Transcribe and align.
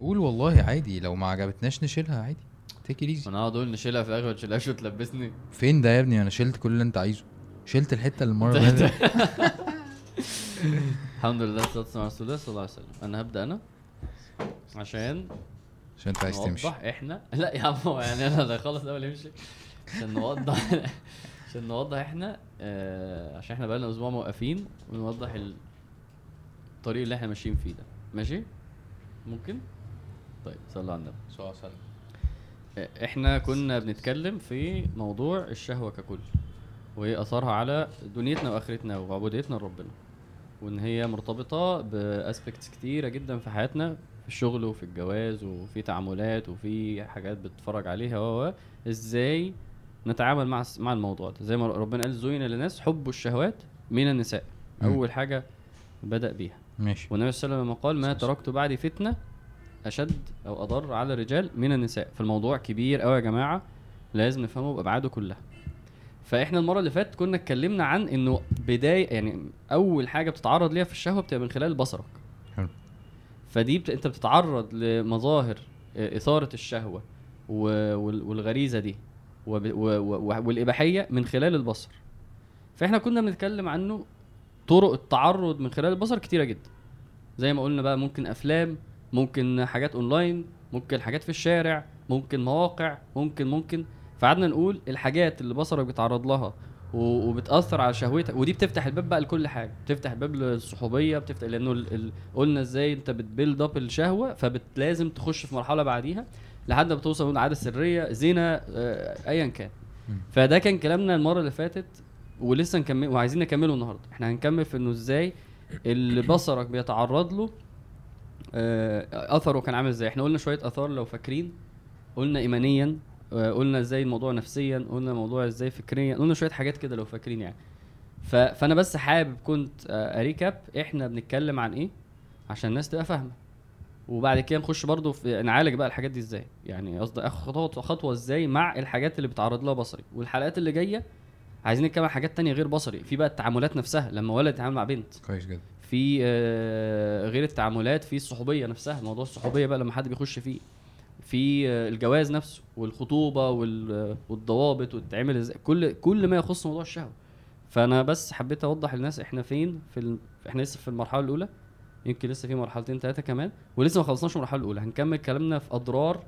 قول 0.00 0.18
والله 0.18 0.62
عادي 0.62 1.00
لو 1.00 1.14
ما 1.14 1.26
عجبتناش 1.26 1.84
نشيلها 1.84 2.22
عادي. 2.22 2.36
تيك 2.84 3.02
ايزي 3.02 3.30
أنا 3.30 3.38
اقعد 3.38 3.56
أقول 3.56 3.70
نشيلها 3.70 4.02
في 4.02 4.08
الآخر 4.08 4.26
ما 4.26 4.32
تشيلهاش 4.32 4.68
وتلبسني. 4.68 5.32
فين 5.50 5.80
ده 5.80 5.90
يا 5.90 6.00
ابني؟ 6.00 6.22
أنا 6.22 6.30
شلت 6.30 6.56
كل 6.56 6.72
اللي 6.72 6.82
انت 6.82 6.96
عايزه. 6.98 7.24
شلت 7.66 7.92
الحتة 7.92 8.22
اللي 8.22 8.32
المرة 8.32 8.56
اللي 8.56 8.70
فاتت. 8.88 8.92
الحمد 11.16 11.42
لله 11.42 11.62
والصلاه 11.76 11.78
والسلام 11.78 12.02
على 12.02 12.06
رسول 12.06 12.26
الله 12.26 12.36
صلى 12.36 12.48
الله 12.48 12.60
عليه 12.60 12.70
وسلم. 12.72 12.86
أنا 13.02 13.20
هبدأ 13.20 13.42
أنا؟ 13.42 13.58
عشان 14.76 15.28
عشان 15.98 16.08
انت 16.12 16.24
عايز 16.24 16.36
تمشي. 16.40 16.66
نوضح 16.66 16.80
إحنا. 16.84 17.20
لا 17.34 17.56
يا 17.56 17.62
عم 17.62 17.76
يعني 17.86 18.26
أنا 18.26 18.44
ده 18.44 18.58
خلص 18.58 18.82
الأول 18.82 19.04
يمشي. 19.04 19.28
عشان 19.96 20.14
نوضح 20.14 20.70
عشان 21.48 21.68
نوضح 21.68 21.98
إحنا 21.98 22.38
آه 22.60 23.38
عشان 23.38 23.54
إحنا 23.54 23.66
بقالنا 23.66 23.90
أسبوع 23.90 24.10
موقفين 24.10 24.66
ونوضح 24.92 25.32
ال- 25.34 25.54
الطريق 26.76 27.02
اللي 27.02 27.14
إحنا 27.14 27.26
ماشيين 27.26 27.54
فيه 27.56 27.72
ده. 27.72 27.82
ماشي؟ 28.14 28.42
ممكن؟ 29.26 29.58
طيب 30.46 30.56
صلوا 30.74 30.92
على 30.92 31.00
النبي 31.00 31.16
صلى 31.30 31.38
الله 31.38 31.48
عليه 31.48 31.58
وسلم. 31.58 31.80
آه، 32.78 33.04
إحنا 33.04 33.38
كنا 33.38 33.78
بنتكلم 33.78 34.38
في 34.38 34.86
موضوع 34.96 35.38
الشهوة 35.38 35.90
ككل 35.90 36.18
وهي 36.96 37.20
اثرها 37.20 37.50
على 37.52 37.88
دنيتنا 38.14 38.50
وآخرتنا 38.50 38.98
وعبوديتنا 38.98 39.56
لربنا 39.56 39.88
وإن 40.62 40.78
هي 40.78 41.06
مرتبطة 41.06 41.80
بأسبكتس 41.80 42.68
كتيرة 42.68 43.08
جدا 43.08 43.38
في 43.38 43.50
حياتنا 43.50 43.94
في 44.22 44.28
الشغل 44.28 44.64
وفي 44.64 44.82
الجواز 44.82 45.44
وفي 45.44 45.82
تعاملات 45.82 46.48
وفي 46.48 47.04
حاجات 47.04 47.38
بتتفرج 47.38 47.86
عليها 47.86 48.18
و 48.18 48.46
و. 48.48 48.52
إزاي 48.88 49.52
نتعامل 50.06 50.46
مع 50.46 50.62
مع 50.78 50.92
الموضوع 50.92 51.30
ده 51.30 51.36
زي 51.40 51.56
ما 51.56 51.66
ربنا 51.66 52.02
قال 52.02 52.12
زين 52.14 52.42
للناس 52.42 52.80
حب 52.80 53.08
الشهوات 53.08 53.54
من 53.90 54.10
النساء. 54.10 54.44
أول 54.82 55.10
حاجة 55.12 55.44
بدأ 56.02 56.32
بيها 56.32 56.56
ماشي 56.78 57.08
والنبي 57.10 57.32
صلى 57.32 57.44
الله 57.48 57.56
عليه 57.60 57.70
وسلم 57.70 57.82
قال 57.82 57.96
ما 57.96 58.12
تركت 58.12 58.50
بعدي 58.50 58.76
فتنة 58.76 59.16
أشد 59.88 60.12
أو 60.46 60.62
أضر 60.62 60.92
على 60.92 61.14
الرجال 61.14 61.50
من 61.56 61.72
النساء 61.72 62.08
فالموضوع 62.14 62.56
كبير 62.56 63.00
قوي 63.00 63.14
يا 63.14 63.20
جماعة 63.20 63.62
لازم 64.14 64.42
نفهمه 64.42 64.74
بابعاده 64.74 65.08
كلها 65.08 65.36
فإحنا 66.24 66.58
المرة 66.58 66.78
اللي 66.78 66.90
فاتت 66.90 67.14
كنا 67.14 67.36
اتكلمنا 67.36 67.84
عن 67.84 68.08
إنه 68.08 68.40
بداية 68.68 69.06
يعني 69.14 69.42
أول 69.72 70.08
حاجة 70.08 70.30
بتتعرض 70.30 70.72
ليها 70.72 70.84
في 70.84 70.92
الشهوة 70.92 71.20
بتبقى 71.22 71.40
من 71.40 71.50
خلال 71.50 71.74
بصرك 71.74 72.04
حلو. 72.56 72.68
فدي 73.48 73.78
بت... 73.78 73.90
أنت 73.90 74.06
بتتعرض 74.06 74.74
لمظاهر 74.74 75.58
آه، 75.96 76.16
إثارة 76.16 76.48
الشهوة 76.54 77.02
و... 77.48 77.62
وال- 77.96 78.22
والغريزة 78.22 78.78
دي. 78.78 78.96
و... 79.46 79.56
و... 79.56 80.42
والإباحية 80.46 81.06
من 81.10 81.24
خلال 81.24 81.54
البصر 81.54 81.88
فإحنا 82.76 82.98
كنا 82.98 83.20
بنتكلم 83.20 83.68
عنه 83.68 84.04
طرق 84.68 84.92
التعرض 84.92 85.60
من 85.60 85.70
خلال 85.70 85.92
البصر 85.92 86.18
كتيرة 86.18 86.44
جدا 86.44 86.70
زي 87.38 87.52
ما 87.52 87.62
قلنا 87.62 87.82
بقى 87.82 87.98
ممكن 87.98 88.26
أفلام 88.26 88.76
ممكن 89.12 89.64
حاجات 89.64 89.94
أونلاين 89.94 90.44
ممكن 90.72 91.00
حاجات 91.00 91.22
في 91.22 91.28
الشارع 91.28 91.84
ممكن 92.10 92.44
مواقع 92.44 92.98
ممكن 93.16 93.46
ممكن. 93.46 93.84
فقعدنا 94.18 94.46
نقول 94.46 94.80
الحاجات 94.88 95.40
اللي 95.40 95.54
بصرك 95.54 95.86
بيتعرض 95.86 96.26
لها 96.26 96.54
وبتأثر 96.94 97.80
على 97.80 97.94
شهوتك. 97.94 98.36
ودي 98.36 98.52
بتفتح 98.52 98.86
الباب 98.86 99.08
بقى 99.08 99.20
لكل 99.20 99.48
حاجة. 99.48 99.72
بتفتح 99.84 100.10
الباب 100.10 100.34
للصحوبية 100.34 101.18
بتفتح 101.18 101.48
لأنه 101.48 101.72
ال... 101.72 101.94
ال... 101.94 102.12
قلنا 102.34 102.60
إزاي 102.60 102.92
أنت 102.92 103.10
بت 103.10 103.25
build 103.25 103.62
up 103.62 103.76
الشهوة 103.76 104.34
فلازم 104.34 105.10
تخش 105.10 105.46
في 105.46 105.54
مرحلة 105.54 105.82
بعديها 105.82 106.24
لحد 106.68 106.88
ما 106.88 106.94
بتوصل 106.94 107.34
لعاده 107.34 107.54
سريه 107.54 108.12
زنا 108.12 108.60
آه، 108.70 109.28
ايا 109.30 109.46
كان. 109.46 109.70
فده 110.30 110.58
كان 110.58 110.78
كلامنا 110.78 111.14
المرة 111.14 111.40
اللي 111.40 111.50
فاتت 111.50 111.86
ولسه 112.40 112.78
نكمل 112.78 113.08
وعايزين 113.08 113.38
نكمله 113.42 113.74
النهارده. 113.74 114.00
إحنا 114.12 114.30
هنكمل 114.30 114.64
في 114.64 114.76
إنه 114.76 114.90
إزاي 114.90 115.32
اللي 115.86 116.22
بصرك 116.22 116.66
بيتعرض 116.66 117.32
له 117.32 117.50
أثره 119.12 119.60
كان 119.60 119.74
عامل 119.74 119.88
إزاي؟ 119.88 120.08
إحنا 120.08 120.22
قلنا 120.22 120.38
شوية 120.38 120.58
آثار 120.62 120.88
لو 120.90 121.04
فاكرين. 121.04 121.52
قلنا 122.16 122.38
ايمانيا 122.38 122.96
آه، 123.32 123.50
قلنا 123.52 123.80
إزاي 123.80 124.02
الموضوع 124.02 124.32
نفسيا 124.32 124.86
قلنا 124.90 125.10
الموضوع 125.10 125.46
إزاي 125.46 125.70
فكريا 125.70 126.16
قلنا 126.16 126.34
شوية 126.34 126.50
حاجات 126.50 126.76
كده 126.76 126.96
لو 126.96 127.04
فاكرين 127.04 127.40
يعني. 127.40 127.54
فأنا 128.22 128.74
بس 128.74 128.96
حابب 128.96 129.36
كنت 129.44 129.80
آه، 129.90 130.20
أريكاب 130.20 130.60
إحنا 130.80 131.06
بنتكلم 131.06 131.60
عن 131.60 131.72
إيه؟ 131.72 131.88
عشان 132.50 132.70
الناس 132.70 132.88
تبقى 132.88 133.04
فاهمة. 133.04 133.30
وبعد 134.08 134.40
كده 134.40 134.58
نخش 134.58 134.86
برضو 134.86 135.12
في 135.12 135.42
نعالج 135.42 135.74
بقى 135.74 135.86
الحاجات 135.86 136.10
دي 136.10 136.20
إزاي؟ 136.20 136.44
يعني 136.66 137.00
قصدي 137.00 137.20
اخد 137.20 137.54
خطوة 137.54 137.82
خطوة 137.82 138.12
إزاي 138.12 138.46
مع 138.46 138.78
الحاجات 138.78 139.16
اللي 139.16 139.28
بتعرض 139.28 139.64
لها 139.64 139.72
بصري. 139.74 140.02
والحلقات 140.14 140.58
اللي 140.58 140.72
جاية 140.72 141.02
عايزين 141.64 141.86
نتكلم 141.86 142.04
عن 142.04 142.10
حاجات 142.10 142.36
تانية 142.36 142.52
غير 142.52 142.66
بصري. 142.68 142.98
في 143.04 143.16
بقى 143.16 143.26
التعاملات 143.28 143.76
نفسها 143.76 144.10
لما 144.10 144.34
ولد 144.34 144.54
يتعامل 144.54 144.74
مع 144.74 144.84
بنت. 144.84 145.18
كويس 145.26 145.46
جدا. 145.46 145.60
في 145.90 146.18
آه، 146.22 147.28
غير 147.28 147.44
التعاملات 147.44 148.04
في 148.04 148.16
الصحوبية 148.16 148.66
نفسها 148.66 149.00
موضوع 149.00 149.22
الصحوبية 149.22 149.66
بقى 149.66 149.78
لما 149.78 149.92
حد 149.92 150.08
بيخش 150.08 150.38
فيه 150.38 150.58
في 151.20 151.68
آه، 151.68 151.88
الجواز 151.88 152.32
نفسه 152.32 152.62
والخطوبة 152.76 153.50
وال- 153.50 154.16
والضوابط 154.28 154.94
وتتعمل 154.94 155.36
إزاي 155.36 155.56
كل 155.64 155.92
كل 155.92 156.26
ما 156.26 156.36
يخص 156.36 156.66
موضوع 156.66 156.82
الشهوة. 156.82 157.12
فأنا 157.70 158.02
بس 158.02 158.32
حبيت 158.32 158.64
أوضح 158.64 158.94
للناس 158.94 159.20
إحنا 159.20 159.42
فين 159.42 159.80
في 159.90 160.00
ال... 160.00 160.18
إحنا 160.48 160.62
لسه 160.62 160.78
في 160.80 160.88
المرحلة 160.88 161.20
الأولى 161.20 161.48
يمكن 162.06 162.28
لسه 162.28 162.48
في 162.48 162.54
مرحلتين 162.54 162.98
ثلاثة 162.98 163.22
كمان 163.22 163.50
ولسه 163.76 164.00
ما 164.00 164.06
خلصناش 164.06 164.36
المرحلة 164.36 164.60
الأولى. 164.60 164.80
هنكمل 164.80 165.16
كلامنا 165.16 165.58
في 165.58 165.74
أضرار 165.74 166.22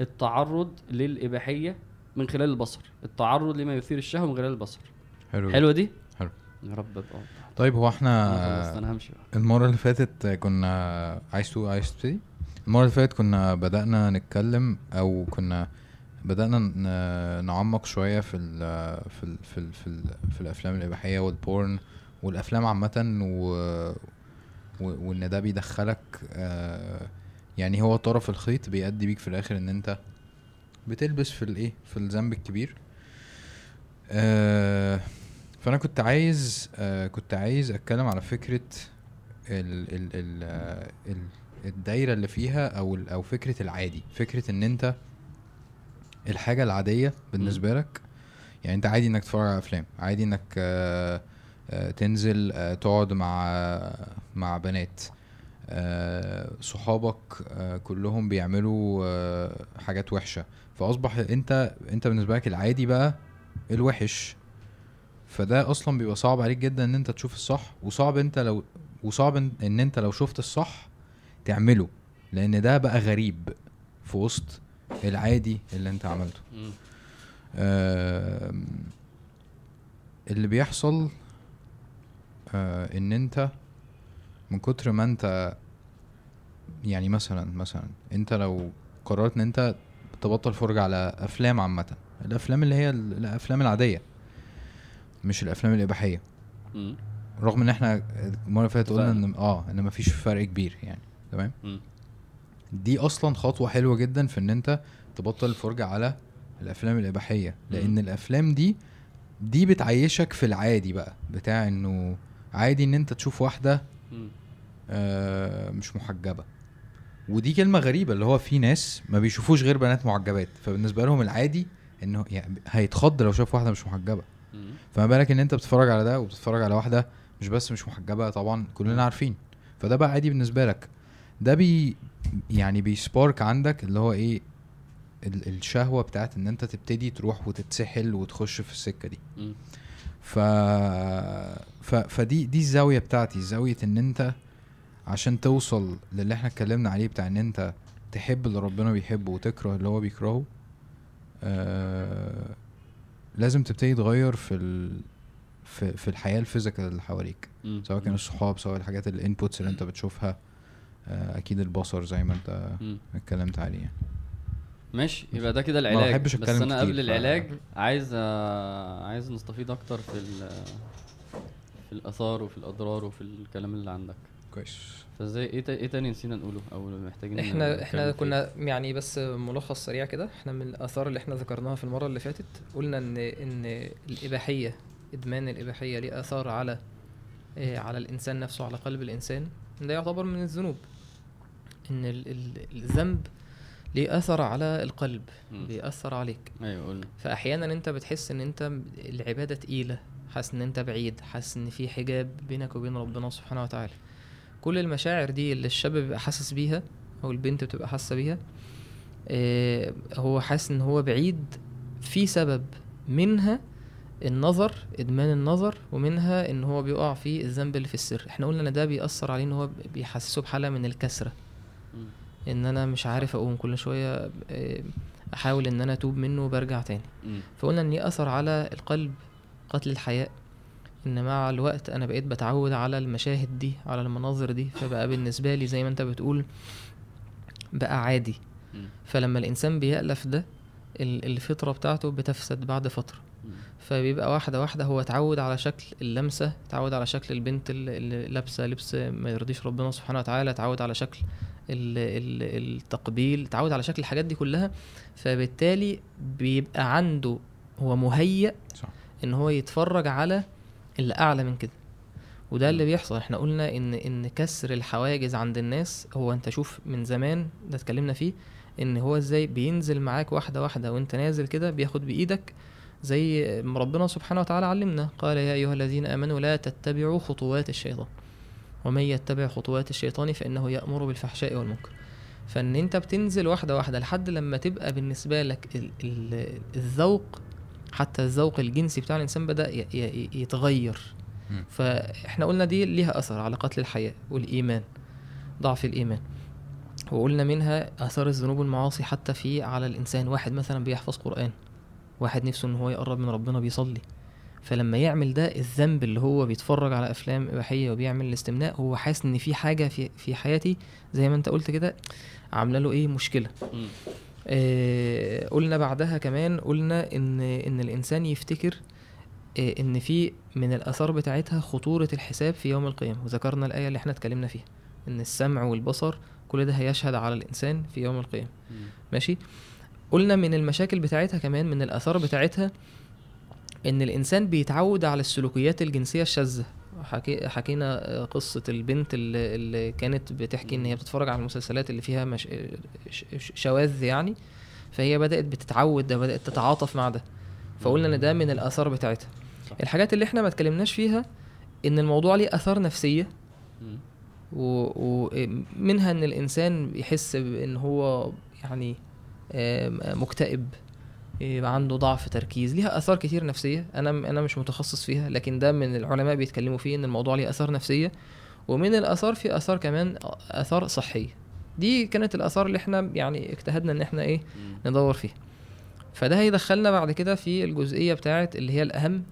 التعرض 0.00 0.72
للإباحية 0.90 1.76
من 2.16 2.28
خلال 2.28 2.50
البصر 2.50 2.80
التعرض 3.04 3.56
لما 3.56 3.74
يثير 3.76 3.98
الشهوة 3.98 4.26
من 4.30 4.36
خلال 4.36 4.50
البصر. 4.50 4.80
حلو 5.32 5.50
حلوة 5.50 5.72
دي؟ 5.72 5.90
حلو. 6.18 6.30
يا 6.62 6.74
رب. 6.74 6.98
ابقى 6.98 7.20
طيب 7.56 7.74
هو 7.74 7.88
إحنا 7.88 8.78
أنا 8.78 8.92
همشي 8.92 9.12
بقى. 9.12 9.40
المرة 9.40 9.66
اللي 9.66 9.76
فاتت 9.76 10.26
كنا 10.26 11.20
عايز 11.32 11.50
تقول 11.50 11.68
عايز 11.70 11.92
تبتدي 11.92 12.18
المرة 12.66 12.80
اللي 12.82 12.92
فاتت 12.94 13.12
كنا 13.12 13.54
بدأنا 13.54 14.10
نتكلم 14.10 14.78
أو 14.92 15.26
كنا 15.30 15.68
بدأنا 16.24 16.58
نعمق 17.42 17.84
شوية 17.86 18.20
في 18.20 18.36
ال 18.36 18.58
في 19.10 19.24
ال 19.24 19.36
في 19.42 19.58
ال 19.58 19.72
في, 19.72 19.86
ال 19.86 20.02
في 20.34 20.40
الأفلام 20.40 20.74
الإباحية 20.74 21.18
والبورن 21.18 21.78
والأفلام 22.22 22.66
عامة 22.66 23.18
و 23.22 23.54
و- 24.80 25.08
وإن 25.08 25.28
ده 25.30 25.40
بيدخلك 25.40 25.98
آه، 26.32 27.06
يعني 27.58 27.82
هو 27.82 27.96
طرف 27.96 28.30
الخيط 28.30 28.68
بيأدي 28.70 29.06
بيك 29.06 29.18
في 29.18 29.28
الآخر 29.28 29.56
إن 29.56 29.68
أنت 29.68 29.98
بتلبس 30.86 31.30
في 31.30 31.42
الإيه؟ 31.44 31.72
في 31.84 31.96
الذنب 31.96 32.32
الكبير. 32.32 32.74
آه، 34.10 35.00
فأنا 35.64 35.76
كنت 35.76 36.00
عايز 36.00 36.70
آه، 36.76 37.06
كنت 37.06 37.34
عايز 37.34 37.70
أتكلم 37.70 38.06
على 38.06 38.20
فكرة 38.20 38.60
ال 39.50 39.94
ال 39.94 40.10
ال 40.14 40.40
آه، 40.42 40.92
ال 41.06 41.16
الدايرة 41.64 42.12
اللي 42.12 42.28
فيها 42.28 42.68
أو 42.78 42.98
أو 43.12 43.22
فكرة 43.22 43.62
العادي 43.62 44.02
فكرة 44.14 44.50
إن 44.50 44.62
أنت 44.62 44.94
الحاجة 46.28 46.62
العادية 46.62 47.14
بالنسبة 47.32 47.74
لك 47.74 48.00
يعني 48.64 48.76
أنت 48.76 48.86
عادي 48.86 49.06
إنك 49.06 49.22
تتفرج 49.22 49.46
على 49.46 49.58
أفلام 49.58 49.86
عادي 49.98 50.24
إنك 50.24 50.54
آه، 50.58 51.22
آه، 51.70 51.90
تنزل 51.90 52.52
آه، 52.54 52.74
تقعد 52.74 53.12
مع 53.12 53.52
مع 54.34 54.58
بنات 54.58 55.00
صحابك 56.60 57.18
كلهم 57.84 58.28
بيعملوا 58.28 59.48
حاجات 59.80 60.12
وحشة 60.12 60.44
فأصبح 60.74 61.16
أنت 61.16 61.74
أنت 61.92 62.06
بالنسبة 62.06 62.34
لك 62.34 62.46
العادي 62.46 62.86
بقى 62.86 63.14
الوحش 63.70 64.36
فده 65.34 65.70
أصلا 65.70 65.98
بيبقى 65.98 66.16
صعب 66.16 66.40
عليك 66.40 66.58
جدا 66.58 66.84
إن 66.84 66.94
أنت 66.94 67.10
تشوف 67.10 67.34
الصح 67.34 67.72
وصعب 67.82 68.16
أنت 68.18 68.38
لو 68.38 68.64
وصعب 69.04 69.36
إن 69.36 69.80
أنت 69.80 69.98
لو 69.98 70.10
شفت 70.12 70.38
الصح 70.38 70.86
تعمله 71.44 71.88
لأن 72.32 72.60
ده 72.62 72.78
بقى 72.78 72.98
غريب 72.98 73.48
في 74.04 74.16
وسط 74.16 74.60
العادي 75.04 75.60
اللي 75.72 75.90
أنت 75.90 76.06
عملته. 76.06 76.40
آم، 77.56 78.64
اللي 80.30 80.46
بيحصل 80.48 81.08
آه، 82.54 82.98
إن 82.98 83.12
أنت 83.12 83.48
من 84.50 84.58
كتر 84.58 84.92
ما 84.92 85.04
أنت 85.04 85.54
يعني 86.84 87.08
مثلا 87.08 87.44
مثلا 87.56 87.82
أنت 88.12 88.32
لو 88.34 88.70
قررت 89.04 89.34
إن 89.34 89.40
أنت 89.40 89.74
تبطل 90.20 90.54
فرجة 90.54 90.82
على 90.82 91.14
أفلام 91.18 91.60
عامة 91.60 91.86
الأفلام 92.24 92.62
اللي 92.62 92.74
هي 92.74 92.90
ال- 92.90 93.12
الأفلام 93.12 93.62
العادية 93.62 94.00
مش 95.24 95.42
الأفلام 95.42 95.74
الإباحية 95.74 96.20
مم. 96.74 96.96
رغم 97.40 97.62
إن 97.62 97.68
إحنا 97.68 98.02
المرة 98.46 98.60
اللي 98.62 98.70
فاتت 98.70 98.90
قلنا. 98.90 99.10
إن 99.10 99.34
آه 99.34 99.64
إن 99.70 99.82
مفيش 99.82 100.08
فرق 100.12 100.44
كبير 100.44 100.76
يعني 100.82 101.00
تمام. 101.32 101.50
دي 102.72 102.98
أصلا 102.98 103.34
خطوة 103.34 103.68
حلوة 103.68 103.96
جدا 103.96 104.26
في 104.26 104.38
إن 104.40 104.50
أنت 104.50 104.80
تبطل 105.16 105.46
الفرجة 105.48 105.86
على 105.86 106.16
الأفلام 106.62 106.98
الإباحية 106.98 107.54
لأن 107.70 107.90
مم. 107.90 107.98
الأفلام 107.98 108.54
دي 108.54 108.76
دي 109.40 109.66
بتعيشك 109.66 110.32
في 110.32 110.46
العادي 110.46 110.92
بقى 110.92 111.14
بتاع 111.30 111.68
إنه 111.68 112.16
عادي 112.54 112.84
إن 112.84 112.94
أنت 112.94 113.12
تشوف 113.12 113.42
واحدة. 113.42 113.82
آه 114.90 115.70
مش 115.70 115.96
محجبة 115.96 116.44
ودي 117.28 117.52
كلمة 117.52 117.78
غريبة 117.78 118.12
اللي 118.12 118.24
هو 118.24 118.38
في 118.38 118.58
ناس 118.58 119.02
ما 119.08 119.18
بيشوفوش 119.18 119.62
غير 119.62 119.78
بنات 119.78 120.06
محجبات 120.06 120.48
فبالنسبة 120.64 121.06
لهم 121.06 121.20
العادي 121.22 121.66
إنه 122.02 122.24
يعني 122.30 122.54
هيتخض 122.68 123.22
لو 123.22 123.32
شاف 123.32 123.54
واحدة 123.54 123.70
مش 123.70 123.86
محجبة. 123.86 124.22
فما 124.94 125.06
بالك 125.06 125.30
ان 125.30 125.40
انت 125.40 125.54
بتتفرج 125.54 125.88
على 125.90 126.04
ده 126.04 126.20
وبتتفرج 126.20 126.62
على 126.62 126.74
واحدة 126.74 127.06
مش 127.40 127.48
بس 127.48 127.72
مش 127.72 127.88
محجبة 127.88 128.30
طبعا 128.30 128.64
كلنا 128.74 129.04
عارفين. 129.04 129.34
فده 129.78 129.96
بقى 129.96 130.10
عادي 130.10 130.28
بالنسبة 130.28 130.66
لك. 130.66 130.88
ده 131.40 131.54
بي 131.54 131.96
يعني 132.50 132.80
بيسبارك 132.82 133.42
عندك 133.42 133.84
اللي 133.84 133.98
هو 133.98 134.12
إيه 134.12 134.40
ال- 135.26 135.48
الشهوة 135.48 136.02
بتاعت 136.02 136.36
إن 136.36 136.48
أنت 136.48 136.64
تبتدي 136.64 137.10
تروح 137.10 137.48
وتتسحل 137.48 138.14
وتخش 138.14 138.60
في 138.60 138.72
السكة 138.72 139.08
دي. 139.08 139.18
مم. 139.36 139.54
ف... 140.22 140.38
ف... 141.82 141.94
فدي 141.94 142.44
دي 142.44 142.58
الزاوية 142.58 142.98
بتاعتي 142.98 143.40
زاوية 143.40 143.76
إن 143.84 143.98
أنت 143.98 144.34
عشان 145.06 145.40
توصل 145.40 145.96
للي 146.12 146.34
إحنا 146.34 146.48
اتكلمنا 146.48 146.90
عليه 146.90 147.08
بتاع 147.08 147.26
إن 147.26 147.36
أنت 147.36 147.74
تحب 148.12 148.46
اللي 148.46 148.58
ربنا 148.58 148.92
بيحبه 148.92 149.32
وتكره 149.32 149.76
اللي 149.76 149.88
هو 149.88 150.00
بيكرهه 150.00 150.44
آه... 151.42 152.46
لازم 153.38 153.62
تبتدي 153.62 153.94
تغير 153.94 154.36
في 154.36 154.54
ال... 154.54 155.00
في, 155.64 155.92
في 155.96 156.08
الحياة 156.08 156.38
ال 156.40 156.45
physical 156.45 156.84
اللي 156.84 157.02
حواليك. 157.02 157.48
سواء 157.82 157.98
كان 158.00 158.14
الصحاب 158.14 158.58
سواء 158.58 158.76
الحاجات 158.76 159.08
ال 159.08 159.15
inputs 159.15 159.60
اللي 159.60 159.70
انت 159.70 159.82
بتشوفها. 159.82 160.36
آه... 161.08 161.38
أكيد 161.38 161.60
البصر 161.60 162.04
زي 162.04 162.24
ما 162.24 162.34
انت. 162.34 162.70
اتكلمت 163.14 163.58
عليه 163.58 163.92
ماشي 164.94 165.26
يبقى 165.32 165.52
ده 165.52 165.62
كده 165.62 165.80
ما 165.80 165.88
العلاج. 165.88 166.10
بحبش 166.10 166.36
بس 166.36 166.48
أنا 166.48 166.80
قبل 166.80 166.96
ف- 166.96 167.00
العلاج 167.00 167.50
عايز 167.76 168.10
آه، 168.14 169.04
عايز 169.04 169.30
نستفيد 169.30 169.70
أكتر 169.70 169.98
في 169.98 170.14
ال- 170.14 170.50
في 171.88 171.92
الآثار 171.92 172.42
وفي 172.42 172.58
الأضرار 172.58 173.04
وفي 173.04 173.20
الكلام 173.20 173.74
اللي 173.74 173.90
عندك. 173.90 174.14
كويس. 174.54 175.04
فازاي؟ 175.18 175.44
إيه 175.46 175.64
إيه 175.68 175.86
تاني 175.86 176.10
نسينا 176.10 176.36
نقوله 176.36 176.60
أو 176.72 176.98
محتاجين 176.98 177.38
إحنا 177.38 177.82
إحنا؟ 177.82 178.10
كنا 178.10 178.50
يعني 178.56 178.92
بس 178.92 179.18
ملخص 179.18 179.84
سريع 179.84 180.04
كده. 180.04 180.24
إحنا 180.40 180.52
من 180.52 180.62
الآثار 180.62 181.08
اللي 181.08 181.18
إحنا 181.18 181.34
ذكرناها 181.34 181.74
في 181.74 181.84
المرة 181.84 182.06
اللي 182.06 182.20
فاتت 182.20 182.44
قلنا 182.74 182.98
إن 182.98 183.16
إن 183.16 183.90
الإباحية 184.10 184.76
إدمان 185.14 185.48
الإباحية 185.48 185.98
ليه 185.98 186.20
آثار 186.20 186.48
على 186.48 186.78
آه، 187.58 187.78
على 187.78 187.98
الإنسان 187.98 188.40
نفسه 188.40 188.64
على 188.64 188.76
قلب 188.76 189.02
الإنسان. 189.02 189.48
ده 189.80 189.94
يعتبر 189.94 190.22
من 190.24 190.42
الذنوب. 190.42 190.76
إن 191.90 192.04
ال- 192.04 192.28
ال- 192.28 192.66
الذنب 192.76 193.26
ليه 193.94 194.18
آثر 194.18 194.40
على 194.42 194.82
القلب. 194.82 195.22
بيأثر 195.68 196.14
عليك. 196.14 196.52
أيوه 196.62 196.86
قلنا. 196.88 197.06
فاحيانا 197.18 197.72
أنت 197.72 197.88
بتحس 197.88 198.30
إن 198.30 198.40
أنت 198.40 198.72
العبادة 199.04 199.54
تقيلة 199.54 199.98
حاسس 200.34 200.54
إن 200.54 200.62
أنت 200.62 200.80
بعيد 200.80 201.20
حاسس 201.20 201.56
إن 201.56 201.70
في 201.70 201.88
حجاب 201.88 202.30
بينك 202.48 202.76
وبين 202.76 202.96
ربنا 202.96 203.30
سبحانه 203.30 203.62
وتعالى. 203.62 203.92
كل 204.64 204.78
المشاعر 204.78 205.30
دي 205.30 205.52
اللي 205.52 205.66
الشاب 205.66 205.92
بيبقى 205.92 206.20
حاسس 206.20 206.52
بيها 206.52 206.82
أو 207.24 207.30
البنت 207.30 207.64
بتبقى 207.64 207.88
حاسة 207.88 208.16
بيها 208.16 208.38
آه، 209.28 209.92
هو 210.14 210.40
حاسس 210.40 210.70
إن 210.70 210.80
هو 210.80 211.02
بعيد 211.02 211.38
في 212.00 212.26
سبب 212.26 212.64
منها 213.08 213.60
النظر 214.24 214.72
إدمان 215.00 215.32
النظر 215.32 215.78
ومنها 215.92 216.50
إن 216.50 216.64
هو 216.64 216.82
بيقع 216.82 217.14
في 217.14 217.40
الذنب 217.40 217.76
اللي 217.76 217.88
في 217.88 217.94
السر. 217.94 218.24
إحنا 218.28 218.46
قلنا 218.46 218.68
إن 218.68 218.72
ده 218.72 218.84
بيأثر 218.84 219.32
عليه 219.32 219.44
إن 219.44 219.52
هو 219.52 219.68
بيحسسه 219.94 220.42
بحالة 220.42 220.70
من 220.70 220.84
الكسرة. 220.86 221.32
إن 222.48 222.66
أنا 222.66 222.86
مش 222.86 223.06
عارف 223.06 223.36
أقوم 223.36 223.56
كل 223.56 223.78
شوية 223.78 224.30
آه، 224.50 224.82
أحاول 225.34 225.66
إن 225.66 225.80
أنا 225.80 225.92
أتوب 225.92 226.16
منه 226.16 226.44
وبرجع 226.44 226.82
تاني. 226.82 227.00
فقلنا 227.58 227.80
إن 227.80 227.90
ليه 227.90 228.06
أثر 228.06 228.28
على 228.28 228.68
القلب 228.72 229.14
قتل 229.70 229.90
الحياء. 229.90 230.30
إن 231.06 231.24
مع 231.24 231.50
الوقت 231.50 231.90
أنا 231.90 232.06
بقيت 232.06 232.24
بتعود 232.24 232.72
على 232.72 232.98
المشاهد 232.98 233.58
دي 233.58 233.72
على 233.86 234.00
المناظر 234.02 234.52
دي 234.52 234.64
فبقى 234.74 235.08
بالنسبة 235.08 235.54
لي 235.54 235.66
زي 235.66 235.82
ما 235.82 235.88
أنت 235.88 236.02
بتقول 236.02 236.44
بقى 237.72 238.02
عادي. 238.04 238.34
فلما 239.04 239.38
الإنسان 239.38 239.80
بيألف 239.80 240.26
ده 240.26 240.44
ال- 241.00 241.24
الفطرة 241.24 241.72
بتاعته 241.72 242.10
بتفسد 242.10 242.66
بعد 242.66 242.88
فترة. 242.88 243.16
فبيبقى 243.78 244.32
واحدة 244.32 244.60
واحدة 244.60 244.84
هو 244.84 245.00
اتعود 245.00 245.38
على 245.38 245.58
شكل 245.58 245.84
اللمسة 246.02 246.52
اتعود 246.68 246.92
على 246.92 247.06
شكل 247.06 247.34
البنت 247.34 247.70
اللي 247.70 248.26
لابسة 248.28 248.66
لبس 248.66 248.94
ما 248.94 249.30
يرضيش 249.30 249.66
ربنا 249.66 249.90
سبحانه 249.90 250.18
وتعالى 250.18 250.50
اتعود 250.50 250.82
على 250.82 250.94
شكل 250.94 251.18
ال- 251.70 251.98
ال- 251.98 252.76
التقبيل 252.76 253.44
اتعود 253.44 253.72
على 253.72 253.82
شكل 253.82 254.00
الحاجات 254.02 254.24
دي 254.24 254.34
كلها 254.34 254.70
فبالتالي 255.16 255.98
بيبقى 256.38 256.96
عنده 256.96 257.38
هو 257.82 257.96
مهيأ 257.96 258.54
صح 258.74 258.88
إن 259.24 259.34
هو 259.34 259.48
يتفرج 259.50 260.06
على 260.06 260.44
اللي 260.98 261.14
أعلى 261.14 261.44
من 261.44 261.56
كده. 261.56 261.70
وده 262.50 262.70
اللي. 262.70 262.84
بيحصل. 262.84 263.16
إحنا 263.16 263.36
قلنا 263.36 263.76
إن 263.76 263.94
إن 263.94 264.28
كسر 264.28 264.72
الحواجز 264.72 265.34
عند 265.34 265.58
الناس 265.58 266.08
هو 266.14 266.32
أنت 266.32 266.48
شوف 266.48 266.80
من 266.86 267.04
زمان 267.04 267.48
ده 267.70 267.76
اتكلمنا 267.76 268.12
فيه 268.12 268.32
إن 268.80 268.96
هو 268.96 269.16
إزاي 269.16 269.46
بينزل 269.46 270.00
معاك 270.00 270.32
واحدة 270.32 270.62
واحدة 270.62 270.92
وأنت 270.92 271.14
نازل 271.16 271.46
كده 271.46 271.70
بياخد 271.70 272.06
بإيدك 272.06 272.52
زي 273.02 273.62
ما 273.64 273.80
ربنا 273.80 274.06
سبحانه 274.06 274.40
وتعالى 274.40 274.66
علمنا. 274.66 275.08
قال 275.18 275.36
يا 275.36 275.54
أيها 275.54 275.72
الذين 275.72 276.06
آمنوا 276.06 276.40
لا 276.40 276.56
تتبعوا 276.56 277.18
خطوات 277.18 277.68
الشيطان. 277.68 278.06
ومن 278.84 279.02
يتبع 279.02 279.46
خطوات 279.46 279.90
الشيطان 279.90 280.32
فإنه 280.32 280.70
يأمر 280.70 281.04
بالفحشاء 281.04 281.56
والمنكر. 281.56 281.90
فإن 282.46 282.76
أنت 282.76 282.96
بتنزل 282.96 283.46
واحدة 283.46 283.76
واحدة 283.76 283.98
لحد 283.98 284.30
لما 284.30 284.56
تبقى 284.56 284.92
بالنسبة 284.92 285.42
لك 285.42 285.68
ال 285.76 285.90
ال 286.04 286.48
الذوق 286.76 287.40
حتى 287.94 288.22
الذوق 288.22 288.60
الجنسي 288.60 289.00
بتاع 289.00 289.16
الإنسان 289.16 289.46
بدأ 289.46 289.70
يتغير. 290.34 290.98
فإحنا 291.70 292.46
قلنا 292.46 292.64
دي 292.64 292.84
ليها 292.84 293.18
أثر 293.18 293.38
على 293.38 293.56
قتل 293.56 293.80
الحياء 293.80 294.14
والإيمان 294.30 294.82
ضعف 295.62 295.84
الإيمان. 295.84 296.18
وقلنا 297.12 297.44
منها 297.44 297.90
آثار 298.06 298.26
الذنوب 298.26 298.58
والمعاصي 298.58 299.04
حتى 299.04 299.34
في 299.34 299.62
على 299.62 299.86
الإنسان. 299.86 300.28
واحد 300.28 300.52
مثلا 300.52 300.84
بيحفظ 300.84 301.16
قرآن 301.16 301.50
واحد 302.20 302.44
نفسه 302.44 302.68
إن 302.68 302.74
هو 302.74 302.90
يقرب 302.90 303.18
من 303.18 303.28
ربنا 303.28 303.60
بيصلي. 303.60 304.00
فلما 304.62 304.98
يعمل 304.98 305.34
ده 305.34 305.46
الذنب 305.56 306.04
اللي 306.04 306.20
هو 306.20 306.46
بيتفرج 306.46 306.92
على 306.92 307.10
أفلام 307.10 307.48
إباحية 307.48 307.90
وبيعمل 307.90 308.26
الاستمناء 308.26 308.80
هو 308.80 308.96
حاسس 308.96 309.24
إن 309.24 309.38
في 309.38 309.54
حاجة 309.54 309.88
في 309.88 310.10
في 310.16 310.34
حياتي 310.34 310.76
زي 311.12 311.28
ما 311.28 311.34
أنت 311.34 311.48
قلت 311.48 311.70
كده 311.70 311.96
عاملة 312.52 312.78
له 312.78 312.92
إيه؟ 312.92 313.08
مشكلة. 313.08 313.48
آه، 314.46 315.48
قلنا 315.48 315.78
بعدها 315.78 316.18
كمان 316.18 316.60
قلنا 316.60 317.12
إن 317.12 317.40
إن 317.40 317.80
الإنسان 317.80 318.26
يفتكر 318.26 318.76
آه، 319.58 319.74
إن 319.80 319.98
في 319.98 320.32
من 320.56 320.72
الآثار 320.72 321.10
بتاعتها 321.10 321.60
خطورة 321.60 322.08
الحساب 322.12 322.54
في 322.54 322.68
يوم 322.68 322.86
القيامة. 322.86 323.24
وذكرنا 323.24 323.66
الآية 323.66 323.88
اللي 323.88 323.96
إحنا 323.96 324.12
اتكلمنا 324.12 324.46
فيها 324.46 324.64
إن 325.08 325.20
السمع 325.20 325.62
والبصر 325.62 326.18
كل 326.48 326.64
ده 326.64 326.72
هيشهد 326.72 327.14
على 327.14 327.34
الإنسان 327.34 327.82
في 327.94 328.00
يوم 328.02 328.18
القيامة. 328.18 328.48
ماشي؟ 329.12 329.36
قلنا 330.10 330.36
من 330.36 330.54
المشاكل 330.54 331.00
بتاعتها 331.00 331.38
كمان 331.38 331.66
من 331.66 331.82
الآثار 331.82 332.18
بتاعتها 332.18 332.70
إن 333.86 334.02
الإنسان 334.02 334.46
بيتعود 334.46 335.04
على 335.04 335.20
السلوكيات 335.20 335.82
الجنسية 335.82 336.22
الشاذة. 336.22 336.64
حكي 337.02 337.48
حكينا 337.48 338.24
قصة 338.24 338.62
البنت 338.68 339.14
اللي, 339.14 339.54
اللي 339.54 339.92
كانت 339.92 340.32
بتحكي 340.32 340.74
إن 340.74 340.84
هي 340.84 340.94
بتتفرج 340.94 341.28
على 341.28 341.38
المسلسلات 341.40 341.90
اللي 341.90 342.02
فيها 342.02 342.24
مش 342.24 342.48
شواذ 343.54 344.02
يعني 344.02 344.34
فهي 344.92 345.18
بدأت 345.18 345.44
بتتعود 345.44 346.06
ده 346.06 346.16
بدأت 346.18 346.40
تتعاطف 346.46 346.96
مع 346.96 347.08
ده 347.08 347.22
فقلنا 347.80 348.14
إن 348.14 348.20
ده 348.20 348.32
من 348.32 348.50
الآثار 348.50 348.88
بتاعتها. 348.88 349.28
الحاجات 349.82 350.12
اللي 350.12 350.24
إحنا 350.24 350.42
ما 350.42 350.48
اتكلمناش 350.48 350.92
فيها 350.92 351.24
إن 351.84 351.98
الموضوع 351.98 352.36
ليه 352.36 352.48
آثار 352.52 352.80
نفسية. 352.80 353.28
ومنها 354.52 356.10
إن 356.10 356.24
الإنسان 356.24 356.90
يحس 356.94 357.36
بإن 357.36 357.76
هو 357.76 358.32
يعني 358.64 358.96
مكتئب 360.14 360.68
يبقى 361.40 361.74
عنده 361.74 361.96
ضعف 361.96 362.28
تركيز 362.28 362.74
ليها 362.74 362.98
آثار 362.98 363.16
كتير 363.16 363.44
نفسية 363.46 363.86
أنا 363.94 364.10
أنا 364.10 364.40
مش 364.40 364.58
متخصص 364.58 365.04
فيها 365.04 365.28
لكن 365.28 365.58
ده 365.58 365.72
من 365.72 365.96
العلماء 365.96 366.34
بيتكلموا 366.34 366.78
فيه 366.78 366.96
إن 366.96 367.04
الموضوع 367.04 367.34
ليه 367.34 367.48
آثار 367.50 367.70
نفسية 367.70 368.12
ومن 368.68 368.94
الآثار 368.94 369.34
في 369.34 369.56
آثار 369.56 369.76
كمان 369.78 370.14
آثار 370.50 370.86
صحية. 370.86 371.28
دي 371.78 372.06
كانت 372.06 372.34
الآثار 372.34 372.66
اللي 372.66 372.78
إحنا 372.78 373.10
يعني 373.14 373.52
اجتهدنا 373.52 373.92
إن 373.92 374.00
إحنا 374.00 374.22
إيه. 374.22 374.40
ندور 374.86 375.12
فيها. 375.14 375.34
فده 376.14 376.40
هيدخلنا 376.40 376.90
بعد 376.90 377.10
كده 377.10 377.34
في 377.34 377.64
الجزئية 377.64 378.14
بتاعت 378.14 378.56
اللي 378.56 378.72
هي 378.72 378.82
الأهم. 378.82 379.22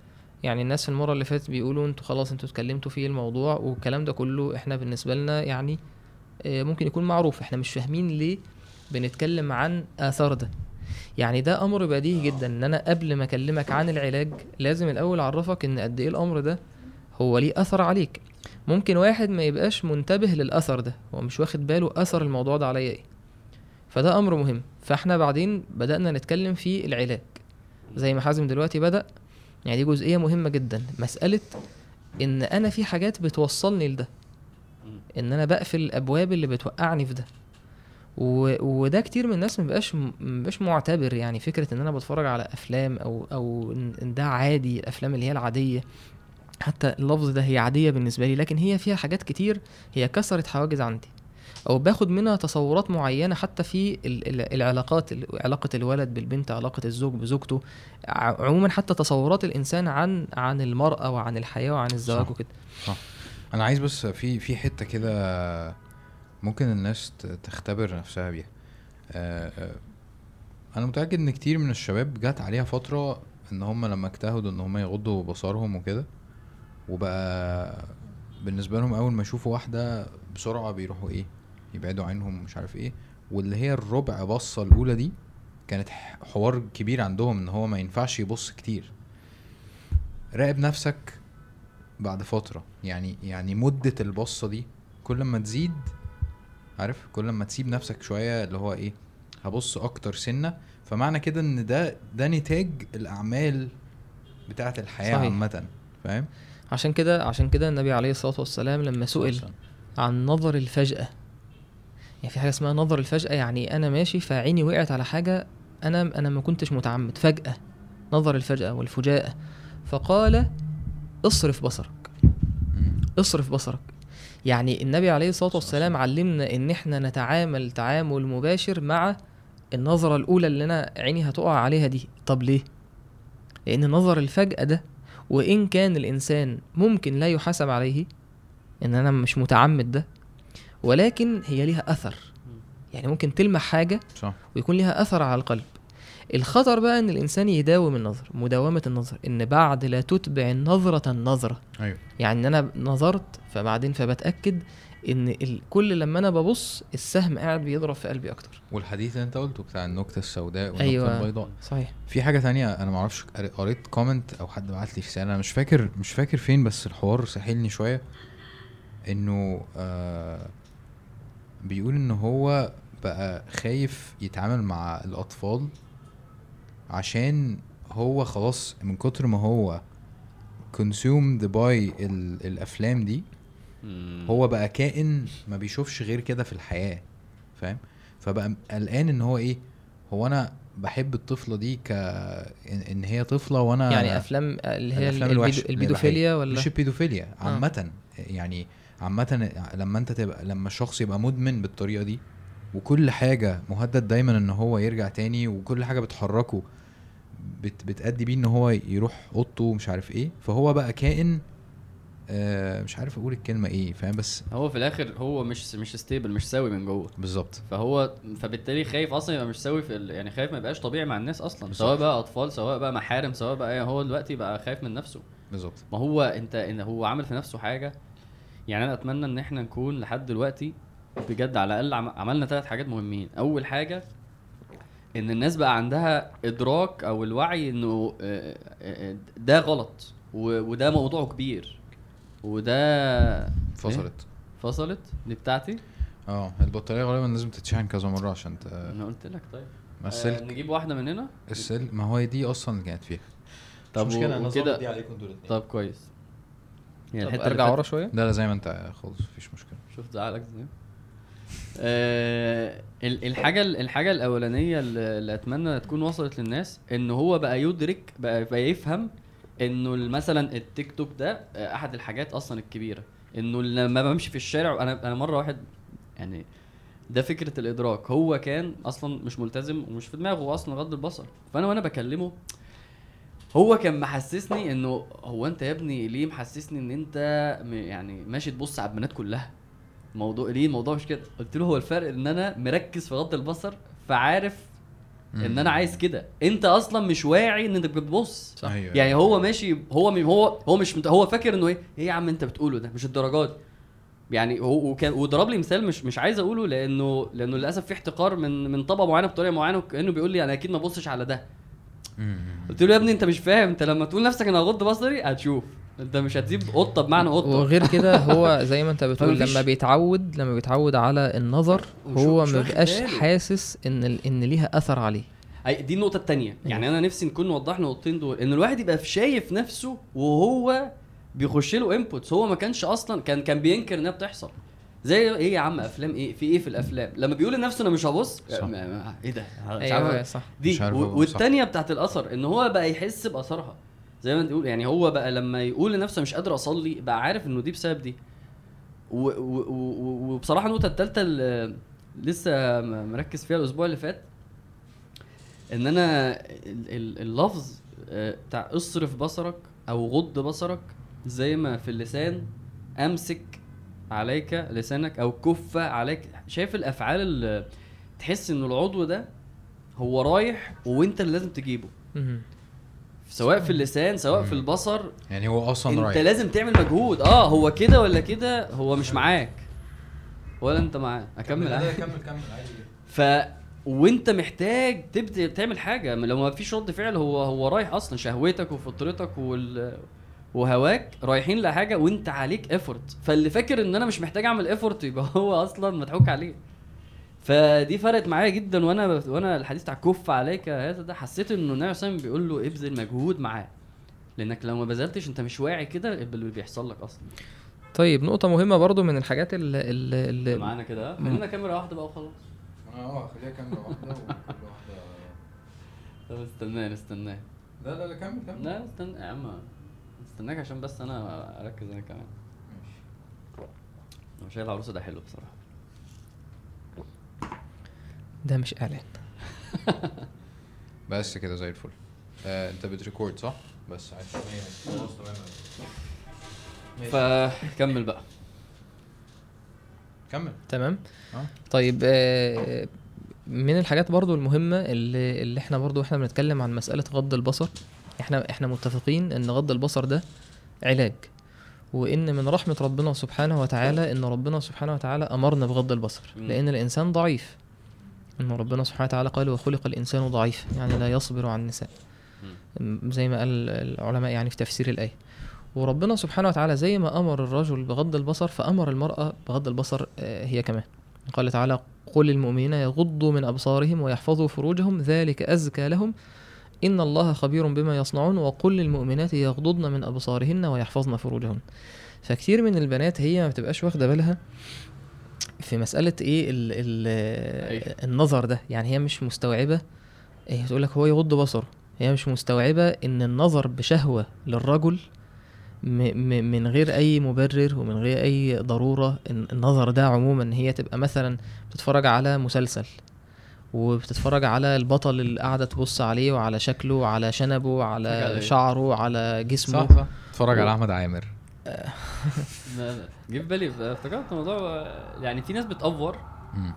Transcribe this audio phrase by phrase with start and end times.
[0.42, 4.12] يعني الناس في المرة اللي فاتت بيقولوا أنتوا خلاص أنتوا اتكلمتوا في الموضوع والكلام ده
[4.12, 5.78] كله إحنا بالنسبة لنا يعني
[6.46, 7.40] ممكن يكون معروف.
[7.40, 8.38] إحنا مش فاهمين ليه
[8.90, 10.50] بنتكلم عن آثار ده.
[11.18, 14.28] يعني ده أمر بديهي جدا إن أنا قبل ما أكلمك عن العلاج
[14.58, 16.58] لازم الأول أعرفك إن قد إيه الأمر ده
[17.20, 18.20] هو ليه أثر عليك.
[18.68, 22.90] ممكن واحد ما يبقاش منتبه للأثر ده هو مش واخد باله أثر الموضوع ده عليا
[22.90, 23.00] إيه.
[23.88, 24.62] فده أمر مهم.
[24.82, 27.20] فإحنا بعدين بدأنا نتكلم في العلاج.
[27.96, 29.06] زي ما حازم دلوقتي بدأ
[29.64, 30.82] يعني دي جزئية مهمة جدا.
[30.98, 31.40] مسألة
[32.22, 34.08] إن أنا في حاجات بتوصلني لده.
[35.18, 37.24] إن أنا بقفل الأبواب اللي بتوقعني في ده.
[38.16, 38.54] و...
[38.64, 43.26] وده كتير من الناس مبقاش مبقاش معتبر يعني فكرة إن أنا بتفرج على أفلام أو
[43.32, 45.80] أو ان ده عادي الأفلام اللي هي العادية.
[46.60, 49.60] حتى اللفظ ده هي عادية بالنسبة لي لكن هي فيها حاجات كتير
[49.94, 51.08] هي كسرت حواجز عندي.
[51.70, 56.80] أو باخد منها تصورات معينة حتى في ال- ال- العلاقات ال- علاقة الولد بالبنت علاقة
[56.84, 57.60] الزوج بزوجته.
[58.08, 62.30] عموما حتى تصورات الإنسان عن عن المرأة وعن الحياة وعن الزواج.
[62.30, 62.48] وكده.
[63.54, 65.74] أنا عايز بس في في حتة كده
[66.42, 68.46] ممكن الناس تختبر نفسها بيها.
[69.12, 69.74] آه، آه،
[70.76, 73.22] أنا متأكد إن كتير من الشباب جات عليها فترة
[73.52, 76.04] إن هم لما اجتهدوا إن هم يغضوا بصرهم وكده
[76.88, 77.84] وبقى
[78.44, 81.24] بالنسبة لهم أول ما يشوفوا واحدة بسرعة بيروحوا إيه
[81.74, 82.92] يبعدوا عنهم مش عارف إيه.
[83.30, 85.12] واللي هي الربع بصة الأولى دي
[85.68, 85.88] كانت
[86.32, 88.92] حوار كبير عندهم إن هو ما ينفعش يبص كتير.
[90.34, 90.96] راقب نفسك
[92.00, 92.64] بعد فترة.
[92.84, 94.64] يعني يعني مدة البصة دي
[95.04, 95.72] كل ما تزيد
[96.78, 98.92] عارف كل ما تسيب نفسك شوية اللي هو إيه
[99.44, 103.68] هبص أكتر سنة فمعنى كده إن ده ده نتاج الأعمال
[104.48, 105.24] بتاعة الحياة صحيح.
[105.32, 105.64] عامة
[106.04, 106.24] فاهم
[106.72, 109.40] عشان كده عشان كده النبي عليه الصلاة والسلام لما سئل
[109.98, 111.08] عن نظر الفجأة
[112.22, 115.46] يعني في حاجة اسمها نظر الفجأة يعني أنا ماشي فعيني وقعت على حاجة
[115.84, 117.54] أنا أنا ما كنتش متعمد فجأة
[118.12, 119.34] نظر الفجأة والفجاءة
[119.86, 120.50] فقال
[121.24, 121.90] اصرف بصرك.
[123.18, 123.80] اصرف بصرك
[124.44, 129.16] يعني النبي عليه عليه والسلام علمنا إن إحنا نتعامل تعامل مباشر مع
[129.74, 132.08] النظرة الأولى اللي أنا عيني هتقع عليها دي.
[132.26, 132.60] طب ليه؟
[133.66, 134.82] لأن نظر الفجأة ده
[135.30, 138.04] وإن كان الإنسان ممكن لا يحاسب عليه
[138.84, 140.06] إن أنا مش متعمد ده
[140.82, 142.14] ولكن هي ليها أثر.
[142.94, 144.34] يعني ممكن تلمح حاجة صح.
[144.56, 145.62] ويكون ليها أثر على القلب.
[146.34, 151.60] الخطر بقى إن الإنسان يداوم النظر مداومة النظر إن بعد لا تتبع النظره النظرة.
[151.80, 151.98] أيوه.
[152.18, 154.62] يعني ان أنا نظرت فبعدين فبتأكد
[155.08, 155.34] إن.
[155.70, 158.62] كل لما أنا ببص السهم قاعد بيضرب في قلبي أكتر.
[158.72, 161.18] والحديث اللي أنت قلته بتاع النكتة السوداء والنكتة أيوة.
[161.20, 161.48] البيضاء.
[161.62, 161.92] صحيح.
[162.06, 165.88] في حاجة تانية أنا معرفش قري- قريت كومنت أو حد بعت لي أنا مش فاكر
[166.00, 168.02] مش فاكر فين بس الحوار ساحلني شوية.
[169.08, 170.46] إنه آه
[171.64, 172.72] بيقول إن هو
[173.04, 175.68] بقى خايف يتعامل مع الأطفال
[176.92, 177.58] عشان
[177.92, 179.80] هو خلاص من كتر ما هو
[181.42, 181.56] بي
[182.00, 183.22] ال- الأفلام دي
[184.30, 187.00] هو بقى كائن ما بيشوفش غير كده في الحياة
[187.60, 187.76] فاهم؟
[188.20, 189.58] فبقى قلقان إن هو إيه
[190.12, 191.92] هو أنا بحب الطفلة دي ك
[192.90, 195.32] ان هي طفلة وأنا يعني أفلام اللي هي الأفلام ال pedo...
[195.32, 197.44] الوحشة البيدوفيليا ولا؟ مش البيدوفيليا آه.
[197.44, 198.66] عامة يعني
[199.00, 202.18] عامة لما أنت تبقى لما الشخص يبقى مدمن بالطريقة دي
[202.74, 206.62] وكل حاجة مهدد دايما إن هو يرجع تاني وكل حاجة بتحركه
[207.62, 211.40] بت بتأدي بيه إن هو يروح أوضته ومش عارف إيه فهو بقى كائن
[212.30, 216.30] آه مش عارف أقول الكلمة إيه فاهم؟ بس هو في الآخر هو مش مش stable
[216.30, 217.10] مش سوي من جوه.
[217.18, 217.62] بالظبط.
[217.70, 220.10] فهو فبالتالي خايف أصلا يبقى مش سوي في ال...
[220.10, 221.88] يعني خايف ما يبقاش طبيعي مع الناس أصلا بالظبط.
[221.88, 225.20] سواء بقى أطفال سواء بقى محارم سواء بقى هو دلوقتي بقى خايف من نفسه.
[225.50, 225.84] بالظبط.
[225.92, 227.92] ما هو أنت إن هو عامل في نفسه حاجة
[228.68, 230.72] يعني أنا أتمنى إن إحنا نكون لحد دلوقتي
[231.28, 233.28] بجد على الأقل عم- عملنا ثلاث حاجات مهمين.
[233.38, 234.02] أول حاجة
[235.16, 241.78] إن الناس بقى عندها إدراك أو الوعي إنه آه، آه، ده غلط وده موضوع كبير
[242.42, 244.26] وده فصلت.
[244.62, 245.76] فصلت؟ دي بتاعتي؟
[246.28, 248.66] آه البطارية غالبا لازم تتشحن كذا مرة عشان ت...
[248.66, 249.64] أنا قلت لك طيب.
[250.00, 250.42] ما آه السلك.
[250.42, 253.20] نجيب واحدة من هنا؟ السلك ما هو دي أصلا اللي كانت فيها.
[253.94, 256.08] طب مش مشكلة أنا ظابط دي عليكم دول الاتنين طب كويس.
[257.14, 258.10] يعني طب أرجع ورا شوية.
[258.12, 259.78] لا لا زي ما أنت خالص مفيش مشكلة.
[259.96, 260.66] شفت زعلك إزاي
[261.80, 268.44] آه ال- الحاجة الحاجة الأولانية اللي أتمنى تكون وصلت للناس إن هو بقى يدرك بقى,
[268.44, 269.10] بقى يفهم
[269.60, 273.02] إنه مثلا التيك توك ده آه، أحد الحاجات أصلا الكبيرة.
[273.38, 275.56] إنه لما بمشي في الشارع أنا أنا مرة واحد
[276.18, 276.44] يعني
[277.10, 278.10] ده فكرة الإدراك.
[278.10, 281.24] هو كان أصلا مش ملتزم ومش في دماغه أصلا غض البصر.
[281.54, 282.32] فأنا وأنا بكلمه
[283.56, 287.16] هو كان محسسني إنه هو أنت يا ابني ليه محسسني إن أنت
[287.72, 289.50] يعني ماشي تبص على البنات كلها؟
[290.14, 293.74] موضوع ليه الموضوع مش كده؟ قلت له هو الفرق إن أنا مركز في غض البصر
[294.08, 294.56] فعارف
[295.34, 296.26] إن أنا عايز كده.
[296.42, 298.54] أنت أصلا مش واعي إن انك بتبص.
[298.56, 298.70] صح.
[298.70, 298.94] أيوة.
[298.96, 302.28] يعني هو ماشي هو هو هو مش مت- هو فاكر إنه إيه؟ إيه يا عم
[302.28, 303.56] أنت بتقوله ده؟ مش الدرجات
[304.30, 308.36] يعني هو وكان وضرب لي مثال مش مش عايز أقوله لأنه لأنه للأسف في احتقار
[308.36, 311.44] من من طبقة معينة بطريقة معينة وكأنه بيقول لي أنا أكيد ما ابصش على ده.
[312.68, 315.64] قلت له يا ابني أنت مش فاهم أنت لما تقول نفسك أنا هغض بصري هتشوف.
[316.00, 317.48] انت مش هتسيب قطة بمعنى قطة.
[317.48, 321.82] وغير كده هو زي ما انت بتقول لما بيتعود لما بيتعود على النظر
[322.16, 323.00] هو ما بيبقاش.
[323.00, 325.22] حاسس إن إن ليها أثر عليه.
[325.66, 326.56] أي دي النقطة التانية.
[326.66, 328.38] يعني أنا نفسي نكون وضحنا النقطتين دول.
[328.38, 330.90] إن الواحد يبقى شايف نفسه وهو
[331.34, 334.50] بيخش له انبوتس هو ما كانش أصلا كان كان بينكر إنها بتحصل.
[335.04, 338.06] زي إيه يا عم أفلام؟ إيه في إيه في الأفلام؟ لما بيقول لنفسه أنا مش
[338.06, 338.62] هبص صح.
[338.64, 340.26] ما- ما- إيه ده؟ مش أيوه عارف.
[340.26, 340.42] صح.
[340.60, 341.32] دي مش عارف و- أقول صح.
[341.34, 343.74] والتانية بتاعت الأثر إن هو بقى يحس بأثرها.
[344.22, 347.46] زي ما انت تقول يعني هو بقى لما يقول لنفسه مش قادر أصلي بقى عارف
[347.46, 348.14] إنه دي بسبب دي.
[349.10, 351.76] وبصراحة النقطة الثالثه اللي
[352.22, 354.22] لسه مركز فيها الأسبوع اللي فات
[355.72, 357.72] إن أنا ال- ال- اللفظ
[358.10, 359.54] آه، بتاع اصرف بصرك
[359.88, 360.80] أو غض بصرك
[361.26, 362.42] زي ما في اللسان
[362.98, 363.42] أمسك
[364.10, 366.28] عليك لسانك أو كف عليك.
[366.48, 367.66] شايف الأفعال اللي
[368.18, 369.28] تحس ان العضو ده
[369.96, 371.88] هو رايح وإنت اللي لازم تجيبه.
[373.32, 374.52] سواء في اللسان سواء في.
[374.52, 375.00] البصر.
[375.30, 376.16] يعني هو أصلا انت رايح.
[376.16, 377.20] لازم تعمل مجهود.
[377.20, 379.52] آه هو كده ولا كده؟ هو مش معاك.
[380.60, 381.92] ولا انت معاه أكمل عادي.
[381.92, 382.68] كمل كمل عادي
[383.06, 383.48] ف
[383.86, 386.14] وانت محتاج تبدأ تعمل حاجة.
[386.14, 388.18] لو ما فيش رد فعل هو هو رايح أصلا.
[388.18, 389.98] شهوتك وفطرتك وال
[390.54, 395.24] وهواك رايحين لحاجة وانت عليك effort فاللي فاكر إن أنا مش محتاج أعمل effort يبقى
[395.36, 396.54] هو أصلا مضحوك عليه.
[397.42, 401.94] فدي فرقت معايا جدا وأنا وأنا الحديث بتاع كف عليك هذا ده حسيت إنه النبي
[401.94, 403.68] صلى الله عليه وسلم بيقول له ابذل مجهود معاه.
[404.38, 407.20] لأنك لو ما بذلتش أنت مش واعي كده اللي بيحصل لك أصلا.
[407.94, 411.16] طيب نقطة مهمة برضو من الحاجات اللي, اللي, اللي معانا كده.
[411.16, 412.32] خلينا كاميرا واحدة بقى وخلاص.
[412.96, 414.58] آه خليها كاميرا واحدة وكل واحدة.
[416.28, 417.38] طب استناه استناه
[417.84, 418.64] لا لا لا كمل كمل.
[418.64, 419.52] لا استنى يا عم.
[420.26, 422.26] استناك عشان بس أنا أركز أنا كمان.
[422.82, 423.66] ماشي.
[424.44, 425.51] هو شايل العروسة ده حلو بصراحة.
[428.44, 429.00] ده مش إعلان.
[431.10, 431.88] بس كده زي الفل.
[432.46, 433.54] آه انت بتريكورد صح؟
[433.90, 434.26] بس عايز
[434.86, 435.34] خلاص تمام
[437.70, 438.20] فكمل بقى.
[440.32, 440.52] كمل.
[440.68, 440.98] تمام.
[441.34, 441.46] آه.
[441.70, 442.88] طيب آه،
[443.46, 447.68] من الحاجات برضو المهمة اللي, اللي إحنا برضو إحنا بنتكلم عن مسألة غض البصر
[448.20, 450.22] إحنا إحنا متفقين إن غض البصر ده
[450.82, 451.12] علاج
[451.92, 456.22] وإن من رحمة ربنا سبحانه وتعالى إن ربنا سبحانه وتعالى أمرنا بغض البصر.
[456.36, 457.56] لأن الإنسان ضعيف.
[458.40, 461.90] إن ربنا سبحانه وتعالى قال وخلق الإنسان ضعيف يعني لا يصبر عن النساء.
[463.08, 465.12] زي ما قال العلماء يعني في تفسير الآية.
[465.74, 470.62] وربنا سبحانه وتعالى زي ما أمر الرجل بغض البصر فأمر المرأة بغض البصر آه، هي
[470.62, 470.82] كمان.
[471.32, 471.78] قال تعالى
[472.14, 476.14] قل للمؤمنين يغضوا من أبصارهم ويحفظوا فروجهم ذلك أزكى لهم.
[476.84, 481.58] إن الله خبير بما يصنعون وقل للمؤمنات يغضضن من أبصارهن ويحفظن فروجهن.
[482.22, 484.38] فكتير من البنات هي ما بتبقاش واخدة بالها
[485.62, 487.06] في مسألة إيه ال ال
[487.70, 487.96] أيوة.
[488.04, 488.60] النظر ده.
[488.70, 489.80] يعني هي مش مستوعبة
[490.48, 491.66] هي تقول لك هو يغض بصره.
[491.98, 494.98] هي مش مستوعبة إن النظر بشهوة للرجل
[495.82, 495.88] م-
[496.28, 500.98] م- من غير أي مبرر ومن غير أي ضرورة إن النظر ده عموما هي تبقى
[500.98, 501.36] مثلا
[501.70, 502.84] بتتفرج على مسلسل
[503.72, 508.40] وبتتفرج على البطل اللي قاعدة تبص عليه وعلى شكله وعلى شنبه تتفرج وعلى على إيه؟
[508.40, 509.86] شعره على جسمه.
[509.86, 510.06] صح صح.
[510.30, 511.24] اتفرج على و- أحمد عامر.
[513.30, 514.86] جه في بالي افتكرت موضوع
[515.20, 516.16] يعني في ناس بتأفور.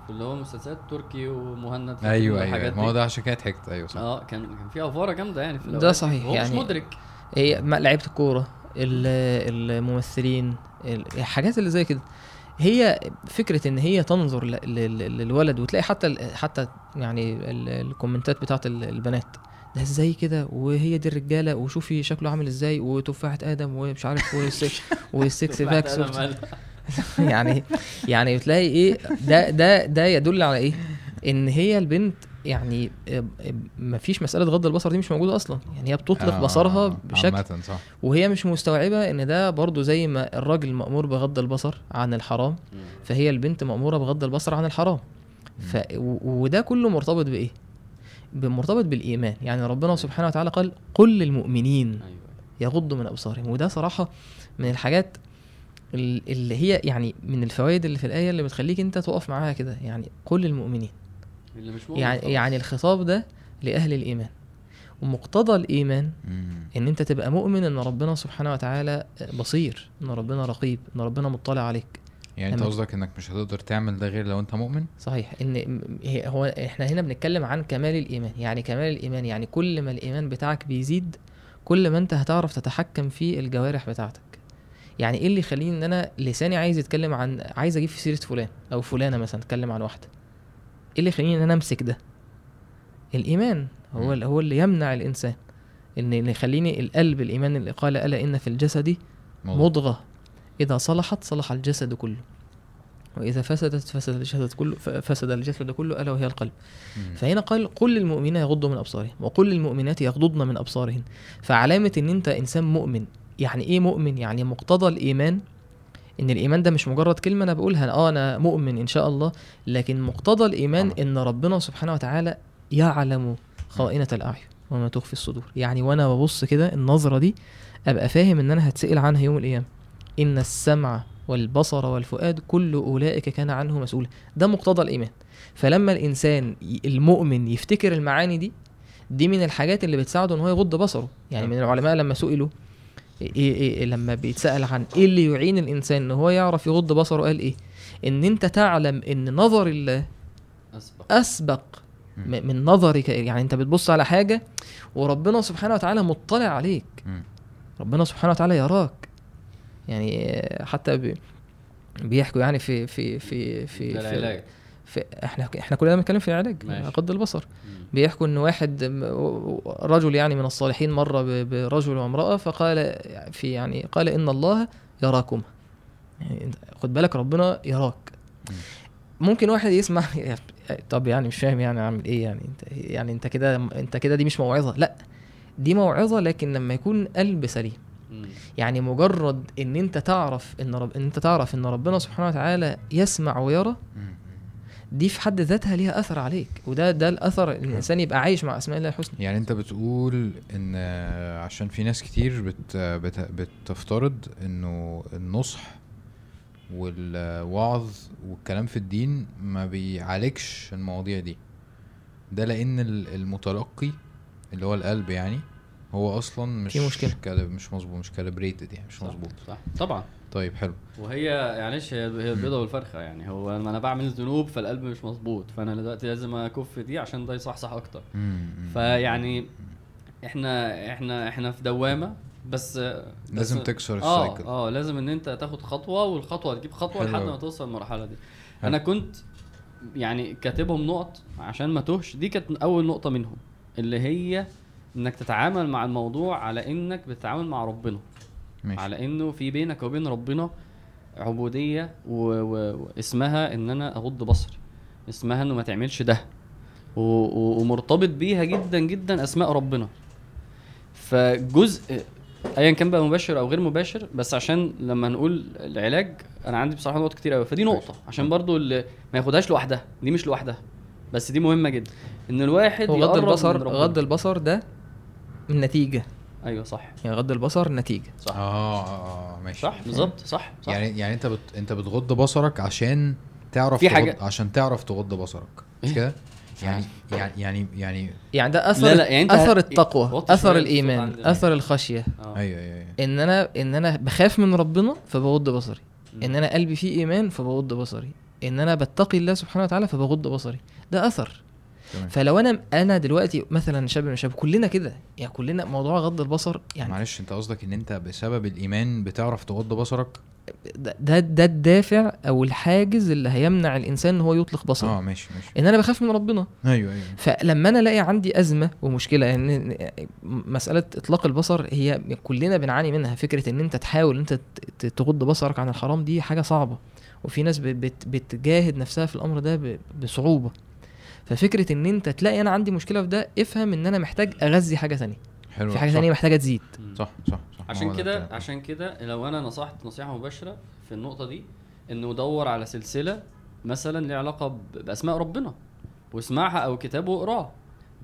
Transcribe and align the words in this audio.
اللي 0.10 0.24
هو 0.24 0.36
مسلسلات 0.36 0.78
تركي 0.90 1.28
ومهند 1.28 1.98
أيوه 2.04 2.42
أيوه. 2.44 2.76
ما 2.76 2.84
هو 2.84 2.92
ده 2.92 3.04
عشان 3.04 3.24
كده 3.24 3.36
ضحكت. 3.36 3.70
أيوه 3.70 3.88
صح. 3.88 3.98
آه 4.02 4.24
كان 4.24 4.46
كان 4.46 4.70
في 4.74 4.86
أفورة 4.88 5.12
جامدة 5.14 5.42
يعني 5.42 5.60
في 5.60 5.72
ده. 5.72 5.92
صحيح، 5.92 6.24
هو 6.26 6.32
مش 6.32 6.36
يعني 6.38 6.60
مدرك. 6.60 6.98
هي 7.36 7.62
ما- 7.62 7.76
لعيبة 7.76 8.06
الكورة 8.06 8.48
ال- 8.78 9.72
الممثلين 9.72 10.56
ال- 10.86 11.06
الحاجات 11.18 11.58
اللي 11.58 11.70
زي 11.70 11.84
كده. 11.86 12.02
هي 12.58 13.00
فكرة 13.28 13.68
إن 13.68 13.78
هي 13.78 14.04
تنظر 14.04 14.44
للولد 14.46 15.60
وتلاقي 15.60 15.84
حتى 15.84 16.16
حتى 16.36 16.68
يعني 16.96 17.34
ال- 17.52 17.70
الكومنتات 17.88 18.42
بتاعت 18.42 18.66
ال- 18.66 18.84
البنات. 18.84 19.26
ده 19.76 19.82
إزاي 19.82 20.14
كده؟ 20.14 20.48
وهي 20.52 20.98
دي 20.98 21.10
الرجالة 21.10 21.56
وشوفي 21.56 22.04
شكله 22.04 22.30
عامل 22.30 22.48
إزاي 22.48 22.80
وتفاحة 22.80 23.38
آدم 23.44 23.76
ومش 23.76 24.06
عارف 24.06 24.34
والسكس 24.36 24.82
وال 25.14 25.33
six 25.33 25.62
packs 25.62 26.00
يعني 27.20 27.64
يعني 28.08 28.38
بتلاقي 28.38 28.68
إيه 28.68 28.98
ده 29.28 29.50
ده 29.50 29.86
ده 29.86 30.06
يدل 30.06 30.44
على 30.44 30.58
إيه؟ 30.58 30.74
ان 31.28 31.48
هي 31.48 31.78
البنت 31.78 32.16
يعني 32.46 32.92
ما 33.80 33.98
فيش 33.98 34.24
مسألة 34.24 34.46
غض 34.46 34.66
البصر 34.66 34.90
دي 34.90 34.98
مش 34.98 35.12
موجودة 35.12 35.36
أصلا. 35.36 35.60
يعني 35.76 35.90
هي 35.90 35.96
بتطلق 35.96 36.34
آه، 36.34 36.40
بصرها 36.40 36.98
بشكل 37.04 37.36
عامة 37.36 37.62
صح. 37.64 37.80
وهي 38.04 38.30
مش 38.30 38.46
مستوعبة 38.46 39.10
إن 39.10 39.28
ده 39.28 39.50
برضو 39.50 39.82
زي 39.82 40.08
ما 40.08 40.38
الراجل 40.38 40.74
مأمور 40.74 41.06
بغض 41.06 41.40
البصر 41.40 41.82
عن 41.92 42.14
الحرام 42.14 42.56
فهي 43.04 43.30
البنت 43.30 43.64
مأمورة 43.64 43.98
بغض 43.98 44.24
البصر 44.24 44.54
عن 44.54 44.66
الحرام. 44.66 45.00
ف 45.60 45.78
وده 46.26 46.62
كله 46.62 46.90
مرتبط 46.90 47.26
بإيه؟ 47.26 47.50
مرتبط 48.36 48.86
بالإيمان. 48.86 49.34
يعني 49.42 49.66
ربنا 49.66 49.96
سبحانه 49.96 50.28
وتعالى 50.28 50.50
قال 50.50 50.72
قل 50.96 51.20
للمؤمنين 51.20 51.92
أيوه. 51.92 52.16
يغضوا 52.62 52.98
من 52.98 53.08
أبصارهم. 53.08 53.48
وده 53.50 53.68
صراحة 53.68 54.10
من 54.60 54.70
الحاجات 54.70 55.18
ال- 55.94 56.22
اللي 56.30 56.56
هي 56.56 56.82
يعني 56.84 57.16
من 57.24 57.44
الفوائد 57.44 57.86
اللي 57.86 57.98
في 57.98 58.08
الآية 58.08 58.30
اللي 58.30 58.44
بتخليك 58.44 58.80
أنت 58.80 58.98
تقف 58.98 59.30
معاها 59.30 59.54
كده. 59.54 59.78
يعني 59.84 60.10
قل 60.26 60.42
للمؤمنين. 60.42 60.90
اللي 61.58 61.72
مش 61.72 61.90
مؤمن 61.90 62.02
يعني. 62.02 62.32
يعني 62.32 62.56
الخطاب 62.56 63.06
ده 63.06 63.26
لأهل 63.64 63.94
الإيمان. 63.94 64.30
ومقتضى 65.02 65.56
الإيمان. 65.56 66.10
إن 66.78 66.88
أنت 66.88 67.02
تبقى 67.02 67.32
مؤمن 67.32 67.64
إن 67.64 67.78
ربنا 67.78 68.16
سبحانه 68.16 68.54
وتعالى 68.54 69.06
بصير 69.40 69.90
إن 70.02 70.08
ربنا 70.08 70.46
رقيب 70.46 70.80
إن 70.96 71.02
ربنا 71.02 71.30
مطلع 71.30 71.62
عليك. 71.62 71.86
يعني 72.38 72.54
انت. 72.54 72.64
قصدك 72.64 72.94
انك 72.94 73.10
مش 73.18 73.32
هتقدر 73.32 73.60
تعمل 73.60 73.98
ده 73.98 74.08
غير 74.08 74.26
لو 74.28 74.40
انت 74.40 74.56
مؤمن؟ 74.56 74.86
صحيح 75.00 75.34
ان 75.42 75.54
م- 75.54 75.82
هو 76.06 76.46
إحنا 76.46 76.86
هنا 76.86 77.02
بنتكلم 77.02 77.44
عن 77.46 77.64
كمال 77.64 77.96
الإيمان. 77.96 78.32
يعني 78.38 78.62
كمال 78.62 78.94
الإيمان 78.98 79.26
يعني 79.26 79.46
كل 79.46 79.82
ما 79.82 79.92
الإيمان 79.92 80.30
بتاعك 80.30 80.68
بيزيد 80.68 81.16
كل 81.66 81.90
ما 81.90 81.98
انت 81.98 82.14
هتعرف 82.14 82.54
تتحكم 82.56 83.10
في 83.10 83.40
الجوارح 83.40 83.90
بتاعتك. 83.90 84.22
يعني 85.00 85.18
إيه 85.18 85.28
اللي 85.28 85.40
يخليني 85.40 85.78
إن 85.78 85.84
أنا 85.84 86.12
لساني 86.18 86.58
عايز 86.58 86.78
يتكلم 86.78 87.14
عن 87.14 87.42
عايز 87.56 87.78
أجيب 87.78 87.90
في 87.90 88.00
سيرة 88.00 88.16
فلان 88.16 88.48
أو 88.74 88.82
فلانة 88.82 89.18
مثلا 89.18 89.42
أتكلم 89.42 89.72
عن 89.72 89.82
واحدة. 89.82 90.08
إيه 90.94 91.00
اللي 91.00 91.10
يخليني 91.10 91.38
إن 91.38 91.42
أنا 91.42 91.54
أمسك 91.54 91.84
ده؟ 91.84 91.98
الإيمان 93.16 93.68
هو. 93.94 94.14
اللي 94.14 94.26
هو 94.26 94.40
اللي 94.40 94.58
يمنع 94.58 94.94
الإنسان. 94.94 95.34
ان 96.00 96.14
اللي 96.14 96.32
يخليني 96.32 96.80
القلب 96.80 97.22
الإيمان 97.22 97.56
اللي 97.56 97.72
قال 97.72 97.98
ألا 97.98 98.22
إن 98.22 98.38
في 98.38 98.48
الجسد 98.48 98.96
موضوع. 99.46 100.00
إذا 100.62 100.78
صلحت 100.78 101.24
صلح 101.24 101.52
الجسد 101.52 101.94
كله. 101.94 102.18
وإذا 103.18 103.42
فسدت 103.42 103.88
فسد 103.88 104.16
الجسد 104.16 104.54
كله 104.54 104.76
فسد 104.78 105.32
الجسد 105.32 105.72
كله 105.72 106.02
ألا 106.02 106.12
وهي 106.12 106.26
القلب. 106.26 106.52
مم. 106.98 107.16
فهنا 107.16 107.42
قال 107.42 107.76
قل 107.76 107.96
للمؤمنين 107.96 108.36
يغضوا 108.36 108.70
من 108.70 108.78
أبصارهم 108.78 109.12
وقل 109.20 109.50
للمؤمنات 109.50 110.02
يغضضن 110.02 110.48
من 110.48 110.58
أبصارهن. 110.58 111.02
فعلامة 111.42 111.92
إن 111.98 112.10
أنت 112.10 112.28
إنسان 112.28 112.64
مؤمن 112.64 113.06
يعني 113.40 113.64
إيه 113.64 113.80
مؤمن؟ 113.80 114.18
يعني 114.18 114.44
مقتضى 114.44 114.88
الإيمان. 114.88 115.40
إن 116.20 116.30
الإيمان 116.30 116.64
ده 116.64 116.72
مش 116.72 116.88
مجرد 116.88 117.20
كلمة 117.20 117.44
أنا 117.44 117.54
بقولها 117.54 117.92
أه 117.92 118.10
أنا 118.10 118.38
مؤمن 118.38 118.78
إن 118.78 118.88
شاء 118.88 119.08
الله. 119.08 119.32
لكن 119.68 120.02
مقتضى 120.02 120.46
الإيمان 120.46 120.86
عمل. 120.86 121.00
إن 121.00 121.18
ربنا 121.18 121.60
سبحانه 121.60 121.94
وتعالى 121.94 122.38
يعلم 122.72 123.36
خائنة 123.70 124.08
الأعين 124.14 124.44
وما 124.72 124.88
تخفي 124.88 125.14
الصدور. 125.14 125.44
يعني 125.56 125.82
وأنا 125.82 126.16
ببص 126.16 126.46
كده 126.46 126.74
النظرة 126.74 127.18
دي 127.18 127.36
أبقى 127.88 128.10
فاهم 128.10 128.40
إن 128.40 128.52
أنا 128.52 128.70
هتسأل 128.70 128.98
عنها 128.98 129.22
يوم 129.22 129.38
القيامة. 129.38 129.66
إن 130.20 130.38
السمع 130.38 131.04
والبصر 131.28 131.86
والفؤاد 131.86 132.40
كل 132.48 132.74
أولئك 132.74 133.30
كان 133.30 133.50
عنه 133.50 133.80
مسؤولا. 133.80 134.08
ده 134.38 134.48
مقتضى 134.48 134.82
الإيمان. 134.82 135.10
فلما 135.56 135.92
الإنسان 135.92 136.56
ي- 136.62 136.82
المؤمن 136.86 137.48
يفتكر 137.48 137.94
المعاني 137.94 138.38
دي 138.38 138.52
دي 139.12 139.28
من 139.28 139.44
الحاجات 139.44 139.84
اللي 139.84 139.98
بتساعده 139.98 140.36
إن 140.36 140.40
هو 140.40 140.48
يغض 140.48 140.76
بصره. 140.76 141.10
يعني 141.32 141.48
من 141.48 141.58
العلماء 141.58 141.96
لما 141.96 142.14
سئلوا 142.14 142.48
إيه 143.22 143.36
إيه 143.36 143.56
إيه 143.56 143.86
لما 143.86 144.16
بيتسأل 144.16 144.64
عن 144.64 144.86
إيه 144.96 145.06
اللي 145.06 145.26
يعين 145.26 145.58
الإنسان 145.58 146.02
إن 146.02 146.12
هو 146.12 146.30
يعرف 146.30 146.68
يغض 146.68 146.94
بصره 146.94 147.24
قال 147.24 147.40
إيه؟ 147.40 147.56
إن 148.08 148.24
أنت 148.24 148.46
تعلم 148.46 149.02
إن 149.08 149.36
نظر 149.36 149.68
الله 149.68 150.06
أسبق. 151.12 151.62
م- 152.18 152.48
من 152.48 152.66
نظرك. 152.66 153.10
يعني 153.10 153.42
أنت 153.42 153.56
بتبص 153.56 153.90
على 153.90 154.06
حاجة 154.06 154.42
وربنا 154.96 155.42
سبحانه 155.42 155.74
وتعالى 155.74 156.04
مطلع 156.04 156.46
عليك. 156.48 156.86
ربنا 157.80 158.06
سبحانه 158.06 158.32
وتعالى 158.32 158.58
يراك. 158.58 159.05
يعني 159.88 160.42
حتى 160.66 160.98
بي- 160.98 161.16
بيحكوا 162.04 162.42
يعني 162.42 162.60
في 162.60 162.88
في 162.88 163.20
في 163.20 163.68
في, 163.68 163.98
في, 163.98 164.00
العلاج 164.00 164.44
في 164.86 165.04
إحنا 165.24 165.50
إحنا 165.60 165.78
كلنا 165.78 165.96
بنتكلم 165.96 166.20
في 166.20 166.28
العلاج. 166.28 166.56
غض 166.98 167.12
البصر 167.12 167.46
مم. 167.68 167.86
بيحكوا 167.94 168.28
ان 168.28 168.38
واحد 168.38 168.84
رجل 169.82 170.16
يعني 170.16 170.36
من 170.36 170.46
الصالحين 170.46 170.92
مر 170.92 171.44
برجل 171.44 171.98
وامرأة 171.98 172.38
فقال 172.38 172.96
في 173.32 173.52
يعني 173.52 173.88
قال 173.92 174.10
إن 174.10 174.30
الله 174.30 174.68
يراكما 175.04 175.42
يعني 176.22 176.52
خد 176.82 176.94
بالك 176.94 177.16
ربنا 177.16 177.60
يراك 177.66 177.96
مم. 178.50 178.56
ممكن 179.20 179.50
واحد 179.50 179.72
يسمع 179.72 180.04
طب 180.90 181.08
يعني 181.08 181.28
مش 181.28 181.36
فاهم 181.36 181.60
يعني 181.60 181.80
أعمل 181.80 182.06
إيه 182.06 182.24
يعني 182.24 182.42
إنت 182.48 182.64
يعني 182.72 183.12
إنت 183.12 183.28
كده 183.28 183.56
إنت 183.56 183.98
كده 183.98 184.16
دي 184.16 184.26
مش 184.26 184.40
موعظة 184.40 184.74
لأ 184.78 184.96
دي 185.60 185.74
موعظة 185.74 186.20
لكن 186.20 186.54
لما 186.54 186.74
يكون 186.74 187.06
قلب 187.08 187.46
سليم. 187.46 187.74
يعني 188.58 188.82
مجرد 188.82 189.44
إن 189.60 189.76
أنت 189.76 189.98
تعرف 189.98 190.56
إن 190.62 190.76
رب 190.76 190.92
إن 190.94 191.04
أنت 191.04 191.20
تعرف 191.20 191.56
إن 191.56 191.66
ربنا 191.66 192.00
سبحانه 192.00 192.30
وتعالى 192.30 192.78
يسمع 192.92 193.40
ويرى. 193.40 193.76
دي 194.92 195.10
في 195.10 195.22
حد 195.22 195.42
ذاتها 195.42 195.76
ليها 195.76 196.00
أثر 196.00 196.20
عليك 196.20 196.50
وده 196.68 196.92
ده 196.92 197.10
الأثر 197.10 197.52
إن 197.56 197.64
الإنسان 197.64 198.00
يبقى 198.00 198.20
عايش 198.22 198.44
مع 198.44 198.58
أسماء 198.58 198.78
الله 198.78 198.90
الحسنى. 198.90 199.24
يعني 199.24 199.38
أنت 199.38 199.52
بتقول 199.52 200.32
إن 200.56 200.76
عشان 201.44 201.68
في 201.68 201.84
ناس 201.84 202.04
كتير 202.04 202.42
بت 202.42 202.78
بت 202.78 203.20
بتفترض 203.20 204.14
إنه 204.46 205.04
النصح 205.14 205.76
والوعظ 206.74 207.90
والكلام 208.28 208.66
في 208.66 208.78
الدين 208.78 209.26
ما 209.44 209.66
بيعالجش 209.66 210.70
المواضيع 210.74 211.20
دي. 211.20 211.38
ده 212.32 212.46
لأن 212.46 212.80
ال- 212.80 213.08
المتلقي 213.16 213.92
اللي 214.54 214.66
هو 214.66 214.74
القلب 214.74 215.10
يعني 215.10 215.40
هو 215.94 216.18
أصلا 216.18 216.46
مش 216.46 216.74
في 216.74 216.86
مشكلة. 216.88 217.16
كال- 217.22 217.50
مش 217.50 217.74
مظبوط 217.74 218.00
مش 218.00 218.12
calibrated 218.12 218.74
يعني 218.74 218.88
مش 218.88 219.04
مظبوط. 219.04 219.30
صح. 219.48 219.58
طبعا. 219.80 220.04
طيب 220.32 220.56
حلو. 220.56 220.74
وهي 221.00 221.56
معلش 221.62 221.94
هي 221.94 222.00
هي 222.00 222.32
البيضة 222.32 222.60
والفرخة 222.62 223.00
يعني. 223.00 223.30
هو 223.30 223.56
لما 223.58 223.70
أنا 223.70 223.80
بعمل 223.80 224.10
ذنوب 224.10 224.48
فالقلب 224.48 224.84
مش 224.84 225.04
مظبوط. 225.06 225.46
فأنا 225.58 225.76
دلوقتي 225.76 226.08
لازم 226.08 226.36
أكف 226.36 226.80
دي 226.80 227.00
عشان 227.00 227.26
ده 227.26 227.34
يصحصح 227.34 227.72
أكتر. 227.74 228.02
فيعني 228.74 229.46
إحنا 230.26 230.86
إحنا 230.94 231.28
إحنا 231.30 231.52
في 231.52 231.64
دوامة 231.64 232.16
بس 232.50 232.78
لازم 233.34 233.58
بس- 233.60 233.64
تكسر 233.64 234.02
آه 234.04 234.24
ال 234.26 234.29
cycle 234.29 234.44
آه 234.50 234.70
لازم 234.70 234.98
إن 234.98 235.10
أنت 235.10 235.30
تاخد 235.30 235.62
خطوة 235.62 236.04
والخطوة 236.04 236.56
تجيب 236.56 236.72
خطوة 236.72 237.02
حلو 237.08 237.12
لحد. 237.18 237.22
ما 237.22 237.38
توصل 237.38 237.68
للمرحلة 237.68 238.06
دي. 238.06 238.16
حلو. 238.62 238.68
أنا 238.70 238.78
كنت 238.78 239.16
يعني 239.96 240.34
كاتبهم 240.34 240.82
نقط 240.88 241.22
عشان 241.40 241.70
ما 241.70 241.82
تهش 241.82 242.16
دي 242.16 242.30
كانت 242.30 242.52
أول 242.52 242.86
نقطة 242.86 243.10
منهم 243.10 243.36
اللي 243.80 244.00
هي 244.00 244.48
إنك 244.98 245.16
تتعامل 245.16 245.68
مع 245.70 245.86
الموضوع 245.86 246.38
على 246.38 246.72
إنك 246.72 247.08
بتتعامل 247.08 247.46
مع 247.46 247.66
ربنا. 247.66 248.00
ماشي. 248.64 248.82
على 248.82 249.06
إنه 249.06 249.32
في 249.32 249.52
بينك 249.52 249.84
وبين 249.84 250.08
ربنا 250.08 250.50
عبودية 251.18 251.92
و- 252.10 252.42
و- 252.42 252.88
واسمها 252.98 253.54
إن 253.54 253.70
أنا 253.70 253.96
أغض 253.98 254.18
بصري. 254.24 254.54
اسمها 255.10 255.42
إنه 255.42 255.54
ما 255.54 255.64
تعملش 255.64 256.02
ده. 256.02 256.22
و- 256.96 257.02
و- 257.02 257.60
ومرتبط 257.62 258.10
بيها 258.10 258.44
جدا 258.44 258.80
جدا 258.80 259.24
أسماء 259.24 259.52
ربنا. 259.52 259.88
فجزء 260.94 262.04
ايا 262.58 262.72
كان 262.72 262.90
بقى 262.92 263.04
مباشر 263.06 263.40
أو 263.40 263.48
غير 263.48 263.60
مباشر 263.60 264.08
بس 264.16 264.34
عشان 264.34 264.74
لما 264.80 265.10
نقول 265.10 265.44
العلاج 265.60 266.14
أنا 266.48 266.58
عندي 266.58 266.76
بصراحة 266.76 267.00
نقط 267.00 267.14
كتير 267.14 267.34
قوي 267.34 267.46
فدي 267.46 267.64
نقطة 267.64 267.94
عشان 268.08 268.30
برضو 268.30 268.58
اللي 268.58 268.86
ما 269.14 269.20
ياخدهاش 269.20 269.50
لوحدها. 269.50 269.84
دي 270.04 270.12
مش 270.12 270.28
لوحدها. 270.28 270.58
بس 271.14 271.32
دي 271.32 271.40
مهمة 271.40 271.70
جدا. 271.70 271.92
إن 272.30 272.42
الواحد 272.42 272.92
من 272.92 273.04
البصر 273.04 273.56
ربنا. 273.56 273.70
غض 273.70 273.98
البصر 273.98 274.38
ده 274.38 274.64
النتيجة. 275.50 276.06
أيوه 276.46 276.64
صح. 276.64 276.92
يعني 277.06 277.18
غض 277.18 277.32
البصر 277.32 277.72
نتيجة. 277.72 278.14
صح. 278.20 278.36
آه 278.36 278.86
آه 278.86 279.36
آه، 279.36 279.40
ماشي. 279.44 279.62
صح 279.62 279.82
بالظبط 279.86 280.20
صح 280.20 280.52
صح. 280.64 280.74
يعني 280.74 281.00
يعني 281.00 281.14
أنت 281.14 281.26
بت... 281.28 281.40
أنت 281.58 281.74
بتغض 281.74 282.14
بصرك 282.14 282.60
عشان 282.60 283.16
تعرف 283.52 283.80
في 283.80 283.90
تغض... 283.90 284.10
حاجة- 284.10 284.24
عشان 284.24 284.52
تعرف 284.52 284.84
تغض 284.84 285.14
بصرك. 285.14 285.44
مش 285.84 285.90
إيه؟ 285.90 285.96
كده؟ 285.96 286.14
يعني 286.64 286.86
يعني 287.12 287.32
يعني 287.42 287.68
يعني 287.78 288.10
يعني 288.34 288.54
ده 288.54 288.72
أثر 288.72 288.84
لا، 288.88 288.96
لا، 288.96 289.08
يعني 289.08 289.22
أنت 289.24 289.32
أثر 289.32 289.58
التقوى 289.58 290.24
أثر 290.30 290.58
الإيمان. 290.58 291.16
أثر 291.26 291.54
الخشية. 291.54 292.06
آه. 292.26 292.36
أيوه 292.38 292.60
أيوه 292.60 292.76
أيوه. 292.76 292.86
إن 293.00 293.20
أنا 293.20 293.50
إن 293.58 293.76
أنا 293.76 293.96
بخاف 293.96 294.40
من 294.40 294.56
ربنا 294.56 294.96
فبغض 295.08 295.50
بصري. 295.50 295.80
إن 296.24 296.36
أنا 296.36 296.54
قلبي 296.54 296.76
فيه 296.76 297.00
إيمان 297.00 297.30
فبغض 297.30 297.74
بصري. 297.74 298.12
إن 298.44 298.60
أنا 298.60 298.76
بتقي 298.76 299.18
الله 299.18 299.34
سبحانه 299.34 299.64
وتعالى 299.64 299.88
فبغض 299.88 300.28
بصري. 300.28 300.60
ده 300.92 301.08
أثر. 301.08 301.42
تمام. 301.96 302.08
فلو 302.10 302.40
أنا 302.40 302.62
أنا 302.74 302.98
دلوقتي 302.98 303.46
مثلا 303.52 303.88
شاب 303.88 304.04
من 304.06 304.14
الشباب 304.14 304.36
كلنا 304.36 304.68
كده. 304.68 304.94
يعني 305.18 305.32
كلنا 305.34 305.66
موضوع 305.66 306.00
غض 306.00 306.22
البصر 306.22 306.60
يعني 306.76 306.92
معلش 306.92 307.20
أنت 307.20 307.34
قصدك 307.34 307.64
إن 307.64 307.74
أنت 307.74 307.94
بسبب 307.94 308.46
الإيمان 308.46 309.04
بتعرف 309.04 309.44
تغض 309.44 309.74
بصرك؟ 309.74 310.08
ده 311.00 311.20
ده, 311.20 311.46
الدافع 311.46 312.12
أو 312.28 312.44
الحاجز 312.44 313.10
اللي 313.12 313.30
هيمنع 313.30 313.78
الإنسان 313.78 314.16
إن 314.16 314.22
هو 314.22 314.34
يطلق 314.34 314.66
بصره. 314.66 314.90
آه 314.90 315.02
ماشي 315.02 315.30
ماشي. 315.36 315.50
إن 315.60 315.68
أنا 315.68 315.78
بخاف 315.78 316.02
من 316.02 316.12
ربنا. 316.12 316.48
أيوه 316.66 316.92
أيوه. 316.94 317.04
فلما 317.18 317.70
أنا 317.70 317.80
ألاقي 317.80 318.00
عندي 318.00 318.40
أزمة 318.40 318.70
ومشكلة 318.82 319.36
ان 319.36 319.78
مسألة 320.24 320.84
إطلاق 320.96 321.26
البصر 321.26 321.66
هي 321.72 322.02
كلنا 322.24 322.58
بنعاني 322.58 322.92
منها. 322.92 323.16
فكرة 323.16 323.50
إن 323.50 323.60
أنت 323.60 323.76
تحاول 323.76 324.18
أنت 324.20 324.40
تغض 324.96 325.24
بصرك 325.24 325.60
عن 325.60 325.70
الحرام 325.70 326.04
دي 326.04 326.22
حاجة 326.22 326.42
صعبة. 326.42 326.78
وفي 327.24 327.44
ناس 327.44 327.58
بت- 327.60 327.76
بت- 327.76 328.08
بتجاهد 328.08 328.78
نفسها 328.78 329.06
في 329.06 329.16
الأمر 329.16 329.40
ده 329.40 329.80
بصعوبة. 330.02 330.52
ففكرة 331.26 331.72
إن 331.74 331.86
أنت 331.86 332.10
تلاقي 332.10 332.42
أنا 332.42 332.50
عندي 332.50 332.72
مشكلة 332.72 333.02
في 333.02 333.08
ده 333.08 333.30
افهم 333.40 333.74
إن 333.74 333.88
أنا 333.88 333.98
محتاج 333.98 334.34
أغذي 334.44 334.78
حاجة 334.78 334.96
ثانية 334.96 335.16
حلو 335.52 335.72
في 335.72 335.78
حاجة. 335.80 335.90
ثانية 335.92 336.12
محتاجة 336.12 336.36
تزيد. 336.36 336.62
صح 336.96 337.10
صح 337.32 337.40
صح 337.60 337.66
عشان 337.70 337.96
كده. 337.96 338.28
عشان 338.32 338.62
كده 338.62 338.98
لو 339.02 339.28
أنا 339.28 339.42
نصحت 339.42 339.86
نصيحة 339.86 340.18
مباشرة 340.18 340.58
في 340.90 340.92
النقطة 340.92 341.26
دي 341.28 341.44
إنه 341.92 342.14
دور 342.14 342.48
على 342.48 342.66
سلسلة 342.66 343.24
مثلا 343.66 344.08
ليها 344.08 344.18
علاقة 344.18 344.58
بأسماء 344.74 345.18
ربنا 345.18 345.54
واسمعها 346.14 346.58
أو 346.58 346.78
كتاب 346.78 347.08
واقراه 347.08 347.52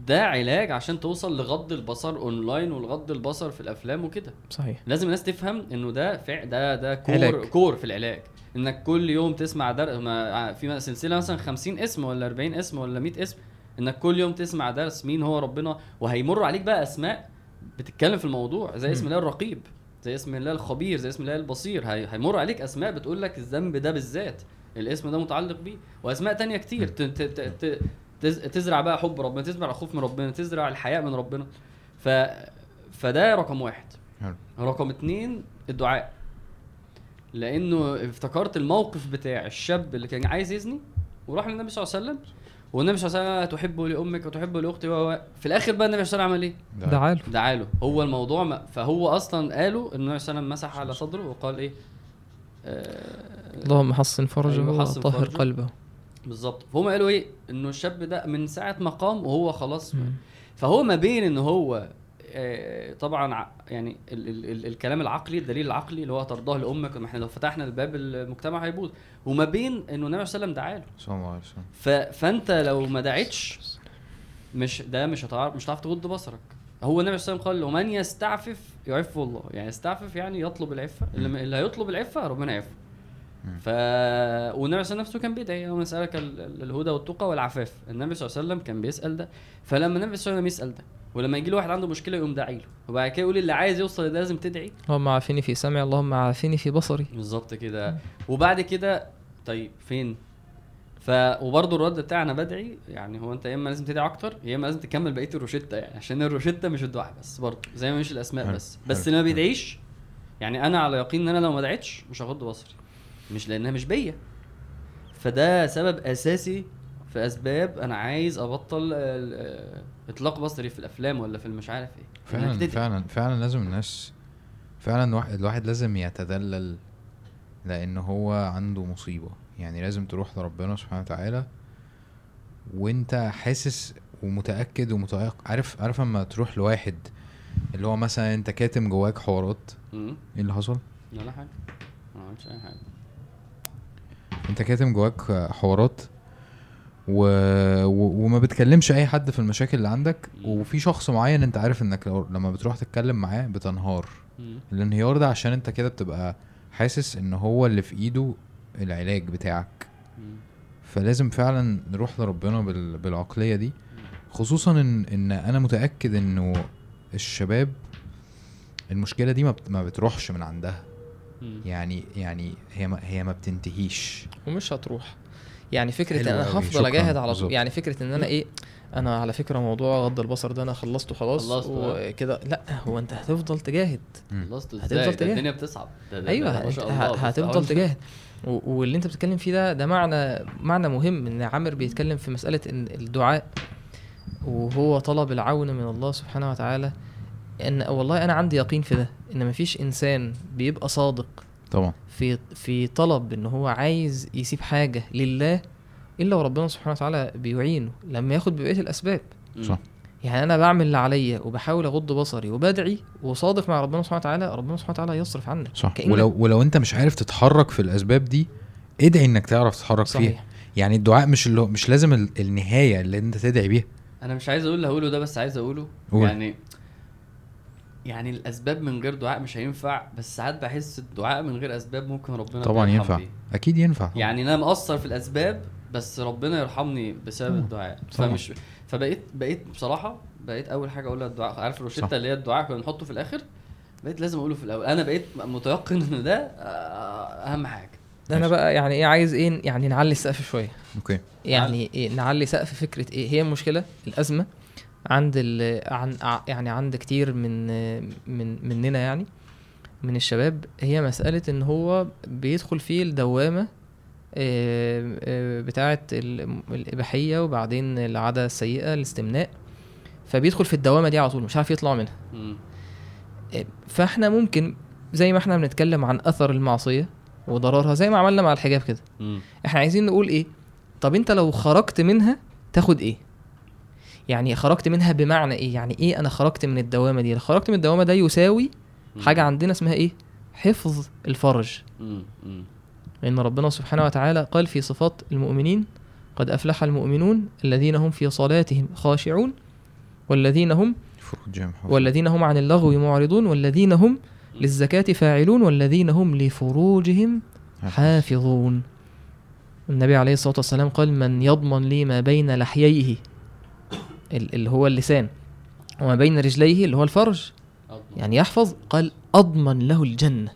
ده 0.08 0.24
علاج 0.26 0.72
عشان 0.72 1.00
توصل 1.00 1.38
لغض 1.38 1.72
البصر 1.72 2.18
اونلاين 2.18 2.72
والغض 2.72 3.12
البصر 3.12 3.52
في 3.52 3.62
الأفلام 3.62 4.06
وكده 4.06 4.34
صحيح 4.50 4.82
لازم 4.88 5.06
الناس 5.06 5.24
تفهم 5.24 5.66
إنه 5.72 5.92
ده 5.92 6.18
فع 6.18 6.44
ده 6.44 6.76
ده 6.76 6.96
core 6.96 7.16
علاج. 7.16 7.46
core 7.46 7.76
في 7.76 7.84
العلاج 7.84 8.22
إنك 8.56 8.84
كل 8.84 9.10
يوم 9.10 9.34
تسمع 9.34 9.72
در... 9.72 10.00
ما 10.00 10.54
في 10.54 10.80
سلسلة 10.80 11.18
مثلا 11.18 11.38
50 11.38 11.80
اسم 11.80 12.04
ولا 12.06 12.26
40 12.26 12.54
اسم 12.54 12.78
ولا 12.78 13.00
100 13.00 13.24
اسم 13.24 13.38
إنك 13.80 14.00
كل 14.00 14.20
يوم 14.20 14.32
تسمع 14.34 14.72
درس 14.72 15.06
مين 15.06 15.24
هو 15.24 15.40
ربنا 15.40 15.78
وهيمر 16.00 16.44
عليك 16.44 16.62
بقى 16.62 16.84
أسماء 16.84 17.30
بتتكلم 17.80 18.18
في 18.18 18.26
الموضوع 18.26 18.78
زي 18.78 18.92
اسم. 18.92 19.06
الله 19.06 19.18
الرقيب 19.18 19.60
زي 20.04 20.16
اسم 20.16 20.36
الله 20.36 20.52
الخبير 20.52 20.98
زي 20.98 21.10
اسم 21.10 21.24
الله 21.24 21.36
البصير 21.36 21.86
هي... 21.86 22.08
هيمر 22.12 22.40
عليك 22.40 22.62
أسماء 22.62 22.92
بتقول 22.92 23.22
لك 23.22 23.38
الذنب 23.38 23.78
ده 23.78 23.92
بالذات 23.92 24.42
الاسم 24.78 25.12
ده 25.12 25.18
متعلق 25.20 25.60
بيه 25.60 25.76
وأسماء 26.04 26.34
تانية 26.34 26.58
كتير. 26.58 26.88
تزرع 28.52 28.82
بقى 28.82 28.98
حب 28.98 29.22
ربنا 29.22 29.42
تزرع 29.42 29.70
الخوف 29.70 29.96
من 29.96 30.02
ربنا 30.02 30.32
تزرع 30.32 30.68
الحياء 30.68 31.02
من 31.02 31.16
ربنا 31.16 31.46
ف... 32.00 32.10
فده 32.92 33.36
رقم 33.36 33.62
واحد 33.62 33.86
رقم 34.60 34.90
اتنين 34.90 35.44
الدعاء 35.70 36.14
لأنه 37.34 37.96
افتكرت 37.96 38.58
الموقف 38.58 39.08
بتاع 39.08 39.46
الشاب 39.46 39.96
اللي 39.96 40.08
كان 40.08 40.26
عايز 40.26 40.52
يزني 40.52 40.80
وراح 41.28 41.48
للنبي 41.48 41.70
صلى 41.70 41.84
الله 41.84 41.96
عليه 41.96 42.06
وسلم 42.06 42.20
والنبي 42.74 42.98
صلى 42.98 43.08
الله 43.08 43.20
عليه 43.32 43.39
وسلم 43.48 43.58
تحب 43.58 43.82
لأمك 43.82 44.26
وتحب 44.26 44.58
لأختي 44.58 44.88
و 44.88 45.12
و- 45.12 45.22
في 45.39 45.46
الآخر 45.46 45.72
بقى 45.72 45.88
النبي 45.88 46.06
صلى 46.06 46.26
الله 46.26 46.36
عليه 46.36 46.48
وسلم 46.48 46.54
عمل 46.80 46.86
إيه؟ 46.86 46.91
دعاله 46.91 47.22
دعا 47.32 47.56
له 47.56 47.67
هو 47.84 48.04
الموضوع 48.04 48.44
ما 48.44 48.65
فهو 48.65 49.08
أصلا 49.08 49.56
قالوا 49.62 49.96
إن 49.96 50.02
النبي 50.02 50.20
صلى 50.20 50.32
الله 50.32 50.39
عليه 50.41 50.54
وسلم 50.56 50.70
مسح 50.70 50.80
على 50.80 50.94
صدره 50.94 51.28
وقال 51.30 51.58
إيه؟ 51.58 51.72
آه 52.65 53.63
اللهم 53.63 53.94
حصن 53.94 54.26
فرجه 54.26 54.62
أيوة، 54.62 54.82
وطهر. 54.82 55.26
قلبه 55.28 55.67
بالظبط 56.28 56.65
فهم 56.74 56.88
قالوا 56.89 57.10
إيه؟ 57.10 57.26
إنه 57.50 57.70
الشاب 57.70 58.04
ده 58.04 58.26
من 58.26 58.48
ساعة 58.48 58.76
ما 58.80 58.89
قام 58.89 59.26
وهو 59.26 59.52
خلاص. 59.52 59.94
فهو 60.56 60.84
ما 60.84 60.96
بين 60.96 61.24
إن 61.24 61.38
هو 61.38 61.88
طبعا 63.00 63.34
ع- 63.36 63.52
يعني 63.70 63.98
ال 64.12 64.28
ال 64.30 64.46
ال 64.52 64.65
الكلام 64.65 65.02
العقلي 65.02 65.38
الدليل 65.38 65.65
العقلي 65.65 66.02
اللي 66.02 66.13
هو 66.13 66.24
ترضاه 66.24 66.58
لأمك 66.58 66.98
ما 66.98 67.06
إحنا 67.06 67.20
لو 67.20 67.28
فتحنا 67.28 67.63
الباب 67.63 67.96
المجتمع 67.96 68.65
هيبوظ. 68.65 68.89
وما 69.26 69.46
بين 69.46 69.84
إنه 69.89 70.08
النبي 70.08 70.26
صلى 70.26 70.44
الله 70.44 70.48
عليه 70.48 70.52
وسلم 70.52 70.54
دعا 70.54 70.74
له 70.78 70.84
صلى 70.98 71.15
الله 71.15 71.28
عليه 71.28 71.39
وسلم. 71.41 72.12
فأنت 72.12 72.52
لو 72.52 72.86
ما 72.86 73.02
دعيتش 73.02 73.60
مش 74.56 74.82
ده 74.82 75.08
مش 75.08 75.26
هتعرف 75.26 75.56
مش 75.56 75.65
هتعرف 75.65 75.80
تغض 75.82 76.08
بصرك. 76.08 76.39
هو 76.84 77.02
النبي 77.02 77.17
صلى 77.17 77.34
الله 77.36 77.48
عليه 77.48 77.60
وسلم 77.60 77.70
قال 77.72 77.84
ومن 77.84 77.91
يستعفف 77.91 78.60
يعفه 78.88 79.24
الله. 79.24 79.44
يعني 79.52 79.67
يستعفف 79.67 80.15
يعني 80.15 80.39
يطلب 80.41 80.74
العفة. 80.74 81.08
اللي, 81.13 81.44
اللي 81.44 81.56
هيطلب 81.56 81.89
العفة 81.89 82.28
ربنا 82.28 82.54
يعفه. 82.54 82.70
ف 83.60 83.67
والنبي 83.67 84.54
صلى 84.54 84.65
الله 84.65 84.76
عليه 84.78 84.80
وسلم 84.80 85.00
نفسه 85.00 85.20
كان 85.20 85.34
بيدعي. 85.36 85.62
يوم 85.63 85.82
يسالك 85.82 86.15
ال- 86.15 86.41
ال- 86.41 86.63
الهدى 86.63 86.89
والتقى 86.89 87.30
والعفاف. 87.30 87.74
النبي 87.89 88.15
صلى 88.15 88.26
الله 88.28 88.38
عليه 88.38 88.48
وسلم 88.48 88.60
كان 88.60 88.82
بيسأل 88.82 89.17
ده. 89.17 89.30
فلما 89.63 89.96
النبي 90.00 90.15
صلى 90.17 90.32
الله 90.32 90.38
عليه 90.41 90.48
وسلم 90.52 90.67
يسأل 90.67 90.76
ده 90.78 90.84
ولما 91.15 91.38
يجي 91.38 91.52
له 91.52 91.58
واحد 91.58 91.69
عنده 91.69 91.88
مشكلة 91.88 92.17
يقوم 92.17 92.34
داعي 92.34 92.56
له. 92.56 92.63
وبعد 92.88 93.12
كده 93.12 93.21
يقول 93.21 93.38
اللي 93.38 93.52
عايز 93.54 93.80
يوصل 93.80 94.06
لده 94.06 94.19
لازم 94.19 94.38
تدعي. 94.38 94.71
اللهم 94.86 95.08
عافني 95.08 95.41
في 95.41 95.56
سمعي 95.56 95.84
اللهم 95.84 96.13
عافني 96.13 96.58
في 96.58 96.71
بصري. 96.71 97.06
بالظبط 97.13 97.54
كده. 97.54 97.97
وبعد 98.28 98.62
كده 98.62 99.08
طيب 99.45 99.71
فين؟ 99.80 100.15
ف 101.02 101.12
وبرضه 101.41 101.76
الرد 101.76 102.00
بتاعي 102.00 102.21
أنا 102.21 102.34
بدعي 102.34 102.78
يعني 102.89 103.19
هو 103.21 103.34
أنت 103.34 103.45
يا 103.45 103.56
إما 103.56 103.69
لازم 103.69 103.86
تدعي 103.86 104.06
أكتر 104.06 104.38
يا 104.43 104.56
إما 104.56 104.65
لازم 104.67 104.80
تكمل 104.80 105.13
بقية 105.13 105.30
الروشتة 105.36 105.78
يعني 105.78 105.97
عشان 105.97 106.21
الروشتة 106.21 106.69
مش 106.69 106.84
الدعاء 106.84 107.13
بس 107.19 107.38
برضه 107.39 107.60
زي 107.76 107.91
ما 107.91 108.00
مش 108.00 108.12
الأسماء 108.12 108.52
بس. 108.54 108.80
بس 108.88 109.08
اللي 109.08 109.17
ما. 109.17 109.24
بيدعيش. 109.24 109.80
يعني 110.41 110.67
أنا 110.67 110.80
على 110.80 110.97
يقين 110.97 111.21
إن 111.21 111.36
أنا 111.36 111.45
لو 111.45 111.52
ما 111.52 111.62
دعيتش 111.62 112.04
مش 112.12 112.21
هغض 112.21 112.43
بصري. 112.43 112.74
مش 113.32 113.50
لأنها 113.50 113.71
مش 113.71 113.86
بيا. 113.86 114.15
فده 115.13 115.67
سبب 115.67 115.97
أساسي 116.00 116.65
في 117.13 117.26
أسباب 117.26 117.80
أنا 117.80 117.95
عايز 117.95 118.38
أبطل 118.38 118.93
إطلاق 120.10 120.39
بصري 120.39 120.69
في 120.69 120.80
الأفلام 120.80 121.19
ولا 121.19 121.38
في 121.38 121.45
المش 121.45 121.69
عارف 121.69 121.89
إيه. 121.97 122.04
فعلا. 122.26 122.67
فعلا 122.67 123.04
فعلا 123.04 123.39
لازم 123.39 123.60
الناس 123.60 124.13
فعلا 124.80 125.04
الواحد, 125.04 125.34
الواحد 125.34 125.65
لازم 125.65 125.97
يتدلل 125.97 126.78
لأن 127.65 127.97
هو 127.97 128.34
عنده 128.34 128.86
مصيبة. 128.86 129.30
يعني 129.60 129.82
لازم 129.82 130.06
تروح 130.06 130.38
لربنا 130.38 130.76
سبحانه 130.76 131.02
وتعالى 131.02 131.45
وأنت 132.74 133.15
حاسس 133.15 133.93
ومتأكد 134.24 134.91
ومتيقن 134.91 135.32
عارف 135.45 135.82
عارف 135.82 136.02
اما 136.02 136.24
تروح 136.24 136.58
لواحد 136.58 136.95
اللي 137.76 137.88
هو 137.88 137.95
مثلا 137.95 138.34
أنت 138.34 138.50
كاتم 138.50 138.89
جواك 138.89 139.19
حوارات. 139.19 139.71
إيه 139.93 140.15
اللي 140.38 140.54
حصل؟ 140.54 140.80
ولا 141.13 141.32
حاجة. 141.32 141.47
ما 142.15 142.21
عملتش 142.21 142.47
أي 142.47 142.60
حاجة. 142.60 142.78
أنت 144.50 144.62
كاتم 144.62 144.93
جواك 144.93 145.21
حوارات؟ 145.52 146.02
و... 147.08 147.24
و... 147.86 148.26
وما 148.26 148.40
بتكلمش 148.40 148.92
أي 148.92 149.06
حد 149.06 149.32
في 149.32 149.40
المشاكل 149.40 149.78
اللي 149.78 149.88
عندك. 149.88 150.30
وفي 150.46 150.80
شخص 150.80 151.10
معين 151.10 151.44
أنت 151.44 151.58
عارف 151.58 151.82
إنك 151.82 152.08
لو... 152.08 152.28
لما 152.32 152.52
بتروح 152.52 152.78
تتكلم 152.78 153.16
معاه 153.16 153.48
بتنهار. 153.48 154.10
الانهيار 154.72 155.18
ده 155.18 155.28
عشان 155.28 155.54
أنت 155.54 155.70
كده 155.70 155.88
بتبقى 155.88 156.36
حاسس 156.72 157.18
إن 157.18 157.34
هو 157.34 157.66
اللي 157.66 157.82
في 157.82 157.96
إيده 157.96 158.34
العلاج 158.82 159.24
بتاعك. 159.28 159.88
فلازم 160.84 161.30
فعلا 161.30 161.80
نروح 161.92 162.20
لربنا 162.20 162.62
بال... 162.62 162.98
بالعقلية 162.98 163.56
دي 163.56 163.72
خصوصا 164.32 164.72
ان 164.72 165.06
إن 165.06 165.32
أنا 165.32 165.60
متأكد 165.60 166.16
إنه 166.16 166.54
الشباب 167.14 167.70
المشكلة 168.92 169.32
دي 169.32 169.44
ما, 169.44 169.52
بت... 169.52 169.70
ما 169.72 169.84
بتروحش 169.84 170.32
من 170.32 170.42
عندها. 170.44 170.84
يعني 171.66 172.04
يعني 172.16 172.54
هي 172.74 172.88
ما... 172.88 173.00
هي 173.04 173.24
ما 173.24 173.32
بتنتهيش 173.32 174.26
ومش 174.48 174.74
هتروح 174.74 175.16
يعني 175.72 175.92
فكرة 175.92 176.22
إن 176.22 176.28
أنا 176.28 176.60
هفضل 176.60 176.86
أجاهد 176.86 177.18
على. 177.18 177.34
طول. 177.36 177.52
يعني 177.52 177.70
فكرة 177.70 178.04
إن 178.04 178.14
أنا 178.14 178.26
إيه 178.26 178.46
أنا 178.96 179.18
على 179.22 179.34
فكرة 179.34 179.60
موضوع 179.60 180.06
غض 180.06 180.20
البصر 180.20 180.52
ده 180.52 180.64
أنا 180.64 180.74
خلصته 180.74 181.16
خلاص 181.16 181.50
خلصته، 181.52 181.72
آه. 181.72 182.10
وكده. 182.10 182.40
لا 182.46 182.62
هو 182.88 183.00
أنت 183.00 183.14
هتفضل 183.14 183.60
تجاهد. 183.60 184.00
خلصت 184.50 184.68
هتفضل 184.76 184.84
إزاي 184.84 185.06
ده 185.06 185.12
تجاهد. 185.12 185.30
الدنيا 185.32 185.52
بتصعب. 185.52 185.88
ده 186.12 186.20
ده 186.20 186.30
أيوه 186.30 186.52
ده 186.54 186.60
ما 186.60 186.66
أنت 186.66 186.74
شاء 186.74 186.90
الله 186.90 187.06
ه- 187.08 187.12
بس 187.12 187.20
هتفضل 187.20 187.66
تجاهد. 187.66 187.98
واللي 188.44 188.96
أنت 188.96 189.08
بتتكلم 189.08 189.38
فيه 189.38 189.52
ده 189.52 189.74
ده 189.74 189.86
معنى 189.86 190.46
معنى 190.60 190.90
مهم 190.90 191.28
إن 191.28 191.42
عامر 191.42 191.76
بيتكلم 191.76 192.18
في 192.18 192.32
مسألة 192.32 192.60
إن 192.70 192.88
الدعاء 192.88 193.46
وهو 194.48 195.00
طلب 195.00 195.32
العون 195.32 195.72
من 195.74 195.84
الله 195.90 196.12
سبحانه 196.12 196.52
وتعالى 196.52 196.92
إن 197.68 197.82
والله 197.82 198.24
أنا 198.24 198.34
عندي 198.34 198.56
يقين 198.56 198.82
في 198.82 198.96
ده 198.96 199.10
إن 199.36 199.50
مفيش 199.50 199.82
إنسان 199.82 200.34
بيبقى 200.56 200.90
صادق 200.90 201.28
طبعا. 201.72 201.94
في 202.22 202.38
في 202.56 202.88
طلب 202.88 203.34
إن 203.34 203.46
هو 203.46 203.68
عايز 203.68 204.28
يسيب 204.34 204.62
حاجة 204.62 205.04
لله 205.14 205.62
إلا 206.20 206.36
وربنا 206.36 206.68
سبحانه 206.68 206.92
وتعالى 206.92 207.32
بيعينه 207.36 207.92
لما 208.10 208.34
ياخد 208.34 208.56
ببقية 208.56 208.80
الأسباب. 208.80 209.22
صح. 209.62 209.80
يعني 210.24 210.44
أنا 210.44 210.58
بعمل 210.58 210.86
اللي 210.86 210.98
عليا 210.98 211.40
وبحاول 211.40 211.86
أغض 211.86 212.12
بصري 212.12 212.50
وبدعي 212.50 212.98
وصادق 213.24 213.70
مع 213.70 213.82
ربنا 213.82 214.02
سبحانه 214.02 214.20
وتعالى 214.20 214.56
ربنا 214.56 214.78
سبحانه 214.78 214.94
وتعالى 214.94 215.18
يصرف 215.22 215.50
عنك 215.50 215.70
صح 215.76 215.94
ولو 216.08 216.36
ولو 216.38 216.62
أنت 216.62 216.78
مش 216.78 216.94
عارف 216.94 217.16
تتحرك 217.16 217.72
في 217.72 217.82
الأسباب 217.82 218.26
دي 218.26 218.48
ادعي 219.02 219.26
إنك 219.26 219.46
تعرف 219.46 219.76
تتحرك 219.76 220.06
فيها 220.06 220.22
صحيح 220.22 220.44
يعني 220.78 220.96
الدعاء 220.96 221.28
مش 221.28 221.48
اللي 221.48 221.62
هو- 221.62 221.68
مش 221.68 221.90
لازم 221.90 222.14
ال- 222.14 222.30
النهاية 222.40 223.02
اللي 223.02 223.18
أنت 223.18 223.38
تدعي 223.38 223.68
بيها 223.68 223.84
أنا 224.24 224.36
مش 224.36 224.50
عايز 224.50 224.66
أقول 224.66 224.76
اللي 224.76 224.88
هقوله 224.88 225.10
ده 225.10 225.20
بس 225.20 225.38
عايز 225.38 225.58
أقوله 225.58 225.88
قول. 226.12 226.28
يعني 226.28 226.56
يعني 228.06 228.30
الأسباب 228.30 228.82
من 228.82 229.02
غير 229.02 229.16
دعاء 229.16 229.40
مش 229.40 229.58
هينفع 229.58 230.08
بس 230.18 230.36
ساعات 230.36 230.62
بحس 230.62 231.00
الدعاء 231.00 231.44
من 231.44 231.58
غير 231.58 231.76
أسباب 231.78 232.08
ممكن 232.10 232.34
ربنا 232.34 232.62
طبعا 232.64 232.88
ينفع. 232.90 233.18
بيه. 233.18 233.30
أكيد 233.54 233.78
ينفع. 233.78 234.12
يعني 234.16 234.42
أنا 234.42 234.58
مقصر 234.58 234.98
في 234.98 235.06
الأسباب 235.06 235.62
بس 235.94 236.20
ربنا 236.20 236.60
يرحمني 236.60 237.16
بسبب. 237.28 237.56
الدعاء. 237.56 238.00
طبعا. 238.18 238.30
فمش 238.30 238.54
فبقيت 238.88 239.22
بقيت 239.34 239.68
بصراحة 239.68 240.22
بقيت 240.46 240.70
أول 240.70 240.90
حاجة 240.90 241.08
أقولها 241.08 241.28
الدعاء. 241.28 241.60
عارف. 241.60 241.78
الروشته 241.78 242.18
اللي 242.18 242.28
هي 242.28 242.34
الدعاء 242.34 242.66
كنا 242.68 242.78
بنحطه 242.78 243.06
في 243.06 243.12
الآخر؟ 243.12 243.42
بقيت 244.04 244.22
لازم 244.22 244.40
أقوله 244.40 244.56
في 244.56 244.64
الأول. 244.64 244.86
أنا 244.86 245.04
بقيت 245.04 245.26
متيقن 245.46 246.02
إن 246.02 246.24
ده 246.24 246.36
آه، 246.36 247.54
أهم 247.54 247.68
حاجة. 247.68 247.90
ده 248.30 248.38
أنا. 248.38 248.48
بقى 248.48 248.74
يعني 248.74 248.96
إيه 248.96 249.06
عايز 249.06 249.34
إيه 249.34 249.62
يعني 249.64 249.88
نعلي 249.88 250.12
السقف 250.12 250.50
شوية. 250.50 250.70
أوكي. 250.96 251.20
يعني 251.46 251.90
إيه 251.96 252.10
نعلي 252.16 252.46
سقف 252.46 252.74
فكرة 252.74 253.14
إيه. 253.14 253.30
هي 253.30 253.42
المشكلة؟ 253.42 253.84
الأزمة. 254.08 254.46
عند 255.10 255.34
ال 255.38 255.82
عن 255.94 256.18
يعني 256.48 256.70
عند 256.70 256.96
كتير 256.96 257.34
من 257.34 257.68
من 258.28 258.68
مننا 258.70 259.00
يعني 259.00 259.26
من 260.04 260.16
الشباب 260.16 260.66
هي 260.80 261.02
مسألة 261.02 261.42
إن 261.50 261.62
هو 261.62 262.08
بيدخل 262.28 262.80
في 262.80 263.02
الدوامة 263.02 263.68
آه، 264.36 265.18
آه، 265.24 265.62
بتاعة 265.62 266.00
ال- 266.14 266.62
الإباحية 266.72 267.44
وبعدين 267.44 267.98
العادة 268.00 268.46
السيئة 268.46 268.94
الاستمناء 268.94 269.50
فبيدخل 270.28 270.66
في 270.66 270.74
الدوامة 270.74 271.10
دي 271.10 271.20
على 271.20 271.30
طول 271.30 271.44
مش 271.44 271.56
عارف 271.58 271.72
يطلع 271.72 271.94
منها. 271.96 272.14
آه، 273.56 273.66
فإحنا 273.88 274.30
ممكن 274.30 274.76
زي 275.14 275.32
ما 275.32 275.38
إحنا 275.38 275.58
بنتكلم 275.58 276.06
عن 276.06 276.20
أثر 276.26 276.52
المعصية 276.52 277.10
وضررها 277.48 277.94
زي 277.94 278.10
ما 278.10 278.18
عملنا 278.18 278.42
مع 278.42 278.54
الحجاب 278.54 278.82
كده. 278.82 279.00
إحنا 279.66 279.80
عايزين 279.80 280.06
نقول 280.06 280.28
إيه 280.28 280.46
طب 281.02 281.16
أنت 281.16 281.32
لو 281.32 281.52
خرجت 281.52 282.02
منها 282.02 282.40
تاخد 282.74 283.00
إيه 283.02 283.16
يعني 284.32 284.56
خرجت 284.56 284.88
منها 284.88 285.12
بمعنى 285.12 285.56
إيه؟ 285.56 285.74
يعني 285.74 285.96
إيه 286.00 286.20
أنا 286.20 286.30
خرجت 286.30 286.65
من 286.65 286.78
الدوامة 286.78 287.22
دي؟ 287.22 287.39
خرجت 287.39 287.70
من 287.70 287.76
الدوامة 287.76 288.04
ده 288.04 288.13
يساوي. 288.13 288.72
حاجة 289.26 289.41
عندنا 289.44 289.72
اسمها 289.72 289.94
إيه؟ 289.94 290.12
حفظ 290.54 291.08
الفرج. 291.28 291.82
لأن 293.24 293.39
ربنا 293.39 293.70
سبحانه 293.70 294.06
وتعالى 294.06 294.48
قال 294.52 294.67
في 294.67 294.82
صفات 294.82 295.22
المؤمنين 295.32 295.86
قد 296.36 296.50
أفلح 296.50 296.84
المؤمنون 296.84 297.46
الذين 297.65 297.96
هم 297.96 298.10
في 298.10 298.30
صلاتهم 298.30 298.88
خاشعون 298.96 299.54
والذين 300.30 300.72
هم. 300.72 300.96
والذين 301.89 302.28
هم 302.28 302.44
عن 302.44 302.58
اللغو 302.58 302.91
معرضون 302.91 303.46
والذين 303.46 303.91
هم 303.94 304.20
للزكاة 304.62 305.13
فاعلون 305.13 305.62
والذين 305.62 306.10
هم 306.10 306.36
لفروجهم 306.36 307.41
حافظون. 307.84 308.82
النبي 309.89 310.15
عليه 310.15 310.34
الصلاة 310.34 310.54
والسلام 310.58 310.89
قال 310.89 311.13
من 311.13 311.41
يضمن 311.41 311.89
لي 311.89 312.06
ما 312.06 312.20
بين 312.22 312.56
لحييه 312.56 313.15
اللي 314.34 314.70
هو 314.70 314.88
اللسان. 314.88 315.28
وما 316.02 316.15
بين 316.15 316.39
رجليه 316.39 316.86
اللي 316.86 316.98
هو 316.98 317.04
الفرج. 317.04 317.52
أضمن. 317.89 318.02
يعني 318.17 318.36
يحفظ 318.36 318.76
قال 318.89 319.12
أضمن 319.36 319.88
له 319.88 320.04
الجنة. 320.04 320.52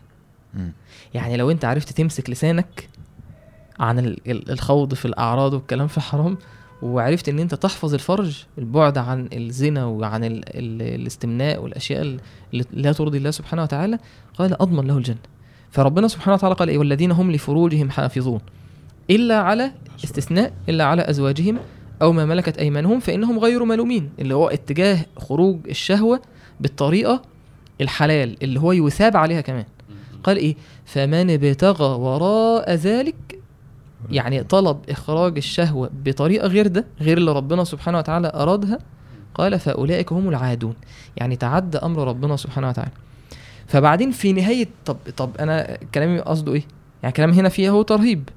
مم. 0.54 0.72
يعني 1.14 1.36
لو 1.36 1.50
أنت 1.50 1.64
عرفت 1.64 1.92
تمسك 1.92 2.30
لسانك 2.30 2.88
عن 3.80 3.98
ال- 3.98 4.30
ال- 4.30 4.50
الخوض 4.50 4.94
في 4.94 5.04
الأعراض 5.04 5.52
والكلام 5.52 5.86
في 5.86 5.96
الحرام 5.96 6.38
وعرفت 6.82 7.28
إن 7.28 7.38
أنت 7.38 7.54
تحفظ 7.54 7.94
الفرج 7.94 8.44
البعد 8.58 8.98
عن 8.98 9.28
الزنا 9.32 9.84
وعن 9.84 10.24
ال 10.24 10.32
ال 10.58 10.82
الاستمناء 11.00 11.62
والأشياء 11.62 12.02
ال- 12.02 12.20
اللي 12.54 12.64
لا 12.72 12.92
ترضي 12.92 13.18
الله 13.18 13.30
سبحانه 13.30 13.62
وتعالى 13.62 13.98
قال 14.38 14.62
أضمن 14.62 14.86
له 14.86 14.96
الجنة. 14.98 15.18
فربنا 15.70 16.08
سبحانه 16.08 16.34
وتعالى 16.34 16.54
قال 16.54 16.68
إيه؟ 16.68 16.78
والذين 16.78 17.12
هم 17.12 17.32
لفروجهم 17.32 17.90
حافظون. 17.90 18.40
إلا 19.10 19.38
على 19.40 19.72
استثناء 20.04 20.52
إلا 20.68 20.84
على 20.84 21.10
أزواجهم 21.10 21.58
أو 22.02 22.12
ما 22.12 22.24
ملكت 22.24 22.58
أيمانهم 22.58 23.00
فإنهم 23.00 23.38
غير 23.38 23.64
ملومين 23.64 24.10
اللي 24.18 24.34
هو 24.34 24.48
اتجاه 24.48 24.98
خروج 25.18 25.58
الشهوة 25.68 26.20
بالطريقة 26.60 27.22
الحلال 27.80 28.36
اللي 28.42 28.60
هو 28.60 28.72
يثاب 28.72 29.16
عليها 29.16 29.40
كمان. 29.40 29.64
قال 30.24 30.36
إيه؟ 30.36 30.56
فمن 30.84 31.30
ابتغى 31.30 31.98
وراء 31.98 32.74
ذلك 32.74 33.14
يعني 34.10 34.42
طلب 34.42 34.78
إخراج 34.88 35.36
الشهوة 35.36 35.90
بطريقة 36.04 36.46
غير 36.46 36.66
ده 36.66 36.84
غير 37.00 37.18
اللي 37.18 37.32
ربنا 37.32 37.64
سبحانه 37.64 37.98
وتعالى 37.98 38.32
أرادها 38.34 38.78
قال 39.34 39.58
فأولئك 39.58 40.12
هم 40.12 40.28
العادون. 40.28 40.74
يعني 41.16 41.36
تعدى 41.36 41.78
أمر 41.78 42.08
ربنا 42.08 42.36
سبحانه 42.36 42.68
وتعالى. 42.68 42.90
فبعدين 43.66 44.10
في 44.10 44.32
نهاية 44.32 44.68
طب 44.84 44.96
طب 45.16 45.30
أنا 45.40 45.78
كلامي 45.94 46.18
قصده 46.20 46.52
إيه؟ 46.54 46.62
يعني 47.02 47.12
كلام 47.12 47.30
هنا 47.30 47.48
فيه 47.48 47.70
هو 47.70 47.82
ترهيب. 47.82 48.28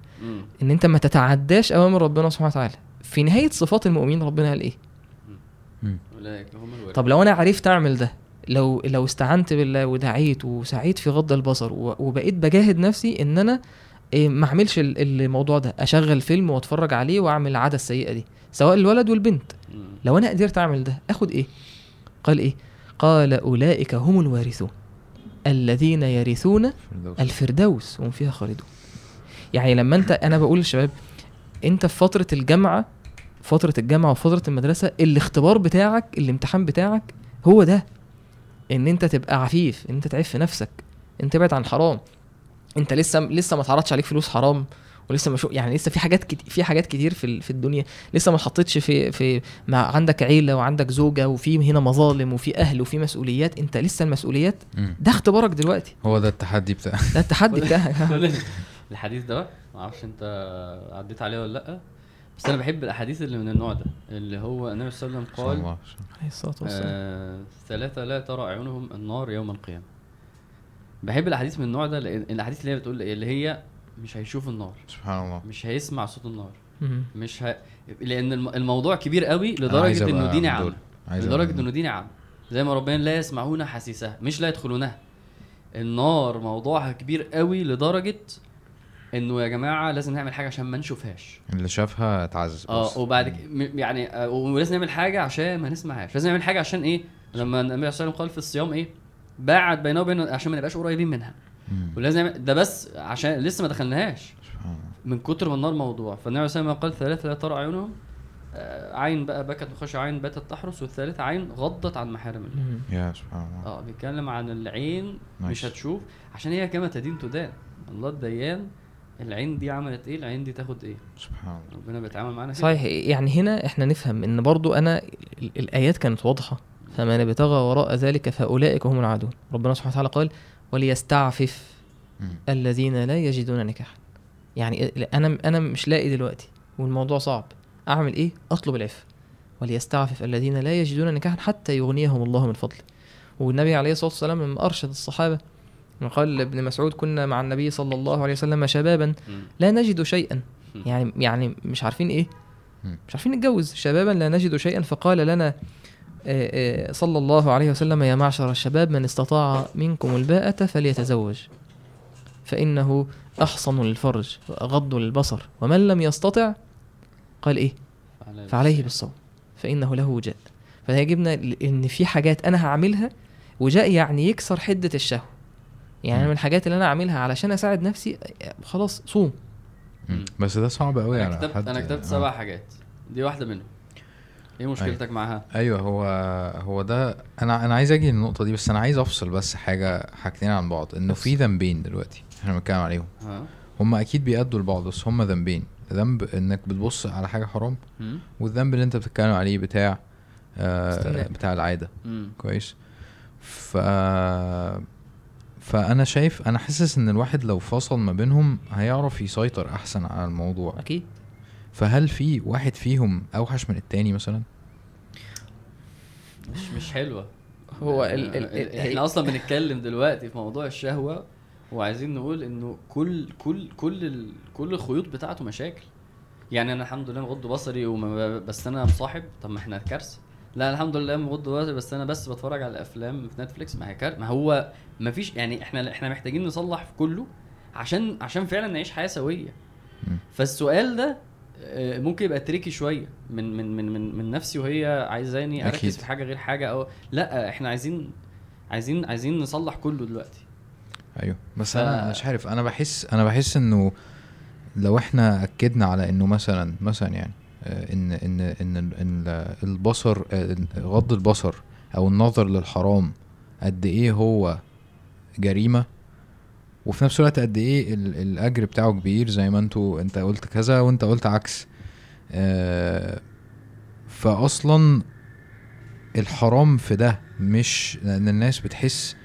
إن 0.61 0.71
أنت 0.71 0.85
ما 0.85 0.97
تتعداش 0.97 1.71
أوامر 1.71 2.01
ربنا 2.01 2.29
سبحانه 2.29 2.47
وتعالى. 2.49 2.73
في 3.09 3.23
نهاية 3.23 3.49
صفات 3.49 3.85
المؤمنين 3.87 4.23
ربنا 4.23 4.49
قال 4.49 4.61
إيه. 4.61 4.73
أولئك 6.15 6.47
هم 6.55 6.73
الورثة 6.73 6.91
طب 6.93 7.07
لو 7.07 7.21
أنا 7.21 7.31
عرفت 7.31 7.67
أعمل 7.67 7.97
ده 7.97 8.13
لو 8.47 8.81
لو 8.85 9.05
استعنت 9.05 9.53
بالله 9.53 9.85
ودعيت 9.85 10.45
وسعيت 10.45 10.99
في 10.99 11.09
غض 11.09 11.31
البصر 11.31 11.73
و- 11.73 11.95
وبقيت 11.99 12.33
بجاهد 12.33 12.77
نفسي 12.77 13.21
إن 13.21 13.37
أنا 13.37 13.61
إيه 14.13 14.29
ما 14.29 14.45
أعملش 14.45 14.79
ال- 14.79 15.21
الموضوع 15.21 15.59
ده 15.59 15.73
أشغل 15.79 16.21
فيلم 16.21 16.49
وأتفرج 16.49 16.93
عليه 16.93 17.19
وأعمل 17.19 17.51
العادة 17.51 17.75
السيئة 17.75 18.13
دي 18.13 18.25
سواء 18.51 18.73
الولد 18.73 19.09
والبنت. 19.09 19.51
لو 20.05 20.17
أنا 20.17 20.29
قدرت 20.29 20.57
أعمل 20.57 20.83
ده 20.83 20.99
آخد 21.09 21.31
إيه 21.31 21.45
قال 22.23 22.39
إيه 22.39 22.55
قال 22.99 23.33
أولئك 23.33 23.95
هم 23.95 24.19
الوارثون 24.19 24.69
الذين 25.47 26.03
يرثون 26.03 26.71
فردوس. 26.71 27.19
الفردوس 27.19 28.01
هم 28.01 28.11
فيها 28.11 28.31
خالدون 28.31 28.67
يعني 29.53 29.75
لما 29.75 29.95
أنت 29.95 30.11
أنا 30.11 30.37
بقول 30.37 30.57
للشباب 30.57 30.89
أنت 31.65 31.85
في 31.85 31.95
فترة 31.97 32.27
الجامعة 32.33 32.85
فترة 33.41 33.73
الجامعة 33.77 34.11
وفترة 34.11 34.41
المدرسة 34.47 34.91
الاختبار 34.99 35.57
بتاعك 35.57 36.05
الامتحان 36.17 36.65
بتاعك 36.65 37.13
هو 37.45 37.63
ده. 37.63 37.85
إن 38.71 38.87
أنت 38.87 39.05
تبقى 39.05 39.41
عفيف 39.43 39.85
إن 39.89 39.95
أنت 39.95 40.07
تعف 40.07 40.35
نفسك 40.35 40.69
أنت 41.23 41.33
تبعد 41.33 41.53
عن 41.53 41.65
حرام. 41.65 41.99
أنت 42.77 42.93
لسه 42.93 43.19
لسه 43.19 43.55
ما 43.55 43.61
اتعرضش 43.61 43.93
عليك 43.93 44.05
فلوس 44.05 44.29
حرام 44.29 44.65
ولسه 45.09 45.31
ما 45.31 45.37
شو 45.37 45.47
يعني 45.51 45.75
لسه 45.75 45.91
في 45.91 45.99
حاجات 45.99 46.23
كتير 46.23 46.49
في 46.49 46.63
حاجات 46.63 46.85
كتير 46.85 47.13
في 47.13 47.23
ال- 47.23 47.41
في 47.41 47.49
الدنيا. 47.49 47.83
لسه 48.13 48.31
ما 48.31 48.35
اتحطيتش 48.37 48.77
في 48.77 49.11
في 49.11 49.41
مع 49.67 49.95
عندك 49.95 50.23
عيلة 50.23 50.55
وعندك 50.55 50.91
زوجة 50.91 51.27
وفي 51.27 51.71
هنا 51.71 51.79
مظالم 51.79 52.33
وفي 52.33 52.57
أهل 52.57 52.81
وفي 52.81 52.99
مسؤوليات. 52.99 53.59
أنت 53.59 53.77
لسه 53.77 54.05
المسؤوليات. 54.05 54.55
ده 54.99 55.11
اختبارك 55.11 55.49
دلوقتي. 55.49 55.95
هو 56.05 56.19
ده 56.19 56.29
التحدي 56.29 56.73
بتاع 56.73 56.99
ده 57.13 57.19
التحدي 57.19 57.61
بتاعك. 57.65 57.95
الحديث 58.91 59.23
ده 59.25 59.35
بقى 59.35 59.47
ما 59.75 59.81
أعرفش 59.81 60.03
أنت 60.03 60.23
عديت 60.91 61.21
عليه 61.21 61.41
ولا 61.41 61.53
لأ. 61.53 61.79
بس 62.39 62.45
أنا 62.45 62.57
بحب 62.57 62.83
الأحاديث 62.83 63.21
اللي 63.21 63.37
من 63.37 63.49
النوع 63.49 63.73
ده 63.73 63.85
اللي 64.11 64.37
هو 64.37 64.71
النبي 64.71 64.91
صلى 64.91 65.07
الله 65.07 65.17
عليه 65.19 65.27
وسلم 65.27 65.35
صلى 65.37 65.45
قال 65.47 65.57
الله 65.57 65.77
عليه 66.17 66.27
الصلاة 66.27 66.55
والسلام 66.61 66.83
آه 66.85 67.39
ثلاثة 67.67 68.03
لا 68.03 68.19
ترى 68.19 68.41
أعينهم 68.43 68.89
النار 68.93 69.31
يوم 69.31 69.51
القيامة 69.51 69.83
بحب 71.03 71.27
الأحاديث 71.27 71.59
من 71.59 71.65
النوع 71.65 71.87
ده 71.87 71.99
لأن 71.99 72.21
الأحاديث 72.29 72.61
اللي 72.61 72.71
هي 72.71 72.75
بتقول؟ 72.75 73.01
اللي 73.01 73.25
هي 73.25 73.63
مش 74.03 74.17
هيشوف 74.17 74.47
النار 74.49 74.73
سبحان 74.87 75.25
الله 75.25 75.41
مش 75.47 75.65
هيسمع 75.65 76.05
صوت 76.05 76.25
النار. 76.25 76.51
مش 77.15 77.43
ه... 77.43 77.55
لأن 78.01 78.33
الم- 78.33 78.49
الموضوع 78.49 78.95
كبير 78.95 79.25
قوي 79.25 79.55
أنا 79.59 79.81
عايز 79.81 80.03
لدرجة 80.03 80.09
أبقى 80.11 80.21
إنه 80.23 80.31
دي 80.31 80.37
من 80.37 80.43
نعمة 80.43 80.63
دول. 80.63 80.73
عايز 81.07 81.25
أبقى 81.25 81.37
لدرجة 81.37 81.53
من 81.53 81.59
إنه 81.59 81.69
دي 81.71 81.81
نعمة 81.81 82.07
زي 82.51 82.63
ما 82.63 82.73
ربنا 82.73 82.97
لا 82.97 83.15
يسمعون 83.17 83.65
حسيسها 83.65 84.17
مش 84.21 84.41
لا 84.41 84.47
يدخلونها 84.47 84.97
النار 85.75 86.37
موضوعها 86.39 86.91
كبير 86.91 87.23
قوي 87.23 87.63
لدرجة 87.63 88.15
إنه 89.13 89.41
يا 89.41 89.47
جماعة 89.47 89.91
لازم 89.91 90.13
نعمل 90.13 90.33
حاجة 90.33 90.47
عشان 90.47 90.65
ما 90.65 90.77
نشوفهاش. 90.77 91.41
اللي 91.53 91.67
شافها 91.67 92.23
اتعذب 92.23 92.53
بس. 92.53 92.69
آه 92.69 92.97
وبعد 92.97 93.37
يعني 93.75 94.07
آه، 94.15 94.29
ولازم 94.29 94.75
نعمل 94.75 94.89
حاجة 94.89 95.21
عشان 95.21 95.59
ما 95.59 95.69
نسمعهاش. 95.69 96.13
لازم 96.13 96.29
نعمل 96.29 96.43
حاجة 96.43 96.59
عشان 96.59 96.83
إيه؟ 96.83 97.01
لما 97.33 97.61
النبي 97.61 97.73
صلى 97.75 97.77
الله 97.77 97.87
عليه 97.87 97.87
وسلم 97.87 98.11
قال 98.11 98.29
في 98.29 98.37
الصيام 98.37 98.73
إيه؟ 98.73 98.89
باعد 99.39 99.83
بينه 99.83 100.01
وبين 100.01 100.21
عشان 100.21 100.51
ما 100.51 100.57
نبقاش 100.57 100.77
قريبين 100.77 101.07
منها. 101.07 101.33
مم. 101.71 101.91
ولازم 101.97 102.19
نعمل 102.19 102.45
ده 102.45 102.53
بس 102.53 102.89
عشان 102.95 103.39
لسه 103.39 103.61
ما 103.61 103.67
دخلناهاش. 103.67 104.33
سبحان 104.43 104.65
الله 104.71 104.77
من 105.05 105.19
كتر 105.19 105.49
ما 105.49 105.55
النار 105.55 105.73
موضوع. 105.73 106.15
فالنبي 106.15 106.47
صلى 106.47 106.61
الله 106.61 106.71
عليه 106.71 106.79
وسلم 106.79 106.91
قال 106.91 106.99
ثلاثة 106.99 107.29
لا 107.29 107.35
ترى 107.35 107.55
عيونهم. 107.55 107.91
آه، 108.55 108.97
عين 108.97 109.25
بقى 109.25 109.47
بكت 109.47 109.67
وخش 109.71 109.95
عين 109.95 110.19
باتت 110.19 110.43
تحرس 110.49 110.81
والثالثه 110.81 111.23
عين 111.23 111.51
غضت 111.51 111.97
عن 111.97 112.11
محارم 112.11 112.43
الله. 112.45 112.79
يا 112.99 113.13
سبحان 113.13 113.47
الله. 113.47 113.65
آه 113.65 113.81
بيتكلم 113.81 114.29
عن 114.29 114.49
العين 114.49 115.19
مش. 115.41 115.65
هتشوف. 115.65 116.01
عشان 116.35 116.51
هي 116.51 116.67
كما 116.67 116.87
تدين 116.87 117.17
تدان. 117.17 117.49
الله 117.91 118.09
الديان 118.09 118.67
العين 119.21 119.57
دي 119.57 119.69
عملت 119.71 120.07
إيه؟ 120.07 120.15
العين 120.15 120.43
دي 120.43 120.51
تاخد 120.51 120.83
إيه؟ 120.83 120.95
سبحان 121.17 121.59
الله. 121.71 121.77
ربنا 121.83 121.99
بيتعامل 121.99 122.31
معانا 122.33 122.53
كده. 122.53 122.61
صحيح 122.61 122.83
يعني 122.83 123.31
هنا 123.31 123.65
إحنا 123.65 123.85
نفهم 123.85 124.23
إن 124.23 124.41
برضو 124.41 124.73
أنا 124.73 125.01
ال- 125.41 125.51
الآيات 125.59 125.97
كانت 125.97 126.25
واضحة. 126.25 126.59
فمن 126.97 127.19
ابتغى 127.19 127.61
وراء 127.61 127.95
ذلك 127.95 128.29
فأولئك 128.29 128.85
هم 128.85 128.99
العادون. 128.99 129.29
ربنا 129.53 129.73
سبحانه 129.73 129.91
وتعالى 129.91 130.09
قال 130.09 130.29
وليستعفف. 130.71 131.73
الذين 132.49 133.03
لا 133.03 133.17
يجدون 133.17 133.65
نكاحا. 133.65 133.95
يعني 134.55 135.07
أنا 135.13 135.37
أنا 135.45 135.59
مش 135.59 135.87
لاقي 135.87 136.09
دلوقتي 136.09 136.49
والموضوع 136.79 137.17
صعب. 137.17 137.45
أعمل 137.87 138.13
إيه؟ 138.13 138.31
أطلب 138.51 138.75
العفه 138.75 139.03
وليستعفف 139.61 140.23
الذين 140.23 140.57
لا 140.57 140.73
يجدون 140.81 141.13
نكاحا 141.13 141.37
حتى 141.37 141.77
يغنيهم 141.77 142.23
الله 142.23 142.47
من 142.47 142.53
فضله. 142.53 142.79
والنبي 143.39 143.75
عليه 143.75 143.91
الصلاة 143.91 144.09
والسلام 144.11 144.43
لما 144.43 144.65
أرشد 144.65 144.89
الصحابة 144.89 145.37
قال 146.07 146.37
لابن 146.37 146.63
مسعود 146.63 146.93
كنا 146.93 147.25
مع 147.25 147.41
النبي 147.41 147.69
صلى 147.69 147.95
الله 147.95 148.23
عليه 148.23 148.33
وسلم 148.33 148.65
شبابا. 148.67 149.13
لا 149.59 149.71
نجد 149.71 150.03
شيئا. 150.03 150.41
يعني 150.85 151.13
يعني 151.17 151.55
مش 151.65 151.83
عارفين 151.83 152.09
إيه. 152.09 152.27
مش 152.83 153.15
عارفين 153.15 153.31
نتجوز. 153.31 153.73
شبابا 153.73 154.11
لا 154.11 154.29
نجد 154.29 154.55
شيئا. 154.55 154.81
فقال 154.81 155.17
لنا 155.17 155.47
آه، 156.27 156.87
آه، 156.87 156.91
صلى 156.91 157.17
الله 157.17 157.51
عليه 157.51 157.71
وسلم 157.71 158.03
يا 158.03 158.15
معشر 158.15 158.51
الشباب 158.51 158.91
من 158.91 159.03
استطاع 159.03 159.65
منكم 159.75 160.15
الباءة 160.15 160.65
فليتزوج 160.65 161.37
فإنه 162.45 163.07
أحصن 163.41 163.81
للفرج 163.81 164.37
وأغض 164.49 164.95
للبصر 164.95 165.41
ومن 165.61 165.87
لم 165.87 166.01
يستطع 166.01 166.53
قال 167.41 167.57
إيه؟ 167.57 167.71
فعليه 168.47 168.83
بالصوم 168.83 169.11
فإنه 169.57 169.95
له 169.95 170.07
وجاء 170.07 170.35
فيجبنا 170.85 171.35
ل- 171.35 171.57
إن 171.63 171.87
في 171.87 172.05
حاجات 172.05 172.45
أنا 172.45 172.65
هعملها 172.65 173.09
وجاء 173.59 173.91
يعني 173.91 174.29
يكسر 174.29 174.59
حدة 174.59 174.89
الشهوة. 174.93 175.23
يعني. 176.03 176.25
من 176.25 176.31
الحاجات 176.31 176.67
اللي 176.67 176.75
أنا 176.75 176.85
أعملها 176.85 177.19
علشان 177.19 177.51
أساعد 177.51 177.81
نفسي 177.81 178.17
آه، 178.41 178.53
خلاص 178.63 179.03
صوم. 179.05 179.31
بس 180.39 180.57
ده 180.57 180.67
صعب 180.67 180.97
قوي 180.97 181.25
أنا 181.25 181.35
كتبت 181.35 181.67
أنا 181.67 181.79
كتبت 181.81 182.03
آه. 182.03 182.07
سبع 182.07 182.31
حاجات. 182.31 182.63
دي 183.09 183.23
واحدة 183.23 183.45
منهم. 183.45 183.63
إيه 184.61 184.67
مشكلتك 184.67 185.11
معاها؟ 185.11 185.45
أيوه 185.55 185.79
هو 185.79 186.03
هو 186.63 186.81
ده 186.81 187.17
أنا 187.41 187.65
أنا 187.65 187.75
عايز 187.75 187.91
أجي 187.91 188.11
للنقطة 188.11 188.43
دي 188.45 188.53
بس 188.53 188.69
أنا 188.69 188.79
عايز 188.79 188.97
أفصل 188.97 189.29
بس 189.29 189.55
حاجة 189.55 190.09
حاجتين 190.15 190.49
عن 190.49 190.69
بعض. 190.69 190.95
إنه 190.95 191.13
في 191.13 191.35
ذنبين 191.35 191.81
دلوقتي 191.83 192.23
إحنا 192.41 192.53
بنتكلم 192.53 192.77
عليهم. 192.77 193.05
ها؟ 193.21 193.43
هم 193.79 193.95
أكيد 193.95 194.25
بيأدوا 194.25 194.59
لبعض 194.59 194.83
بس 194.83 195.07
هم 195.07 195.21
ذنبين. 195.21 195.63
ذنب 195.93 196.23
إنك 196.23 196.59
بتبص 196.67 197.05
على 197.05 197.29
حاجة 197.29 197.45
حرام. 197.45 197.75
والذنب 198.39 198.73
اللي 198.73 198.83
أنت 198.83 198.95
بتتكلم 198.97 199.31
عليه 199.31 199.57
بتاع 199.57 199.99
آه. 200.57 201.27
بتاع 201.27 201.53
العادة. 201.53 201.89
مم. 202.05 202.29
كويس؟ 202.37 202.75
ف 203.41 203.77
فأنا 205.69 206.03
شايف 206.03 206.47
أنا 206.47 206.59
حاسس 206.59 206.97
إن 206.97 207.09
الواحد 207.09 207.43
لو 207.43 207.59
فصل 207.59 207.99
ما 207.99 208.13
بينهم 208.13 208.59
هيعرف 208.71 209.21
يسيطر 209.21 209.69
أحسن 209.69 210.05
على 210.05 210.25
الموضوع. 210.25 210.79
أكيد. 210.79 211.03
فهل 211.71 212.07
في 212.07 212.41
واحد 212.45 212.75
فيهم 212.75 213.23
أوحش 213.35 213.69
من 213.69 213.75
التاني 213.75 214.13
مثلا؟ 214.13 214.41
مش 216.53 216.71
مش 216.77 216.91
حلوة. 216.93 217.25
هو 217.83 218.03
آه، 218.03 218.13
ال- 218.13 218.35
ال- 218.35 218.45
ال- 218.45 218.75
إحنا 218.79 219.05
أصلا 219.05 219.31
بنتكلم 219.31 219.81
دلوقتي 219.81 220.29
في 220.29 220.37
موضوع 220.37 220.65
الشهوة 220.65 221.25
وعايزين 221.71 222.13
نقول 222.13 222.43
إنه 222.43 222.77
كل 222.89 223.29
كل 223.39 223.69
كل 223.77 224.05
ال... 224.05 224.31
كل 224.53 224.73
الخيوط 224.73 225.07
بتاعته 225.07 225.45
مشاكل. 225.45 225.83
يعني 226.51 226.73
أنا 226.73 226.83
الحمد 226.83 227.09
لله 227.09 227.21
مغض 227.21 227.47
بصري 227.47 227.85
وما 227.85 228.39
بس 228.39 228.67
أنا 228.67 228.83
مصاحب. 228.85 229.23
طب 229.41 229.49
ما 229.49 229.57
إحنا 229.57 229.77
كارثة. 229.77 230.19
لا 230.55 230.71
الحمد 230.73 230.97
لله 230.97 231.17
مغض 231.17 231.49
بصري 231.49 231.73
بس 231.73 231.93
أنا 231.93 232.05
بس 232.05 232.29
بتفرج 232.29 232.61
على 232.61 232.81
أفلام 232.81 233.27
في 233.27 233.41
نتفليكس. 233.41 233.75
ما 233.75 233.89
هي 233.89 234.15
ما 234.19 234.27
هو 234.27 234.71
ما 234.99 235.11
فيش 235.11 235.35
يعني 235.35 235.61
إحنا 235.63 235.91
إحنا 235.91 236.09
محتاجين 236.09 236.43
نصلح 236.45 236.83
في 236.83 236.91
كله 236.97 237.27
عشان 237.75 238.17
عشان 238.21 238.45
فعلا 238.45 238.67
نعيش 238.67 238.91
حياة 238.91 239.07
سوية. 239.07 239.53
فالسؤال 240.33 240.95
ده 240.95 241.17
آه، 241.63 241.99
ممكن 241.99 242.25
يبقى 242.25 242.39
تريكي 242.39 242.71
شوية 242.71 243.07
من 243.29 243.57
من 243.57 243.75
من 243.75 243.89
من, 243.93 244.15
من 244.15 244.31
نفسي 244.31 244.59
وهي 244.59 245.07
عايزاني 245.09 245.67
أكيد. 245.67 245.73
أركز 245.83 245.97
في 245.97 246.05
حاجة 246.05 246.23
غير 246.23 246.37
حاجة 246.37 246.69
أو 246.69 246.87
لأ 247.11 247.49
إحنا 247.49 247.69
عايزين 247.69 248.11
عايزين 248.71 249.05
عايزين 249.05 249.39
نصلح 249.39 249.75
كله 249.75 250.05
دلوقتي 250.05 250.39
أيوه 251.23 251.35
بس 251.57 251.73
ف- 251.73 251.77
أنا 251.77 252.09
مش 252.09 252.25
عارف 252.25 252.47
أنا 252.47 252.63
بحس 252.63 253.05
أنا 253.13 253.23
بحس 253.23 253.57
إنه 253.57 253.91
لو 254.75 254.97
إحنا 254.97 255.43
أكدنا 255.43 255.85
على 255.85 256.09
إنه 256.09 256.25
مثلا 256.25 256.73
مثلا 256.81 257.09
يعني 257.09 257.31
آه، 257.63 257.93
إن 257.93 258.11
إن 258.11 258.41
إن 258.41 258.77
إن 258.77 259.23
البصر 259.63 260.21
آه، 260.31 260.55
غض 260.79 261.13
البصر 261.13 261.55
أو 261.97 262.07
النظر 262.07 262.47
للحرام 262.47 263.11
قد 263.63 263.85
إيه 263.85 264.11
هو 264.11 264.59
جريمة. 265.39 265.85
وفي 266.85 267.05
نفس 267.05 267.19
الوقت 267.19 267.39
قد 267.39 267.57
إيه 267.57 267.93
ال- 267.93 268.15
الأجر 268.15 268.65
بتاعه 268.65 268.91
كبير 268.91 269.29
زي 269.29 269.49
ما 269.49 269.59
أنتوا 269.59 270.01
انت 270.01 270.17
قلت 270.17 270.45
كذا 270.45 270.79
وانت 270.79 271.03
قلت 271.03 271.25
عكس. 271.25 271.67
آه، 272.31 273.21
فاصلا 274.07 275.01
الحرام 276.17 276.77
في 276.77 276.95
ده 276.95 277.19
مش 277.39 277.99
لأن 278.03 278.27
الناس 278.27 278.59
بتحس 278.59 279.15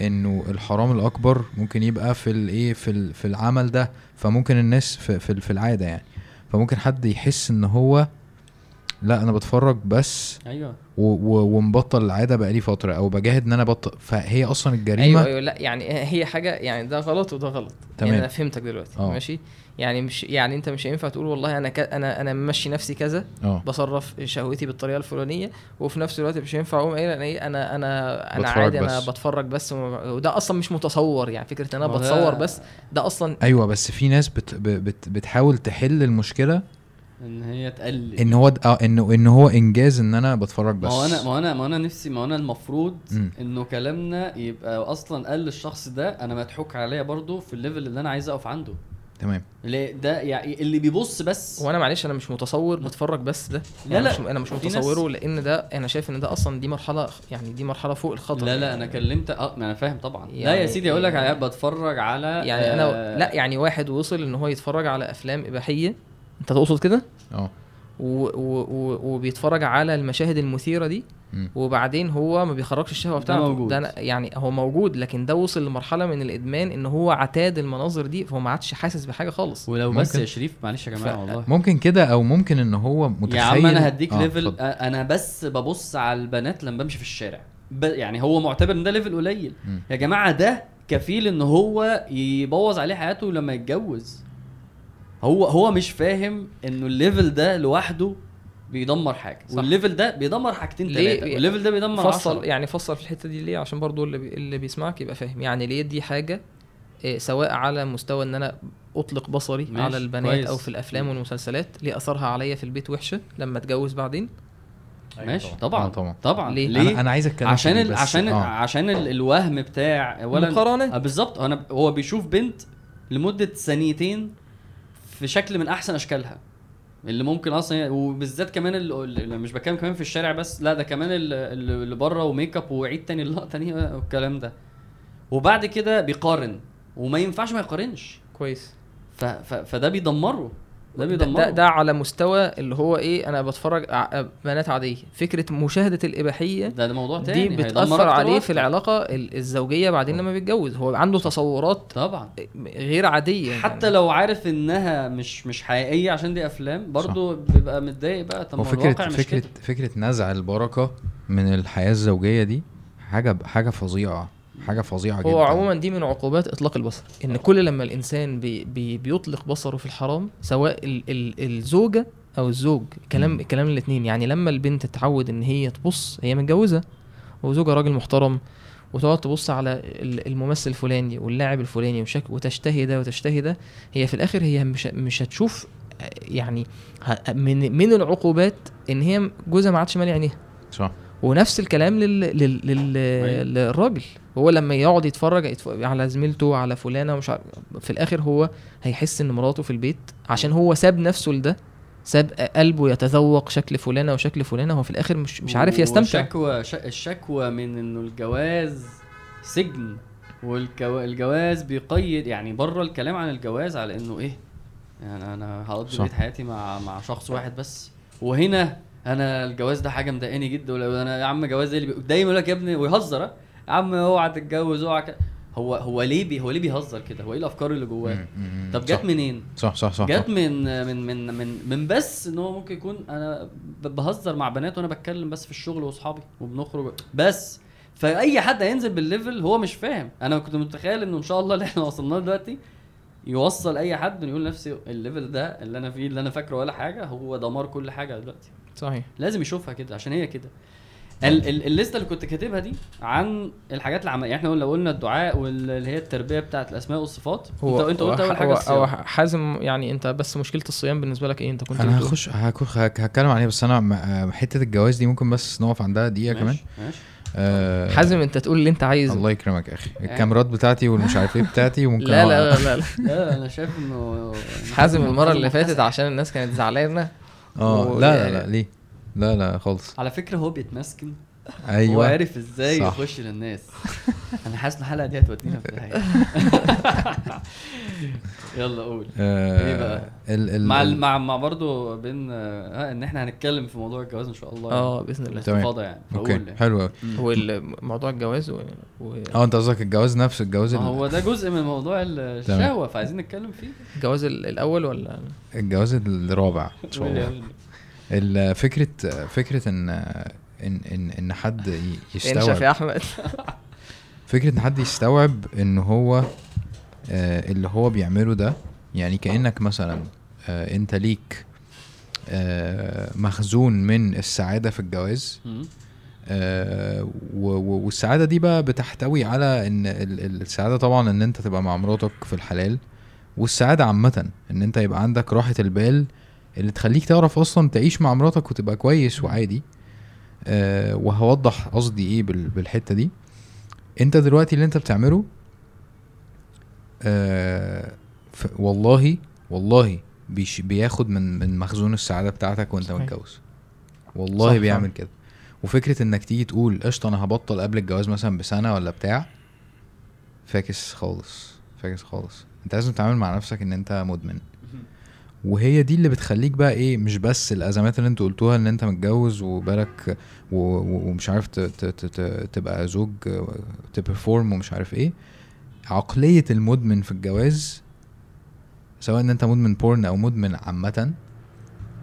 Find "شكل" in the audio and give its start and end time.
125.26-125.58, 203.48-203.78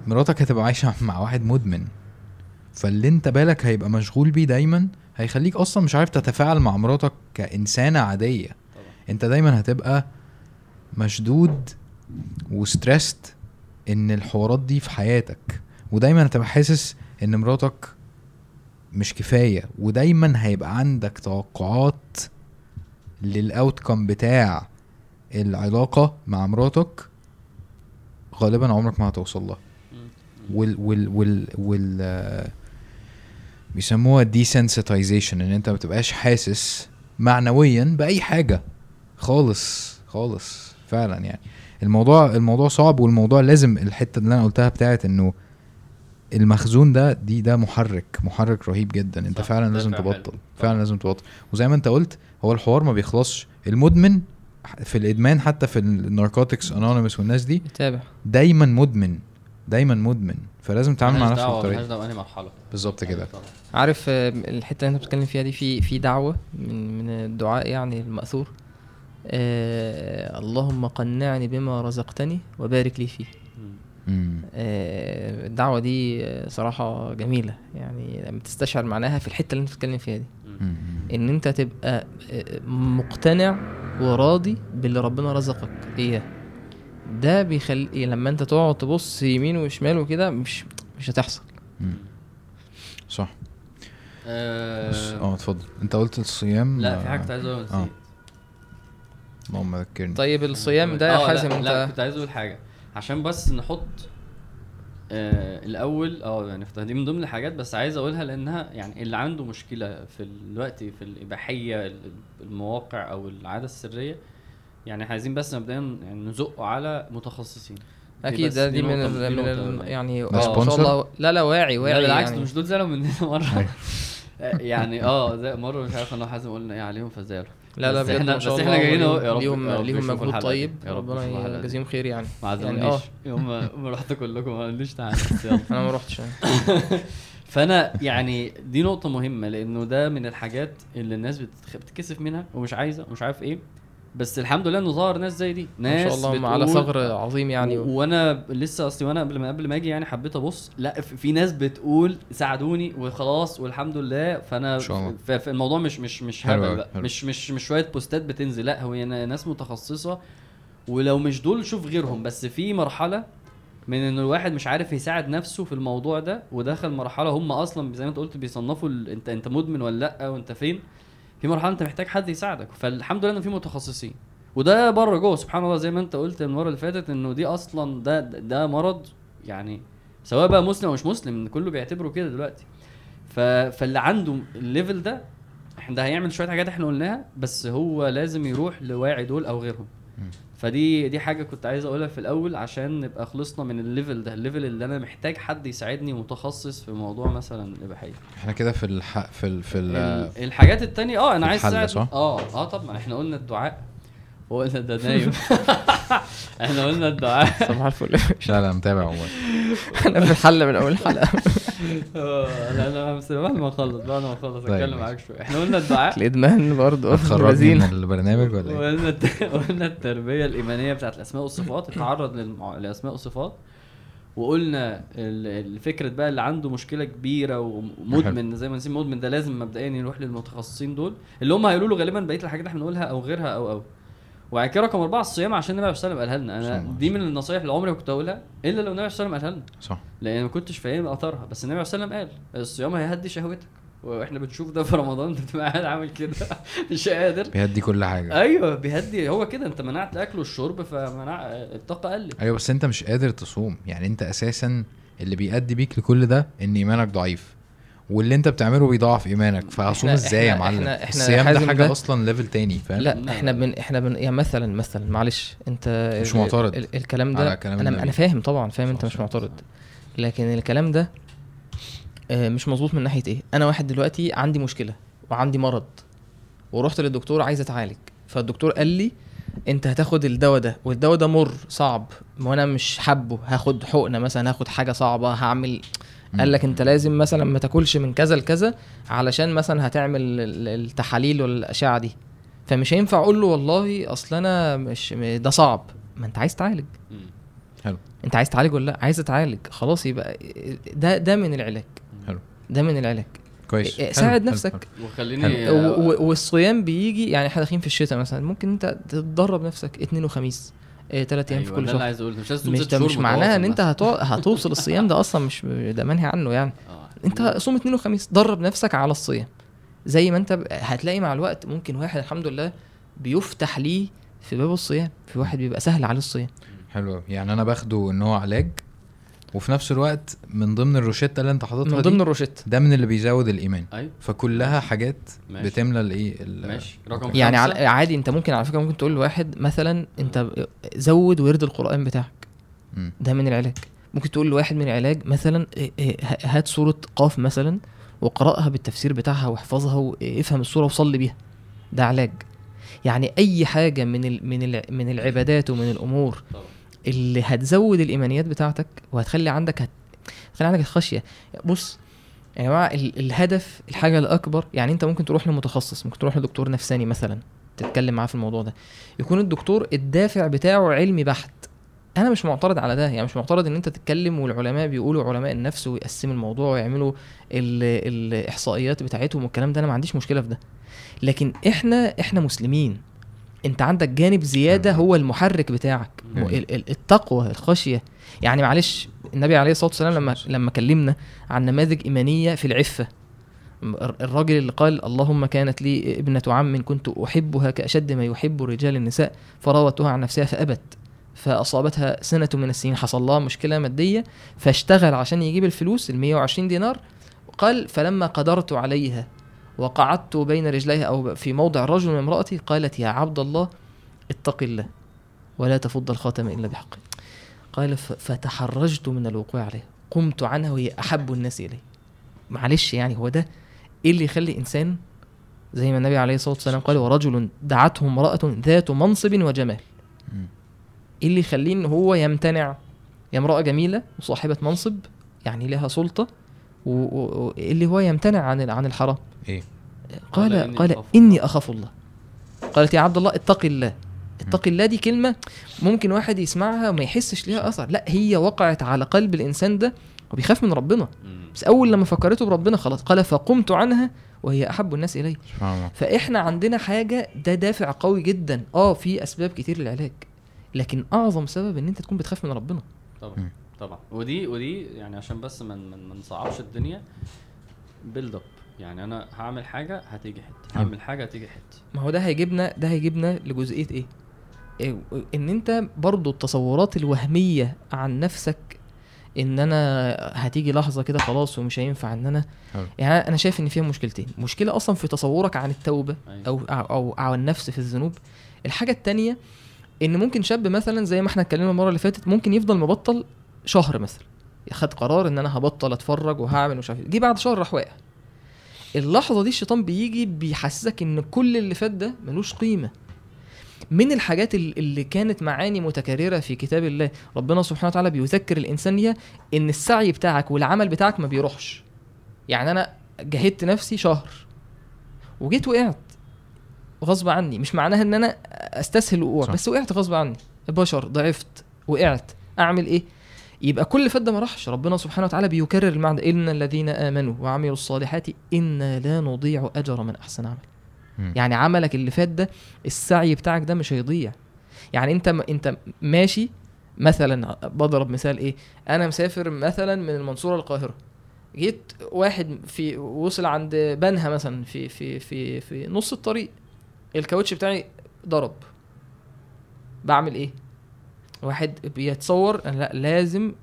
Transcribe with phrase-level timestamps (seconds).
[0.08, 1.86] مراتك هتبقى عايشة مع واحد مدمن.
[2.74, 8.00] فاللي أنت بالك هيبقى مشغول بيه دايما هيخليك أصلا مش عارف تتفاعل مع مراتك كإنسانة
[8.00, 8.48] عادية.
[8.48, 8.86] طبعا.
[9.10, 10.06] أنت دايما هتبقى
[10.98, 11.70] مشدود
[12.52, 13.18] وستريسد
[13.90, 15.62] إن الحوارات دي في حياتك.
[15.92, 17.88] ودايما هتبقى حاسس إن مراتك
[18.94, 19.64] مش كفاية.
[19.80, 22.18] ودايما هيبقى عندك توقعات
[23.22, 24.68] للاوتكم بتاع
[25.36, 27.06] العلاقة مع مراتك
[28.36, 29.58] غالبا عمرك ما هتوصل لها.
[30.54, 32.48] وال وال وال وال
[33.76, 36.90] بيسموها desensitization إن أنت ما بتبقاش حاسس
[37.20, 38.62] معنويا بأي حاجة.
[39.18, 41.40] خالص خالص فعلا يعني.
[41.86, 45.34] الموضوع الموضوع صعب والموضوع لازم الحتة اللي أنا قلتها بتاعت إنه
[46.34, 49.28] المخزون ده دي ده محرك محرك رهيب جدا.
[49.28, 50.34] أنت فعلا لازم تبطل.
[50.56, 50.78] فعلا.
[50.78, 51.24] لازم تبطل.
[51.54, 53.48] وزي ما أنت قلت هو الحوار ما بيخلصش.
[53.68, 54.22] المدمن
[54.84, 59.20] في الإدمان حتى في الناركوتكس انونيمس والناس دي يتابع دايما مدمن
[59.68, 60.36] دايما مدمن.
[60.62, 62.50] فلازم تتعامل مع نفسك بالطريقة انهي مرحلة.
[62.72, 63.28] بالظبط كده.
[63.34, 63.44] أيوة.
[63.74, 68.48] عارف الحتة اللي أنت بتتكلم فيها دي في في دعوة من من الدعاء يعني المأثور؟
[69.28, 73.26] آه اللهم قنعني بما رزقتني وبارك لي فيه.
[74.56, 77.56] آه الدعوة دي آه، صراحة جميلة.
[77.76, 80.26] يعني لما تستشعر معناها في الحتة اللي انت بتتكلم فيها دي.
[81.14, 83.60] إن انت تبقى آه، مقتنع
[84.02, 86.22] وراضي باللي ربنا رزقك إياه.
[87.22, 90.66] ده بيخلي لما انت تقعد تبص يمين وشمال وكده مش
[91.00, 91.42] مش هتحصل.
[93.10, 93.36] صح.
[94.28, 95.66] آه، آه اتفضل.
[95.82, 97.74] انت قلت الصيام لا في حاجة آه، كنت عايز أقولها.
[97.74, 97.88] آه.
[99.50, 102.58] اللهم ذكرني طيب الصيام ده يا آه، حازم لا, لا انت كنت عايز أقول حاجة
[102.96, 103.86] عشان بس نحط
[105.12, 109.44] آه الأول آه يعني دي من ضمن الحاجات بس عايز أقولها لأنها يعني اللي عنده
[109.46, 114.16] مشكلة في دلوقتي في الإباحية ال- المواقع أو العادة السرية
[114.86, 117.78] يعني عايزين بس مبدئيا يعني نزقه على متخصصين
[118.26, 119.48] أكيد ده دي دي من ال من
[119.82, 119.88] ال.
[119.88, 122.88] يعني ده ما شاء؟ الله لا لا واعي واعي لا بالعكس يعني مش دول زعلوا
[122.88, 123.68] مننا مرة.
[124.72, 128.46] يعني آه مرة مش عارف أنا وحازم قلنا إيه عليهم فزعلوا لا لا بس إحنا-
[128.48, 130.40] بس إحنا جايين أهو، يا رب- ليهم ليهم مجهود.
[130.40, 130.72] طيب.
[130.86, 131.58] يا رب ربنا.
[131.60, 132.28] يجازيهم خير يعني.
[132.44, 133.02] ما يعني عزمونيش آه.
[133.26, 133.48] يوم
[133.84, 135.18] ما رحتوا كلكم ما قالوليش تعالى
[135.72, 136.32] أنا ما روحتش يعني.
[137.46, 141.38] فأنا يعني دي نقطة مهمة لأنه ده من الحاجات اللي الناس
[141.76, 143.58] بتتكسف منها ومش عايزة ومش عارف إيه.
[144.16, 145.68] بس الحمد لله إنه ظهر ناس زي دي.
[145.80, 147.78] ما ناس شاء الله على بتقول- ثغر عظيم يعني.
[147.78, 150.72] و- وأنا لسه أصلي وأنا قبل ما قبل ما أجي يعني حبيت أبص.
[150.78, 154.38] لأ في ناس بتقول ساعدوني وخلاص والحمد لله.
[154.40, 155.14] فأنا ما شاء الله.
[155.26, 156.90] ف- ف- الموضوع مش مش مش حلو هبل بقى.
[156.94, 157.04] حلو.
[157.04, 158.66] مش مش مش شوية بوستات بتنزل.
[158.66, 160.20] لأ هو نا- ناس متخصصة.
[160.88, 162.24] ولو مش دول شوف غيرهم.
[162.24, 163.24] بس في مرحلة
[163.88, 168.04] من ان الواحد مش عارف يساعد نفسه في الموضوع ده ودخل مرحلة هم أصلا زي
[168.04, 170.80] ما أنت قلت بيصنفوا ال- أنت أنت مدمن ولا لأ وأنت فين؟
[171.42, 172.68] في مرحلة أنت محتاج حد يساعدك.
[172.74, 174.14] فالحمد لله إن في متخصصين.
[174.56, 175.36] وده بره جوه.
[175.36, 179.06] سبحان الله زي ما أنت قلت المره اللي فاتت إنه دي أصلا ده ده مرض
[179.46, 179.82] يعني
[180.24, 182.66] سواء بقى مسلم أو مش مسلم كله بيعتبره كده دلوقتي.
[183.30, 183.40] ف...
[183.40, 185.22] فاللي عنده الليفل ده
[185.90, 189.86] ده هيعمل شوية حاجات إحنا قلناها بس هو لازم يروح لواعي دول أو غيرهم.
[190.58, 194.34] فدي دي حاجة كنت عايز أقولها في الأول عشان نبقى خلصنا من ال level ده
[194.34, 198.86] ال level اللي أنا محتاج حد يساعدني متخصص في موضوع مثلا الإباحية إحنا كده في
[198.86, 199.32] الح...
[199.32, 199.64] في ال...
[199.64, 199.96] في ال...
[199.96, 201.84] ال- الحاجات التانية آه أنا عايز أساعد؟
[202.14, 203.82] آه آه طبعا إحنا قلنا الدعاء
[204.50, 205.32] وقلنا ده نايم.
[206.62, 207.68] إحنا قلنا الدعاء.
[207.68, 208.18] صباح الفل.
[208.50, 209.26] لا لا متابع والله
[210.06, 211.28] أنا في الحل من اول حلقة.
[212.16, 214.98] آه، لا بس بعد ما اخلص بعد ما اخلص طيب، اتكلم.
[214.98, 215.42] معاك شوية.
[215.42, 216.18] إحنا قلنا الدعاء.
[216.18, 217.16] الإدمان برضه.
[217.38, 221.90] لذين من البرنامج ولا إيه؟ وقلنا الت- قلنا التربية الإيمانية بتاعت الأسماء والصفات.
[221.90, 223.54] التعرض للمع- للاسماء والصفات.
[224.36, 229.60] وقلنا ال- الفكرة بقى اللي عنده مشكلة كبيرة ومدمن زي ما نسيب مدمن ده لازم
[229.60, 233.20] مبدئيا يروح للمتخصصين دول اللي هم هيقولوا له غالبا بقية الحاجات اللي إحنا بنقولها أو
[233.20, 233.82] غيرها أو أو.
[234.56, 237.10] وبعد كده رقم أربعة الصيام عشان النبي صلى الله عليه وسلم قالها لنا أنا دي
[237.10, 239.52] من النصايح اللي عمري ما كنت اقولها إلا لو النبي صلى الله عليه وسلم قالها
[239.52, 240.00] لنا صح.
[240.22, 243.68] لأن ما كنتش فاهم اثرها بس النبي صلى الله عليه وسلم قال الصيام هيهدي شهوتك.
[244.04, 245.30] وإحنا بنشوف ده في رمضان.
[245.30, 246.36] أنت بتبقى قاعد عامل كده.
[246.92, 247.50] مش قادر.
[247.50, 248.42] بيهدي كل حاجة.
[248.42, 249.30] أيوه بيهدي.
[249.30, 249.66] هو كده.
[249.66, 252.40] أنت منعت الأكل والشرب فمنع الطاقة قلت.
[252.42, 253.78] أيوه بس أنت مش قادر تصوم.
[253.86, 254.84] يعني أنت أساسا
[255.22, 257.55] اللي بيأدي بيك لكل ده إن إيمانك ضعيف.
[258.10, 259.72] واللي انت بتعمله بيضاعف إيمانك.
[259.72, 263.30] فهصوم إزاي يا معلم؟ إحنا- إحنا الصيام ده حاجة ده- أصلا ليفل تاني فاهم؟ لا
[263.30, 263.52] إحنا.
[263.52, 268.04] بن إحنا بن يعني مثلا مثلا معلش أنت مش معترض ال- الكلام ده كلام أنا.
[268.04, 269.52] أنا فاهم طبعا فاهم أنت مش معترض.
[270.18, 271.10] لكن الكلام ده
[272.32, 274.94] آه، مش مظبوط من ناحية إيه؟ أنا واحد دلوقتي عندي مشكلة
[275.30, 275.84] وعندي مرض
[276.72, 277.96] ورحت للدكتور عايز أتعالج.
[278.28, 279.12] فالدكتور قال لي
[279.68, 284.68] أنت هتاخد الدواء ده والدواء ده مر صعب وأنا مش حابه هاخد حقنة مثلا هاخد
[284.68, 285.82] حاجة صعبة هعمل
[286.40, 288.74] قال لك انت لازم مثلا ما تاكلش من كذا لكذا
[289.10, 292.12] علشان مثلا هتعمل ال- التحاليل والأشعة دي.
[292.68, 295.86] فمش هينفع أقول له والله أصل أنا مش ده صعب.
[296.18, 296.86] ما أنت عايز تعالج.
[297.84, 297.98] حلو.
[298.26, 300.38] أنت عايز تعالج ولا لأ؟ عايز اتعالج خلاص يبقى
[300.94, 301.84] ده ده من العلاج.
[302.28, 302.40] حلو.
[302.70, 303.26] ده من العلاج.
[303.68, 304.00] كويس.
[304.00, 304.72] إيه، حلو، ساعد حلو، نفسك.
[304.98, 305.06] حلو.
[305.06, 305.70] وخليني
[306.20, 308.46] والصيام بيجي يعني إحنا داخلين في الشتاء مثلا.
[308.46, 310.74] ممكن أنت تتدرب نفسك اثنين وخميس.
[311.10, 312.02] ثلاث أيام في أيوة، كل ده اللي شهر.
[312.02, 312.40] عايز أقوله.
[312.40, 316.04] مش لازم مش ده مش معناها إن أنت هتوع- هتوصل الصيام ده أصلا مش ده
[316.04, 316.74] منهي عنه يعني.
[316.90, 317.10] آه.
[317.26, 319.48] أنت صوم اثنين وخميس درب نفسك على الصيام.
[320.06, 322.72] زي ما أنت ب- هتلاقي مع الوقت ممكن واحد الحمد لله
[323.18, 324.08] بيفتح ليه
[324.42, 325.10] في باب الصيام.
[325.28, 326.48] في واحد بيبقى سهل عليه الصيام.
[326.92, 327.22] حلو.
[327.28, 328.68] يعني أنا باخده إن هو علاج
[329.56, 333.06] وفي نفس الوقت من ضمن الروشته اللي انت حاططها من ضمن الروشته ده من اللي
[333.06, 333.86] بيزود الإيمان.
[333.94, 334.12] أيوه.
[334.20, 335.18] فكلها حاجات
[335.50, 335.70] ماشي.
[335.70, 337.00] بتملى الإيه ال- ماشي.
[337.12, 340.48] رقم يعني عادي انت ممكن على فكرة ممكن تقول لواحد مثلا انت
[340.96, 342.48] زود ورد القرآن بتاعك.
[342.98, 343.12] مم.
[343.22, 343.74] ده من العلاج.
[344.14, 347.80] ممكن تقول لواحد من العلاج مثلا آه، آه، هات سوره قاف مثلا
[348.22, 351.36] وقرأها بالتفسير بتاعها واحفظها وافهم السوره وصلي بيها.
[351.94, 352.32] ده علاج.
[353.06, 356.64] يعني أي حاجة من ال من ال من العبادات ومن الأمور طبعا.
[357.08, 359.90] اللي هتزود الإيمانيات بتاعتك وهتخلي عندك هت...
[360.52, 361.24] هتخلي عندك الخشيه
[361.66, 362.00] بص
[362.58, 363.20] يا جماعة ال...
[363.20, 367.40] الهدف الحاجة الأكبر يعني أنت ممكن تروح لمتخصص ممكن تروح لدكتور نفساني مثلا
[367.78, 368.74] تتكلم معاه في الموضوع ده
[369.20, 371.52] يكون الدكتور الدافع بتاعه علمي بحت.
[372.18, 375.88] أنا مش معترض على ده يعني مش معترض إن أنت تتكلم والعلماء بيقولوا علماء النفس
[375.88, 377.12] ويقسموا الموضوع ويعملوا
[377.52, 377.84] ال...
[378.34, 380.60] الإحصائيات بتاعتهم والكلام ده أنا ما عنديش مشكلة في ده.
[381.24, 382.98] لكن إحنا إحنا مسلمين.
[383.66, 386.24] انت عندك جانب زيادة هو المحرك بتاعك
[386.90, 388.04] التقوى الخشية.
[388.42, 391.16] يعني معلش النبي عليه الصلاة والسلام لما لما كلمنا
[391.50, 393.08] عن نماذج إيمانية في العفة.
[394.22, 399.32] الراجل اللي قال اللهم كانت لي ابنة عم كنت أحبها كأشد ما يحب رجال النساء
[399.60, 400.82] فراودتها عن نفسها فأبت.
[401.36, 404.24] فأصابتها سنة من السنين حصل لها مشكلة مادية
[404.58, 407.00] فاشتغل عشان يجيب الفلوس ال 120 دينار
[407.58, 409.28] قال فلما قدرت عليها
[409.78, 413.70] وقعدت بين رجليها أو في موضع رجل من امرأتي قالت يا عبد الله
[414.32, 414.86] اتق الله
[415.58, 416.98] ولا تفض الخاتم إلا بحقه
[417.74, 421.78] قال فتحرجت من الوقوع عليها قمت عنها وهي أحب الناس الي
[422.50, 423.46] معلش يعني هو ده
[424.06, 424.96] إيه اللي يخلي إنسان
[425.74, 429.78] زي ما النبي عليه الصلاة والسلام قال ورجل دعته امرأة ذات منصب وجمال.
[431.22, 432.76] إيه اللي يخليه إن هو يمتنع؟
[433.34, 434.96] يا امرأة جميلة وصاحبة منصب
[435.46, 436.28] يعني لها سلطة
[436.86, 439.16] و- و- و- اللي هو يمتنع عن عن الحرام.
[439.50, 439.62] إيه.
[440.34, 441.46] قال قال إني قال أخاف إني الله.
[441.46, 441.90] أخاف الله.
[442.74, 443.94] قالت يا عبد الله اتق الله.
[444.42, 445.36] اتق الله دي كلمة
[445.82, 447.90] ممكن واحد يسمعها وما يحسش ليها أثر.
[447.90, 449.94] لا هي وقعت على قلب الإنسان ده
[450.34, 451.08] وبيخاف من ربنا.
[451.56, 453.02] بس أول لما فكرته بربنا خلاص.
[453.02, 454.10] قال فقمت عنها
[454.44, 455.38] وهي أحب الناس إلي.
[455.56, 455.92] سبحان الله.
[455.94, 458.64] فإحنا عندنا حاجة ده دافع قوي جدا.
[458.76, 460.12] آه في أسباب كتير للعلاج.
[460.76, 462.82] لكن أعظم سبب إن أنت تكون بتخاف من ربنا.
[463.22, 463.50] طبعا.
[463.80, 464.00] طبعا.
[464.12, 467.02] ودي ودي يعني عشان بس ما من ما نصعبش الدنيا.
[468.06, 468.42] بيلد اب
[468.80, 470.80] يعني أنا هعمل حاجة هتيجي حتة.
[470.80, 471.82] هعمل حاجة هتيجي حتة.
[471.94, 474.06] ما هو ده هيجيبنا ده هيجيبنا لجزئية إيه؟
[474.82, 474.98] إيه
[475.36, 478.58] إن أنت برضو التصورات الوهمية عن نفسك
[479.40, 482.86] إن أنا هتيجي لحظة كده خلاص ومش هينفع إن أنا حلو.
[482.98, 484.26] يعني أنا شايف إن فيها مشكلتين.
[484.38, 486.44] مشكلة أصلا في تصورك عن التوبة أيوة.
[486.48, 488.14] أو أو أو عن النفس في الذنوب.
[488.66, 489.38] الحاجة التانية
[490.02, 493.26] إن ممكن شاب مثلا زي ما إحنا اتكلمنا المرة اللي فاتت ممكن يفضل مبطل
[493.66, 494.24] شهر مثلا.
[494.72, 497.10] خد قرار إن أنا هبطل أتفرج وهعمل مش عارف إيه.
[497.10, 497.92] جه بعد شهر راح واقع
[498.96, 502.90] اللحظة دي الشيطان بيجي بيحسسك إن كل اللي فات ده ملوش قيمة.
[503.92, 509.14] من الحاجات ال- اللي كانت معاني متكررة في كتاب الله ربنا سبحانه وتعالى بيذكر الإنسان
[509.54, 511.84] إن السعي بتاعك والعمل بتاعك ما بيروحش.
[512.50, 514.30] يعني أنا جهدت نفسي شهر
[515.42, 515.98] وجيت وقعت
[517.06, 517.60] غصب عني.
[517.60, 518.38] مش معناها إن أنا
[518.80, 519.54] أستسهل الوقوع صح.
[519.54, 520.38] بس وقعت غصب عني.
[520.68, 522.32] بشر ضعفت وقعت.
[522.60, 523.04] أعمل إيه؟
[523.62, 524.70] يبقى كل فات ده ما راحش.
[524.70, 530.16] ربنا سبحانه وتعالى بيكرر المعنى ان الذين امنوا وعملوا الصالحات أنا لا نضيع اجر من
[530.16, 530.58] احسن عمل
[531.20, 531.34] مم.
[531.36, 532.50] يعني عملك اللي فات ده
[532.86, 534.32] السعي بتاعك ده مش هيضيع.
[534.94, 536.50] يعني أنت م- أنت ماشي
[536.98, 538.56] مثلا بضرب مثال إيه
[538.90, 540.94] أنا مسافر مثلا من المنصورة للقاهرة.
[541.56, 546.50] جيت واحد في وصل عند بنها مثلا في في في في نص الطريق
[547.16, 547.86] الكاوتش بتاعي
[548.28, 548.54] ضرب.
[550.06, 550.50] بعمل إيه؟
[551.44, 553.54] واحد بيتصور لا لازم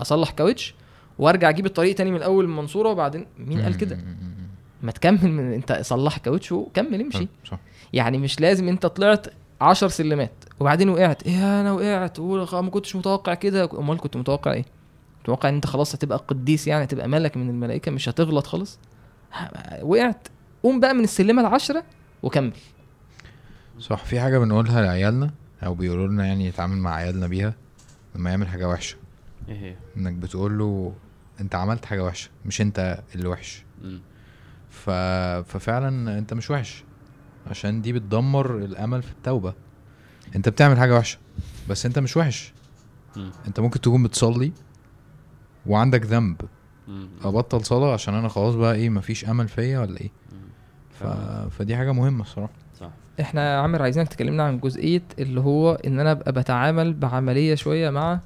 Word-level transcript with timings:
أصلح 0.00 0.30
كاوتش 0.30 0.74
وأرجع 1.18 1.48
أجيب 1.48 1.66
الطريق 1.66 1.94
تاني 1.94 2.10
من 2.10 2.16
الأول 2.16 2.44
المنصوره 2.44 2.88
وبعدين 2.88 3.26
مين 3.38 3.62
قال 3.62 3.76
كده؟ 3.76 3.98
ما 4.82 4.92
تكمل 4.92 5.32
من 5.32 5.52
أنت 5.52 5.78
صلح 5.82 6.18
كاوتش 6.18 6.52
وكمل 6.52 7.00
امشي. 7.00 7.28
صح 7.44 7.58
يعني 7.92 8.18
مش 8.18 8.40
لازم 8.40 8.68
أنت 8.68 8.86
طلعت 8.86 9.26
عشر 9.60 9.88
سلمات 9.88 10.32
وبعدين 10.60 10.88
وقعت. 10.88 11.22
إيه 11.22 11.60
أنا 11.60 11.72
وقعت؟ 11.72 12.20
ما 12.20 12.70
كنتش 12.70 12.96
متوقع 12.96 13.34
كده. 13.34 13.68
أمال 13.78 13.98
كنت 13.98 14.16
متوقع 14.16 14.52
إيه؟ 14.52 14.64
متوقع 15.22 15.48
إن 15.48 15.54
أنت 15.54 15.66
خلاص 15.66 15.94
هتبقى 15.94 16.24
قديس 16.28 16.66
يعني 16.66 16.84
هتبقى 16.84 17.08
ملك 17.08 17.36
من 17.36 17.50
الملائكة 17.50 17.90
مش 17.90 18.08
هتغلط 18.08 18.46
خالص 18.46 18.78
وقعت. 19.82 20.28
قوم 20.62 20.80
بقى 20.80 20.94
من 20.94 21.04
السلمة 21.04 21.42
العشرة 21.42 21.84
وكمل. 22.22 22.52
صح 23.78 24.04
في 24.04 24.20
حاجة 24.20 24.38
بنقولها 24.38 24.82
لعيالنا؟ 24.82 25.30
أو 25.64 25.74
بيقولوا 25.74 26.08
لنا 26.08 26.26
يعني 26.26 26.46
يتعامل 26.46 26.76
مع 26.76 26.94
عيالنا 26.94 27.26
بيها 27.26 27.54
لما 28.14 28.30
يعمل 28.30 28.48
حاجة 28.48 28.68
وحشة. 28.68 28.96
إيه 29.48 29.56
هي؟ 29.56 29.76
إنك 29.96 30.12
بتقول 30.12 30.58
له 30.58 30.94
أنت 31.40 31.54
عملت 31.54 31.84
حاجة 31.84 32.04
وحشة 32.04 32.30
مش 32.46 32.60
أنت 32.60 33.02
اللي 33.14 33.28
وحش. 33.28 33.64
ف... 34.70 34.90
ففعلا 35.48 36.18
أنت 36.18 36.34
مش 36.34 36.50
وحش. 36.50 36.84
عشان 37.46 37.82
دي 37.82 37.92
بتدمر 37.92 38.56
الأمل 38.58 39.02
في 39.02 39.12
التوبة. 39.12 39.54
أنت 40.36 40.48
بتعمل 40.48 40.78
حاجة 40.78 40.94
وحشة 40.94 41.18
بس 41.68 41.86
أنت 41.86 41.98
مش 41.98 42.16
وحش. 42.16 42.52
مم. 43.16 43.30
أنت 43.46 43.60
ممكن 43.60 43.80
تكون 43.80 44.02
بتصلي 44.02 44.52
وعندك 45.66 46.06
ذنب. 46.06 46.40
مم. 46.88 47.08
أبطل 47.24 47.64
صلاة 47.64 47.92
عشان 47.92 48.14
أنا 48.14 48.28
خلاص 48.28 48.54
بقى 48.54 48.74
إيه 48.74 48.90
مفيش 48.90 49.24
أمل 49.24 49.48
فيا 49.48 49.78
ولا 49.78 50.00
إيه. 50.00 50.10
ف... 51.00 51.04
فدي 51.58 51.76
حاجة 51.76 51.92
مهمة 51.92 52.22
الصراحة. 52.22 52.52
إحنا 53.20 53.54
يا 53.54 53.60
عامر 53.60 53.82
عايزينك 53.82 54.08
تكلمنا 54.08 54.42
عن 54.42 54.58
جزئية 54.60 55.02
اللي 55.18 55.40
هو 55.40 55.72
إن 55.86 56.00
أنا 56.00 56.12
أبقى 56.12 56.32
بتعامل 56.32 56.94
بعملية 56.94 57.54
شوية 57.54 57.90
مع 57.90 58.20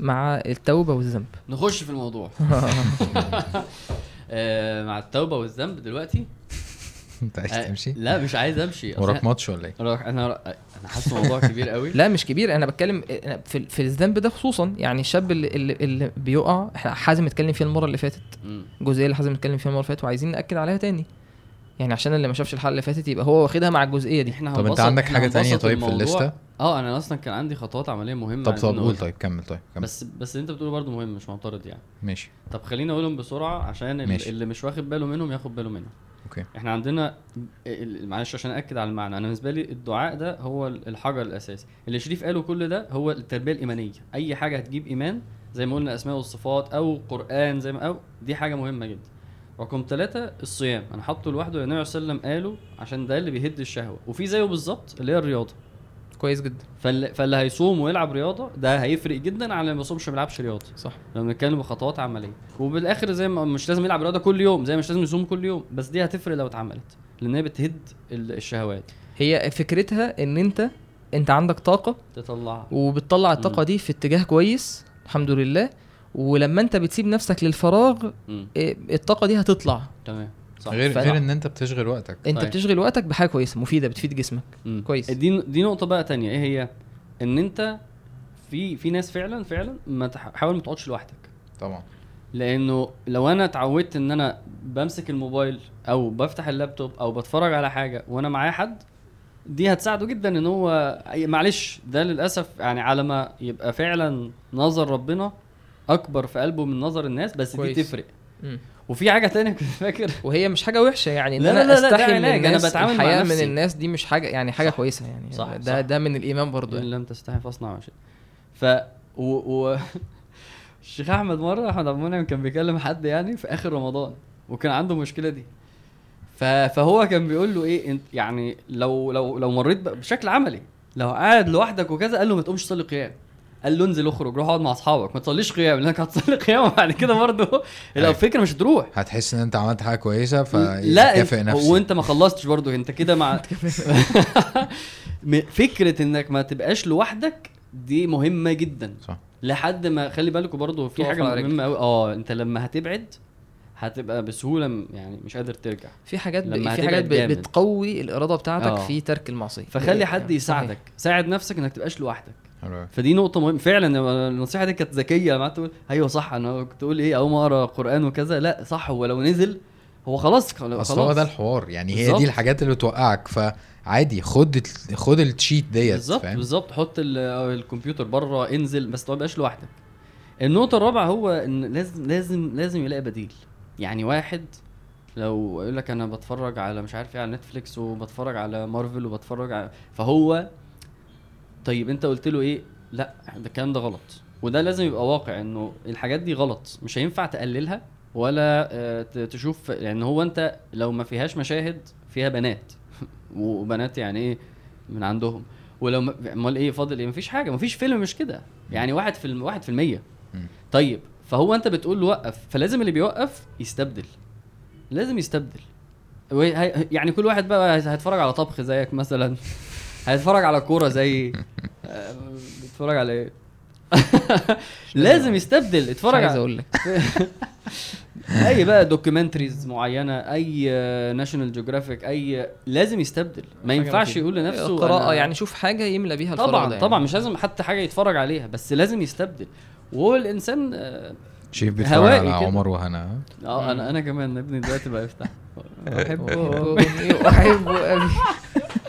مع 0.00 0.36
التوبة 0.36 0.94
والذنب. 0.94 1.26
نخش 1.48 1.82
في 1.82 1.90
الموضوع. 1.90 2.30
آه 4.30 4.84
مع 4.84 4.98
التوبة 4.98 5.36
والذنب 5.36 5.82
دلوقتي؟ 5.82 6.26
انت 7.22 7.38
عايز 7.38 7.52
آه 7.52 7.68
تمشي؟ 7.68 7.92
لا 7.92 8.18
مش 8.18 8.34
عايز 8.34 8.58
أمشي. 8.58 8.92
أصل 8.94 9.02
وراك 9.02 9.24
ماتش 9.24 9.48
ولا 9.48 9.66
إيه؟ 9.66 9.74
أنا 9.80 10.10
أنا 10.10 10.26
أنا 10.80 10.88
حاسس 10.88 11.12
الموضوع 11.12 11.40
كبير 11.40 11.68
قوي. 11.68 11.90
لا 11.90 12.08
مش 12.08 12.26
كبير. 12.26 12.54
أنا 12.56 12.66
بتكلم 12.66 13.02
في 13.44 13.66
في 13.68 13.82
الذنب 13.82 14.18
ده 14.18 14.28
خصوصا. 14.28 14.74
يعني 14.78 15.00
الشاب 15.00 15.30
اللي 15.30 15.48
اللي, 15.48 15.72
اللي 15.72 16.10
بيقع 16.16 16.68
إحنا 16.76 16.94
حازم 16.94 17.26
اتكلم 17.26 17.52
فيها 17.52 17.66
المرة 17.66 17.84
اللي 17.84 17.98
فاتت. 17.98 18.20
مم. 18.44 18.62
الجزئيه 18.80 19.04
اللي 19.04 19.16
حازم 19.16 19.32
اتكلم 19.32 19.56
فيها 19.56 19.68
المرة 19.70 19.80
اللي 19.80 19.88
فاتت 19.88 20.04
وعايزين 20.04 20.30
نأكد 20.30 20.56
عليها 20.56 20.76
تاني. 20.76 21.04
يعني 21.78 21.92
عشان 21.92 22.14
اللي 22.14 22.28
ما 22.28 22.34
شافش 22.34 22.54
الحلقة 22.54 22.70
اللي 22.70 22.82
فاتت 22.82 23.08
يبقى 23.08 23.24
هو 23.24 23.42
واخدها 23.42 23.70
مع 23.70 23.82
الجزئية 23.82 24.22
دي. 24.22 24.30
إحنا 24.30 24.54
طب 24.54 24.66
أنت 24.66 24.80
عندك 24.80 25.04
حاجة 25.04 25.28
تانية 25.28 25.56
طيب 25.56 25.78
في. 25.84 25.88
الليستة؟ 25.88 26.32
آه 26.60 26.80
أنا 26.80 26.96
أصلا 26.96 27.18
كان 27.18 27.34
عندي 27.34 27.54
خطوات 27.54 27.88
عملية 27.88 28.14
مهمة 28.14 28.44
طب 28.44 28.56
طب 28.56 28.78
قول. 28.78 28.96
طيب 28.96 29.14
كمل 29.18 29.42
طيب 29.44 29.58
كمل. 29.74 29.82
بس 29.82 30.04
بس 30.04 30.36
اللي 30.36 30.42
أنت 30.42 30.50
بتقوله 30.50 30.70
برضه 30.72 30.92
مهم 30.92 31.08
مش 31.14 31.28
معترض 31.28 31.66
يعني. 31.66 31.80
ماشي. 32.02 32.30
طب 32.50 32.62
خليني 32.62 32.92
أقولهم 32.92 33.16
بسرعة 33.16 33.58
عشان 33.62 34.08
ماشي. 34.08 34.30
اللي 34.30 34.46
مش 34.46 34.64
واخد 34.64 34.88
باله 34.88 35.06
منهم 35.06 35.32
ياخد 35.32 35.54
باله 35.54 35.68
منهم 35.70 35.90
أوكي. 36.24 36.44
إحنا 36.56 36.70
عندنا 36.72 37.14
ال- 37.66 38.08
معلش 38.08 38.34
عشان 38.34 38.50
اكد 38.50 38.76
على 38.76 38.90
المعنى. 38.90 39.16
أنا 39.16 39.22
بالنسبة 39.26 39.50
لي 39.50 39.60
الدعاء 39.72 40.14
ده 40.14 40.40
هو 40.40 40.66
ال- 40.66 40.88
الحجر 40.88 41.22
الأساسي. 41.22 41.66
اللي 41.88 41.98
شريف 41.98 42.24
قاله 42.24 42.42
كل 42.42 42.68
ده 42.68 42.86
هو 42.90 43.10
التربية 43.10 43.52
الإيمانية. 43.52 43.92
أي 44.14 44.34
حاجة 44.36 44.56
هتجيب 44.56 44.86
إيمان 44.86 45.20
زي 45.54 45.66
ما 45.66 45.76
قلنا 45.76 45.94
أسماء 45.94 46.16
والصفات 46.16 46.74
أو 46.74 47.00
قرآن 47.08 47.60
زي 47.60 47.72
ما 47.72 47.80
أو 47.86 47.96
دي 48.22 48.34
حاجة 48.34 48.54
مهمة 48.54 48.86
جدا. 48.86 49.08
رقم 49.60 49.84
ثلاثة 49.88 50.32
الصيام. 50.42 50.82
أنا 50.94 51.02
حاطه 51.02 51.30
لوحده 51.32 51.58
لأن 51.58 51.72
النبي 51.72 51.84
صلى 51.84 52.02
الله 52.02 52.10
عليه 52.12 52.20
وسلم 52.20 52.32
قاله 52.32 52.56
عشان 52.78 53.06
ده 53.06 53.18
اللي 53.18 53.30
بيهد 53.30 53.60
الشهوة. 53.60 53.98
وفي 54.06 54.26
زيه 54.26 54.42
بالظبط 54.42 55.00
اللي 55.00 55.12
هي 55.12 55.18
الرياضة. 55.18 55.54
كويس 56.18 56.40
جدا. 56.40 56.64
فاللي, 56.78 57.14
فاللي 57.14 57.36
هيصوم 57.36 57.80
ويلعب 57.80 58.12
رياضة 58.12 58.50
ده 58.56 58.82
هيفرق 58.82 59.16
جدا 59.16 59.54
عن 59.54 59.60
اللي 59.60 59.72
ما 59.72 59.78
بيصومش 59.78 60.08
ما 60.08 60.12
بيلعبش 60.12 60.40
رياضة. 60.40 60.66
صح. 60.76 60.92
لما 61.16 61.24
بنتكلم 61.26 61.58
بخطوات 61.58 61.98
عملية. 61.98 62.32
وبالآخر 62.60 63.12
زي 63.12 63.28
ما 63.28 63.44
مش 63.44 63.68
لازم 63.68 63.84
يلعب 63.84 64.02
رياضة 64.02 64.18
كل 64.18 64.40
يوم 64.40 64.64
زي 64.64 64.76
مش 64.76 64.88
لازم 64.88 65.02
يصوم 65.02 65.24
كل 65.24 65.44
يوم. 65.44 65.64
بس 65.72 65.88
دي 65.88 66.04
هتفرق 66.04 66.34
لو 66.36 66.46
اتعملت. 66.46 66.96
لأن 67.20 67.34
هي 67.34 67.42
بتهد 67.42 67.76
ال- 68.12 68.32
الشهوات. 68.32 68.90
هي 69.16 69.50
فكرتها 69.50 70.22
إن 70.22 70.36
أنت 70.38 70.70
أنت 71.14 71.30
عندك 71.30 71.60
طاقة 71.60 71.96
تطلعها. 72.14 72.66
وبتطلع 72.70 73.32
الطاقة 73.32 73.58
مم. 73.60 73.64
دي 73.64 73.78
في 73.78 73.90
اتجاه 73.92 74.22
كويس 74.22 74.84
الحمد 75.04 75.30
لله. 75.30 75.70
ولما 76.14 76.60
انت 76.60 76.76
بتسيب 76.76 77.06
نفسك 77.06 77.44
للفراغ 77.44 78.10
مم. 78.28 78.46
إيه، 78.56 78.76
الطاقة 78.94 79.26
دي 79.26 79.40
هتطلع. 79.40 79.82
تمام 80.04 80.30
صح. 80.60 80.72
غير 80.72 80.98
غير 80.98 81.16
إن 81.16 81.30
أنت 81.30 81.46
بتشغل 81.46 81.86
وقتك. 81.88 82.18
انت 82.26 82.38
طيب. 82.38 82.48
بتشغل 82.48 82.78
وقتك 82.78 83.04
بحاجة 83.04 83.28
كويسة 83.28 83.60
مفيدة 83.60 83.88
بتفيد 83.88 84.14
جسمك. 84.14 84.42
مم. 84.64 84.82
كويس. 84.86 85.10
دي 85.10 85.40
دي 85.40 85.62
نقطة 85.62 85.86
بقى 85.86 86.04
تانية. 86.04 86.30
إيه 86.30 86.38
هي؟ 86.38 86.68
إن 87.22 87.38
أنت 87.38 87.78
في 88.50 88.76
في 88.76 88.90
ناس 88.90 89.10
فعلا 89.10 89.44
فعلا 89.44 89.74
ما 89.86 90.10
حاول 90.34 90.54
ما 90.54 90.60
تقعدش 90.60 90.88
لوحدك. 90.88 91.14
طبعا. 91.60 91.82
لأنه 92.34 92.88
لو 93.06 93.28
أنا 93.28 93.44
اتعودت 93.44 93.96
إن 93.96 94.10
أنا 94.10 94.38
بمسك 94.62 95.10
الموبايل 95.10 95.60
أو 95.88 96.10
بفتح 96.10 96.48
اللابتوب 96.48 96.90
أو 97.00 97.12
بتفرج 97.12 97.52
على 97.54 97.70
حاجة 97.70 98.04
وأنا 98.08 98.28
معايا 98.28 98.50
حد 98.50 98.82
دي 99.46 99.72
هتساعده 99.72 100.06
جدا 100.06 100.28
إن 100.38 100.46
هو 100.46 100.98
أي- 101.06 101.26
معلش 101.28 101.80
ده 101.86 102.02
للأسف 102.02 102.48
يعني 102.60 102.80
على 102.80 103.02
ما 103.02 103.32
يبقى 103.40 103.72
فعلا 103.72 104.30
نظر 104.52 104.90
ربنا 104.90 105.32
أكبر 105.88 106.26
في 106.26 106.38
قلبه 106.40 106.64
من 106.64 106.80
نظر 106.80 107.06
الناس 107.06 107.36
بس 107.36 107.56
كويس. 107.56 107.76
دي 107.76 107.82
تفرق 107.82 108.04
مم. 108.42 108.58
وفي 108.88 109.10
حاجة 109.10 109.26
تانية 109.26 109.50
كنت 109.50 109.62
فاكر 109.62 110.10
وهي 110.24 110.48
مش 110.48 110.62
حاجة 110.62 110.82
وحشة 110.82 111.10
يعني 111.10 111.36
إن 111.36 111.42
لا، 111.42 111.50
أنا 111.50 111.58
لا، 111.58 111.80
لا، 111.80 111.88
أستحي 111.88 112.12
من 112.18 112.24
الناس 112.24 112.66
بتعامل 112.66 112.96
مع 112.96 113.04
الحياة 113.04 113.22
من 113.22 113.28
نفسي. 113.28 113.44
الناس 113.44 113.74
دي 113.74 113.88
مش 113.88 114.04
حاجة 114.04 114.28
يعني 114.28 114.52
حاجة 114.52 114.68
صح. 114.70 114.76
كويسة 114.76 115.06
يعني 115.06 115.32
صح، 115.32 115.56
ده 115.56 115.72
صح. 115.72 115.80
ده 115.80 115.98
من 115.98 116.16
الإيمان 116.16 116.50
برضه 116.50 116.78
ان 116.78 116.82
يعني. 116.82 116.94
لم 116.96 117.04
تستحي 117.04 117.40
فاصنع 117.40 117.72
ما 117.74 117.80
شئت 117.80 117.94
ف 118.54 118.64
و, 119.16 119.24
و... 119.24 119.76
الشيخ 120.82 121.10
أحمد 121.10 121.38
مرة 121.38 121.70
أحمد 121.70 121.88
عبد 121.88 121.98
المنعم 121.98 122.24
كان 122.24 122.42
بيكلم 122.42 122.78
حد 122.78 123.04
يعني 123.04 123.36
في 123.36 123.48
آخر 123.48 123.72
رمضان 123.72 124.12
وكان 124.48 124.72
عنده 124.72 124.94
المشكلة 124.94 125.28
دي 125.28 125.42
ف... 126.36 126.44
فهو 126.44 127.06
كان 127.08 127.28
بيقول 127.28 127.54
له 127.54 127.64
إيه 127.64 127.90
انت 127.90 128.02
يعني 128.12 128.56
لو 128.68 129.12
لو 129.12 129.38
لو 129.38 129.50
مريت 129.50 129.78
بشكل 129.78 130.28
عملي 130.28 130.60
لو 130.96 131.10
قاعد 131.10 131.48
لوحدك 131.48 131.90
وكذا 131.90 132.18
قال 132.18 132.28
له 132.28 132.36
ما 132.36 132.42
تقومش 132.42 132.64
تصلي 132.64 132.82
قيام 132.82 133.12
قال 133.64 133.78
له 133.78 133.84
انزل 133.84 134.08
اخرج 134.08 134.36
روح 134.36 134.46
اقعد 134.46 134.60
مع 134.60 134.72
اصحابك 134.72 135.14
ما 135.14 135.20
تصليش 135.20 135.52
قيام 135.52 135.80
لانك 135.80 136.00
هتصلي 136.00 136.36
قيام 136.36 136.64
وبعد 136.64 136.92
كده 137.00 137.14
برضه 137.14 137.62
لو. 137.96 138.10
الفكرة 138.10 138.40
مش 138.40 138.52
هتروح. 138.52 138.86
هتحس 138.94 139.34
ان 139.34 139.40
انت 139.40 139.56
عملت 139.56 139.82
حاجة 139.82 139.96
كويسة 139.96 140.42
فكافئ 140.44 141.42
نفسك 141.42 141.70
وانت 141.70 141.92
ما 141.92 142.02
خلصتش 142.02 142.46
برضه 142.46 142.74
انت 142.74 142.90
كده 142.90 143.14
مع 143.14 143.40
فكرة 145.50 146.02
انك 146.02 146.30
ما 146.30 146.42
تبقاش 146.42 146.86
لوحدك 146.86 147.50
دي 147.74 148.06
مهمة 148.06 148.52
جدا. 148.52 148.94
صح. 149.08 149.16
لحد 149.42 149.86
ما 149.86 150.08
خلي 150.08 150.30
بالكم 150.30 150.58
برضه 150.58 150.88
في 150.88 151.04
حاجة 151.04 151.22
مهمة 151.22 151.62
قوي 151.62 151.76
آه 151.76 152.14
انت 152.14 152.32
لما 152.32 152.64
هتبعد 152.64 153.04
هتبقى 153.78 154.22
بسهولة 154.22 154.84
يعني 154.94 155.20
مش 155.24 155.36
قادر 155.36 155.54
ترجع. 155.54 155.88
في 156.04 156.18
حاجات 156.18 156.44
ب... 156.44 156.54
لما 156.54 156.74
في 156.74 156.82
حاجات 156.82 157.04
ب... 157.04 157.08
جامد. 157.12 157.38
بتقوي 157.38 158.00
الإرادة 158.00 158.36
بتاعتك 158.36 158.66
آه. 158.66 158.86
في 158.86 159.00
ترك 159.00 159.28
المعصية. 159.28 159.64
فخلي 159.70 160.06
حد 160.06 160.20
يعني 160.20 160.34
يساعدك 160.34 160.78
ساعد 160.96 161.28
نفسك 161.28 161.58
إنك 161.58 161.72
تبقاش 161.72 162.00
لوحدك. 162.00 162.34
فدي 162.92 163.14
نقطة 163.14 163.40
مهمة. 163.40 163.58
فعلا 163.58 164.28
النصيحة 164.28 164.64
دي 164.64 164.72
كانت 164.72 164.94
ذكية 164.94 165.34
لما 165.34 165.48
تقول 165.48 165.70
أيوه 165.90 166.08
صح 166.08 166.32
أنا 166.32 166.62
كنت 166.62 166.80
تقول 166.80 166.98
إيه 166.98 167.28
ما 167.28 167.40
اقرا 167.42 167.64
قرآن 167.64 168.04
وكذا. 168.04 168.40
لا 168.40 168.64
صح 168.66 168.90
هو 168.90 169.06
لو 169.06 169.22
نزل 169.22 169.60
هو 170.08 170.16
خلاص 170.16 170.52
خلاص. 170.52 170.90
هو 170.90 171.12
ده 171.12 171.22
الحوار. 171.22 171.68
يعني 171.70 171.92
هي 171.94 172.02
بالظبط. 172.04 172.18
دي 172.18 172.24
الحاجات 172.24 172.62
اللي 172.62 172.74
بتوقعك. 172.74 173.28
فعادي 173.28 174.22
خد 174.22 174.66
خد 174.94 175.20
التشيت 175.20 175.64
ديت 175.72 175.92
بالظبط 175.92 176.26
بالظبط. 176.26 176.72
حط 176.72 176.98
ال- 176.98 177.18
الكمبيوتر 177.58 178.04
بره 178.04 178.50
انزل 178.50 178.86
بس 178.86 179.10
ما 179.10 179.14
تبقاش 179.16 179.38
لوحدك. 179.38 179.68
النقطة 180.42 180.76
الرابعة 180.76 181.06
هو 181.06 181.30
إن 181.30 181.64
لازم 181.64 182.06
لازم 182.06 182.50
لازم 182.54 182.84
يلاقي 182.84 183.02
بديل. 183.02 183.32
يعني 183.78 184.04
واحد 184.04 184.44
لو 185.16 185.62
يقول 185.62 185.76
لك 185.76 185.90
أنا 185.90 186.06
بتفرج 186.06 186.58
على 186.58 186.82
مش 186.82 186.94
عارف 186.94 187.16
إيه 187.16 187.22
على 187.22 187.30
نتفليكس 187.32 187.78
وبتفرج 187.78 188.36
على 188.36 188.66
مارفل 188.66 189.06
وبتفرج 189.06 189.52
على 189.52 189.70
فهو 189.92 190.48
طيب 191.64 191.90
انت 191.90 192.06
قلت 192.06 192.28
له 192.28 192.40
إيه؟ 192.40 192.62
لا 192.92 193.14
ده 193.36 193.46
الكلام 193.46 193.72
ده 193.72 193.80
غلط. 193.80 194.00
وده 194.42 194.60
لازم 194.60 194.84
يبقى 194.84 195.06
واقع 195.06 195.40
انه 195.40 195.72
الحاجات 195.86 196.20
دي 196.20 196.34
غلط. 196.34 196.78
مش 196.82 196.98
هينفع 196.98 197.26
تقللها 197.26 197.82
ولا 198.14 198.68
آه، 198.72 199.02
تشوف 199.02 199.70
لأن 199.70 200.02
هو 200.02 200.22
انت 200.22 200.56
لو 200.72 200.92
ما 200.92 201.04
فيهاش 201.04 201.36
مشاهد 201.36 201.80
فيها 202.10 202.28
بنات. 202.28 202.72
وبنات 203.36 203.98
يعني 203.98 204.18
إيه 204.20 204.38
من 204.88 205.02
عندهم؟ 205.02 205.42
ولو 205.80 206.00
ما- 206.00 206.32
امال 206.32 206.56
إيه 206.56 206.70
فاضل 206.70 206.98
إيه؟ 206.98 207.06
مفيش 207.06 207.28
حاجة 207.28 207.50
مفيش 207.50 207.74
فيلم 207.74 208.00
مش 208.00 208.16
كده. 208.16 208.40
يعني 208.72 208.92
واحد 208.92 209.14
في. 209.14 209.32
واحد 209.32 209.62
في 209.62 209.68
المية. 209.68 210.02
طيب 210.72 211.00
فهو 211.26 211.54
انت 211.54 211.68
بتقول 211.68 212.00
له 212.00 212.06
وقف 212.06 212.38
فلازم 212.50 212.80
اللي 212.80 212.92
بيوقف 212.92 213.42
يستبدل. 213.60 214.04
لازم 214.90 215.18
يستبدل. 215.18 215.60
يعني 216.92 217.12
كل 217.12 217.26
واحد 217.26 217.48
بقى 217.48 217.76
هيتفرج 217.76 218.20
على 218.20 218.32
طبخ 218.32 218.60
زيك 218.60 218.94
مثلا. 218.94 219.36
هيتفرج 220.06 220.44
على 220.44 220.60
كورة 220.60 220.88
زي 220.88 221.32
آه، 221.86 222.14
بتتفرج 222.62 222.96
على 222.96 223.12
إيه؟ 223.12 223.32
لازم 224.94 225.34
يستبدل 225.34 225.82
مش 225.82 225.88
اتفرج 225.88 226.14
عايز 226.14 226.30
على 226.30 226.38
أقول 226.38 226.58
لك. 226.58 226.64
أي 228.46 228.64
بقى 228.64 228.84
documentaries 228.84 229.66
معينة 229.66 230.12
أي 230.18 230.70
National 231.12 231.52
Geographic 231.52 232.04
أي 232.04 232.48
لازم 232.66 233.00
يستبدل. 233.00 233.42
ما 233.64 233.74
ينفعش. 233.74 234.16
يقول 234.16 234.36
لنفسه 234.36 234.76
قراءة 234.76 235.08
أنا- 235.08 235.12
يعني 235.12 235.34
شوف 235.34 235.54
حاجة 235.54 235.84
يملى 235.84 236.16
بيها 236.16 236.32
الفراغ 236.32 236.48
طبعا 236.50 236.68
ده 236.70 236.78
طبعا 236.78 236.92
يعني. 236.92 237.04
مش 237.04 237.14
لازم 237.14 237.36
حتى 237.36 237.62
حاجة 237.62 237.80
يتفرج 237.80 238.16
عليها 238.16 238.46
بس 238.46 238.72
لازم 238.72 239.02
يستبدل. 239.02 239.46
وهو 239.92 240.16
الانسان 240.16 240.70
آه 240.74 241.12
شيف 241.52 241.74
بيتفرج 241.74 242.12
على 242.12 242.20
كده. 242.20 242.34
عمر 242.34 242.68
وهنا. 242.68 243.18
آه، 243.44 243.70
أنا 243.72 243.90
أنا 243.90 244.00
كمان 244.00 244.38
ابني 244.38 244.60
دلوقتي 244.60 244.88
بقى 244.88 245.04
يفتح. 245.04 245.26
أمي 245.88 247.14
وأحبه 247.24 247.92
أبي 247.94 248.02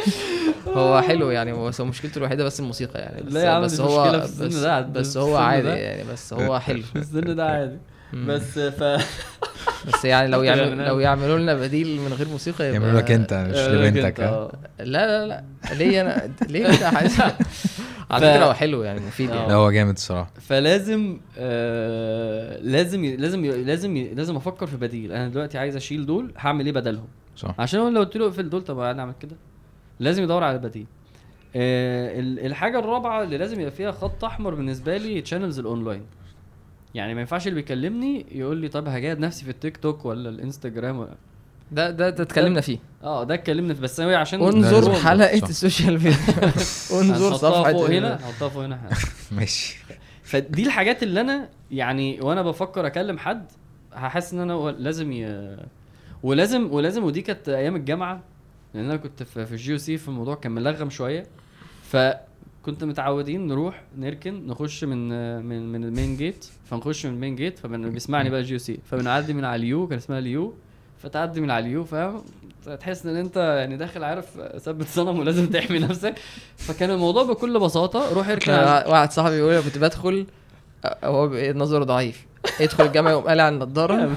هو 0.77 1.01
حلو 1.01 1.29
يعني 1.31 1.51
هو 1.51 1.71
مشكلته 1.79 2.17
الوحيدة 2.17 2.43
بس 2.43 2.59
الموسيقى 2.59 2.99
يعني 2.99 3.21
بس 3.23 3.33
لا 3.33 3.43
يا 3.43 3.49
عم 3.49 3.61
بس 3.61 3.81
هو 3.81 4.11
في 4.11 4.17
بس, 4.17 4.55
ده، 4.55 4.81
بس 4.81 5.17
هو 5.17 5.37
عادي 5.37 5.67
ده. 5.67 5.75
يعني 5.75 6.03
بس 6.11 6.33
هو 6.33 6.59
حلو. 6.59 6.81
في 6.93 6.99
السن 6.99 7.35
ده 7.35 7.45
عادي. 7.49 7.77
بس 8.13 8.59
ف 8.59 8.83
بس 9.87 10.05
يعني 10.05 10.27
لو 10.27 10.43
يعني 10.43 10.61
يعمل 10.61 10.85
لو 10.87 10.99
يعملوا 10.99 11.37
لنا 11.39 11.53
بديل 11.53 11.99
من 12.01 12.13
غير 12.13 12.27
موسيقى 12.27 12.65
يبقى 12.67 12.81
يعملوا 12.81 12.99
لك 13.01 13.11
انت 13.11 13.33
مش 13.33 13.57
لبنتك 13.57 14.19
آه. 14.19 14.51
لا 14.79 14.85
لا 14.85 15.27
لا. 15.27 15.43
ليه 15.73 16.01
أنا 16.01 16.31
ليه 16.49 16.77
كده 16.77 16.91
حاسس 16.91 17.19
على 18.11 18.25
ف- 18.27 18.29
فكرة 18.33 18.45
هو 18.45 18.53
حلو 18.53 18.83
يعني 18.83 18.99
مفيد 18.99 19.31
آه. 19.31 19.35
يعني. 19.35 19.47
لا 19.47 19.53
هو 19.53 19.71
جامد 19.71 19.93
الصراحة. 19.93 20.31
فلازم 20.41 21.17
آه 21.37 22.57
لازم 22.61 23.05
لازم 23.05 23.45
لازم 23.45 23.97
لازم 23.97 24.35
أفكر 24.35 24.67
في 24.67 24.77
بديل. 24.77 25.11
أنا 25.11 25.27
دلوقتي 25.29 25.57
عايز 25.57 25.75
أشيل 25.75 26.05
دول 26.05 26.31
هعمل 26.37 26.65
إيه 26.65 26.73
بدلهم؟ 26.73 27.07
صح. 27.37 27.55
عشان 27.59 27.79
هو 27.79 27.87
لو 27.89 27.99
قلت 27.99 28.17
له 28.17 28.25
اقفل 28.25 28.49
دول 28.49 28.61
طب 28.61 28.79
أنا 28.79 29.01
أعمل 29.01 29.13
كده. 29.21 29.35
لازم 29.99 30.23
يدور 30.23 30.43
على 30.43 30.57
بديل 30.57 30.85
آه 31.55 32.19
ال- 32.19 32.45
الحاجة 32.45 32.79
الرابعة 32.79 33.23
اللي 33.23 33.37
لازم 33.37 33.59
يبقى 33.59 33.71
فيها 33.71 33.91
خط 33.91 34.23
أحمر 34.23 34.55
بالنسبة 34.55 34.97
لي 34.97 35.21
channels 35.21 35.59
ال 35.59 35.64
online. 35.64 36.01
يعني 36.95 37.13
ما 37.13 37.19
ينفعش 37.21 37.47
اللي 37.47 37.55
بيكلمني 37.61 38.25
يقول 38.31 38.57
لي 38.57 38.67
طب 38.67 38.87
هجاهد 38.87 39.19
نفسي 39.19 39.45
في 39.45 39.51
التيك 39.51 39.77
توك 39.77 40.05
ولا 40.05 40.29
الإنستجرام 40.29 40.99
ولا. 40.99 41.15
ده 41.71 41.89
ده 41.91 42.09
ده 42.09 42.23
اتكلمنا 42.23 42.61
فيه. 42.61 42.77
آه 43.03 43.23
ده 43.23 43.33
اتكلمنا 43.33 43.73
في 43.73 43.81
بس 43.81 44.01
هو 44.01 44.15
عشان 44.15 44.41
انظر 44.41 44.93
صح. 44.93 45.49
ال 45.49 45.55
social 45.55 45.93
media. 45.93 46.11
انظر 47.01 47.33
صفحة 47.33 47.71
فوق 47.71 47.89
هنا 47.89 48.15
هحطها 48.15 48.49
فوق 48.49 48.63
هنا. 48.63 48.89
ماشي. 49.31 49.77
فدي 50.23 50.63
الحاجات 50.63 51.03
اللي 51.03 51.21
أنا 51.21 51.49
يعني 51.71 52.19
وأنا 52.21 52.41
بفكر 52.41 52.87
أكلم 52.87 53.17
حد 53.17 53.45
هحس 53.93 54.33
إن 54.33 54.39
أنا 54.39 54.53
هو 54.53 54.69
لازم 54.69 55.11
ي... 55.11 55.55
ولازم 56.23 56.71
ولازم 56.71 57.03
ودي 57.03 57.21
كانت 57.21 57.49
أيام 57.49 57.75
الجامعة. 57.75 58.21
لأن 58.75 58.85
أنا 58.85 58.95
كنت 58.95 59.23
في 59.23 59.45
في 59.45 59.51
ال 59.51 59.77
GUC 59.77 59.97
في 59.97 60.07
الموضوع 60.07 60.35
كان 60.35 60.51
ملغم 60.51 60.89
شوية. 60.89 61.25
فكنت 61.83 62.83
متعودين 62.83 63.47
نروح 63.47 63.83
نركن 63.97 64.47
نخش 64.47 64.83
من 64.83 65.09
من 65.45 65.71
من 65.71 65.83
ال 65.83 65.90
main 65.90 66.17
gate 66.17 66.45
فنخش 66.65 67.05
من 67.05 67.13
ال 67.13 67.18
main 67.18 67.35
gate 67.35 67.59
فبيسمعني 67.59 68.29
بقى 68.29 68.39
ال 68.39 68.59
GUC 68.59 68.79
فبنعدي 68.85 69.33
من 69.33 69.45
على 69.45 69.59
اليو 69.59 69.87
كان 69.87 69.97
اسمها 69.97 70.19
اليو. 70.19 70.53
فتعدي 70.97 71.41
من 71.41 71.51
على 71.51 71.65
اليو 71.65 71.83
فاهم؟ 71.83 72.21
تحس 72.79 73.05
إن 73.05 73.15
أنت 73.15 73.37
يعني 73.37 73.77
داخل 73.77 74.03
عارف 74.03 74.25
ثبت 74.57 74.87
صنم 74.87 75.19
ولازم 75.19 75.49
تحمي 75.49 75.79
نفسك. 75.79 76.15
فكان 76.57 76.89
الموضوع 76.91 77.23
بكل 77.23 77.59
بساطة 77.59 78.13
روح 78.13 78.29
اركن 78.29 78.51
واحد 78.91 79.11
صاحبي 79.11 79.35
بيقول 79.35 79.61
كنت 79.61 79.77
بدخل 79.77 80.25
هو 81.03 81.51
نظره 81.55 81.83
ضعيف. 81.83 82.25
يدخل 82.59 82.85
الجامعة 82.85 83.11
يقوم 83.11 83.23
قالع 83.23 83.49
النضارة 83.49 83.93
أيوة. 84.01 84.15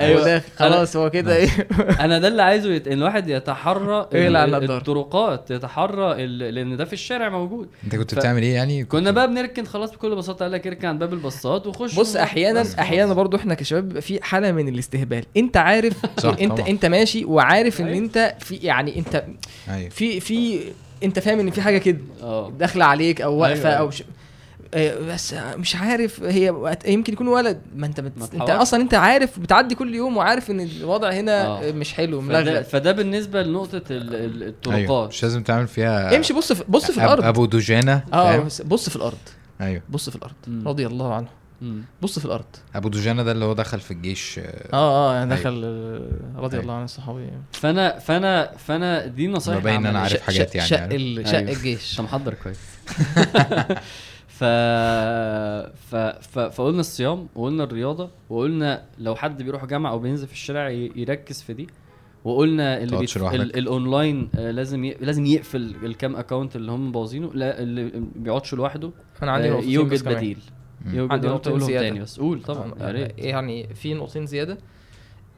أيوه 0.00 0.24
داخل 0.24 0.44
خلاص 0.56 0.96
هو 0.96 1.10
كده 1.10 1.36
إيه 1.36 1.48
أنا 2.04 2.18
ده 2.18 2.28
اللي 2.28 2.42
عايزه 2.42 2.70
يت... 2.72 2.88
إن 2.88 2.98
الواحد 2.98 3.28
يتحرى؟ 3.28 4.08
الطرقات 4.12 5.50
يتحرى 5.50 6.24
ال... 6.24 6.38
لأن 6.54 6.76
ده 6.76 6.84
في 6.84 6.92
الشارع 6.92 7.28
موجود 7.28 7.68
أنت 7.84 7.96
كنت 7.96 8.14
ف- 8.14 8.18
بتعمل 8.18 8.42
إيه 8.42 8.54
يعني 8.54 8.84
كنا 8.84 9.10
بقى 9.10 9.28
بنركن 9.28 9.64
خلاص 9.64 9.90
بكل 9.92 10.14
بساطة 10.16 10.42
قال 10.42 10.52
لك 10.52 10.66
اركن 10.66 10.88
عند 10.88 11.00
باب 11.00 11.12
الباصات 11.12 11.66
وخش 11.66 11.94
بص. 11.94 12.16
أحيانا 12.16 12.60
بس 12.60 12.74
أحيانا. 12.74 13.14
برضو 13.14 13.36
إحنا 13.36 13.54
كشباب 13.54 13.84
بيبقى 13.88 14.02
في 14.02 14.22
حالة 14.24 14.52
من 14.52 14.68
الاستهبال 14.68 15.24
أنت 15.36 15.56
عارف 15.56 15.96
صح، 16.20 16.36
أنت 16.40 16.52
طبعا. 16.52 16.68
أنت 16.68 16.86
ماشي 16.86 17.24
وعارف 17.24 17.80
إن 17.80 17.86
أيوة. 17.86 17.98
أنت 17.98 18.34
في 18.40 18.54
يعني 18.56 18.98
أنت 18.98 19.24
أيوه 19.68 19.88
في 19.88 20.20
في 20.20 20.60
أنت 21.04 21.18
فاهم 21.18 21.40
إن 21.40 21.50
في 21.50 21.60
حاجة 21.62 21.78
كده 21.78 21.98
آه 22.22 22.50
داخلة 22.58 22.84
عليك 22.84 23.20
أو 23.20 23.34
واقفة 23.36 23.68
أيوة. 23.68 23.78
أو 23.80 23.90
ش... 23.90 24.02
آه، 24.74 24.98
بس 25.14 25.34
مش 25.34 25.76
عارف 25.76 26.22
هي 26.22 26.76
يمكن 26.86 27.12
يكون 27.12 27.28
ولد 27.28 27.62
ما 27.76 27.86
انت 27.86 28.00
بت... 28.00 28.12
انت. 28.34 28.50
أصلا 28.50 28.80
أنت 28.82 28.94
عارف 28.94 29.38
بتعدي 29.40 29.74
كل 29.74 29.94
يوم 29.94 30.16
وعارف 30.16 30.50
إن 30.50 30.60
الوضع 30.60 31.10
هنا 31.10 31.46
آه. 31.46 31.72
مش 31.72 31.92
حلو 31.94 32.20
فده, 32.20 32.28
ملغلق 32.40 32.62
فده 32.62 32.92
بالنسبة 32.92 33.42
لنقطة 33.42 33.82
ال... 33.90 34.14
ال... 34.14 34.42
الطرقات 34.48 35.08
مش 35.08 35.22
لازم 35.22 35.42
تعمل 35.42 35.68
فيها 35.68 36.16
امشي 36.16 36.32
بص 36.34 36.52
في 36.52 36.64
بص 36.68 36.90
في 36.90 37.00
أب- 37.00 37.02
الأرض 37.02 37.24
أبو 37.24 37.46
دجانه 37.46 38.04
آه 38.12 38.32
فاهم؟ 38.36 38.68
بص- 38.68 38.88
في 38.88 38.96
الأرض 38.96 39.18
أيوه 39.60 39.82
بص 39.90 40.10
في 40.10 40.16
الأرض 40.16 40.34
مم. 40.46 40.68
رضي 40.68 40.86
الله 40.86 41.14
عنه 41.14 41.28
مم. 41.62 41.84
بص 42.02 42.18
في 42.18 42.24
الأرض 42.24 42.44
أبو 42.74 42.88
دجانه 42.88 43.22
ده 43.22 43.32
اللي 43.32 43.44
هو 43.44 43.52
دخل 43.52 43.80
في 43.80 43.90
الجيش 43.90 44.38
آه، 44.38 44.42
آه 44.72 45.10
آه 45.10 45.14
يعني 45.14 45.32
أيوة. 45.34 45.42
دخل 45.42 45.62
آه، 45.64 46.40
رضي 46.40 46.52
أيوة. 46.52 46.62
الله 46.62 46.74
عن 46.74 46.84
الصحابي 46.84 47.28
فانا 47.52 47.98
فانا 47.98 48.52
فأنا 48.66 49.06
دي 49.06 49.28
نصايح 49.28 49.58
ما 49.58 49.64
باين 49.64 49.86
عملية. 49.86 49.98
عارف 50.00 50.20
حاجات 50.20 50.54
يعني، 50.54 50.68
شق. 50.68 50.76
شق 51.30 51.36
أيوة. 51.38 51.52
الجيش 51.52 51.92
أنت 51.92 52.00
محضر 52.00 52.34
كويس 52.34 52.58
ف... 54.42 54.44
ف... 55.74 55.96
ف... 55.96 56.38
فقلنا 56.38 56.80
الصيام 56.80 57.28
وقلنا 57.34 57.64
الرياضة 57.64 58.10
وقلنا 58.30 58.84
لو 58.98 59.14
حد 59.14 59.42
بيروح 59.42 59.64
جامعة 59.64 59.90
أو 59.90 59.98
بينزل 59.98 60.26
في 60.26 60.32
الشارع. 60.32 60.68
يركز 60.70 61.42
في 61.42 61.52
دي 61.52 61.66
وقلنا 62.24 62.82
اللي 62.82 62.98
بيت... 62.98 63.16
ال... 63.16 63.56
الاونلاين 63.58 64.28
آه، 64.34 64.50
لازم 64.50 64.84
ي... 64.84 64.94
لازم 65.00 65.26
يقفل 65.26 65.74
الكام 65.84 66.16
account 66.16 66.56
اللي 66.56 66.72
هم 66.72 66.88
مبوظينه 66.88 67.30
لا 67.34 67.62
اللي 67.62 67.84
ما 67.84 68.06
بيقعدش 68.16 68.54
لوحده 68.54 68.90
أنا 69.22 69.32
عندي 69.32 69.48
آه، 69.48 69.52
نقطتين 69.52 69.70
يوجد. 69.70 70.08
بديل. 70.08 70.38
يوجد 70.86 71.12
عندي 71.12 71.26
نقطتين 71.28 71.58
زيادة. 71.60 71.88
تاني 71.88 72.00
بس 72.00 72.20
قول 72.20 72.42
طبعا 72.42 72.74
ريت 72.80 73.18
يعني 73.18 73.74
في 73.74 73.94
نقطتين 73.94 74.26
زيادة 74.26 74.58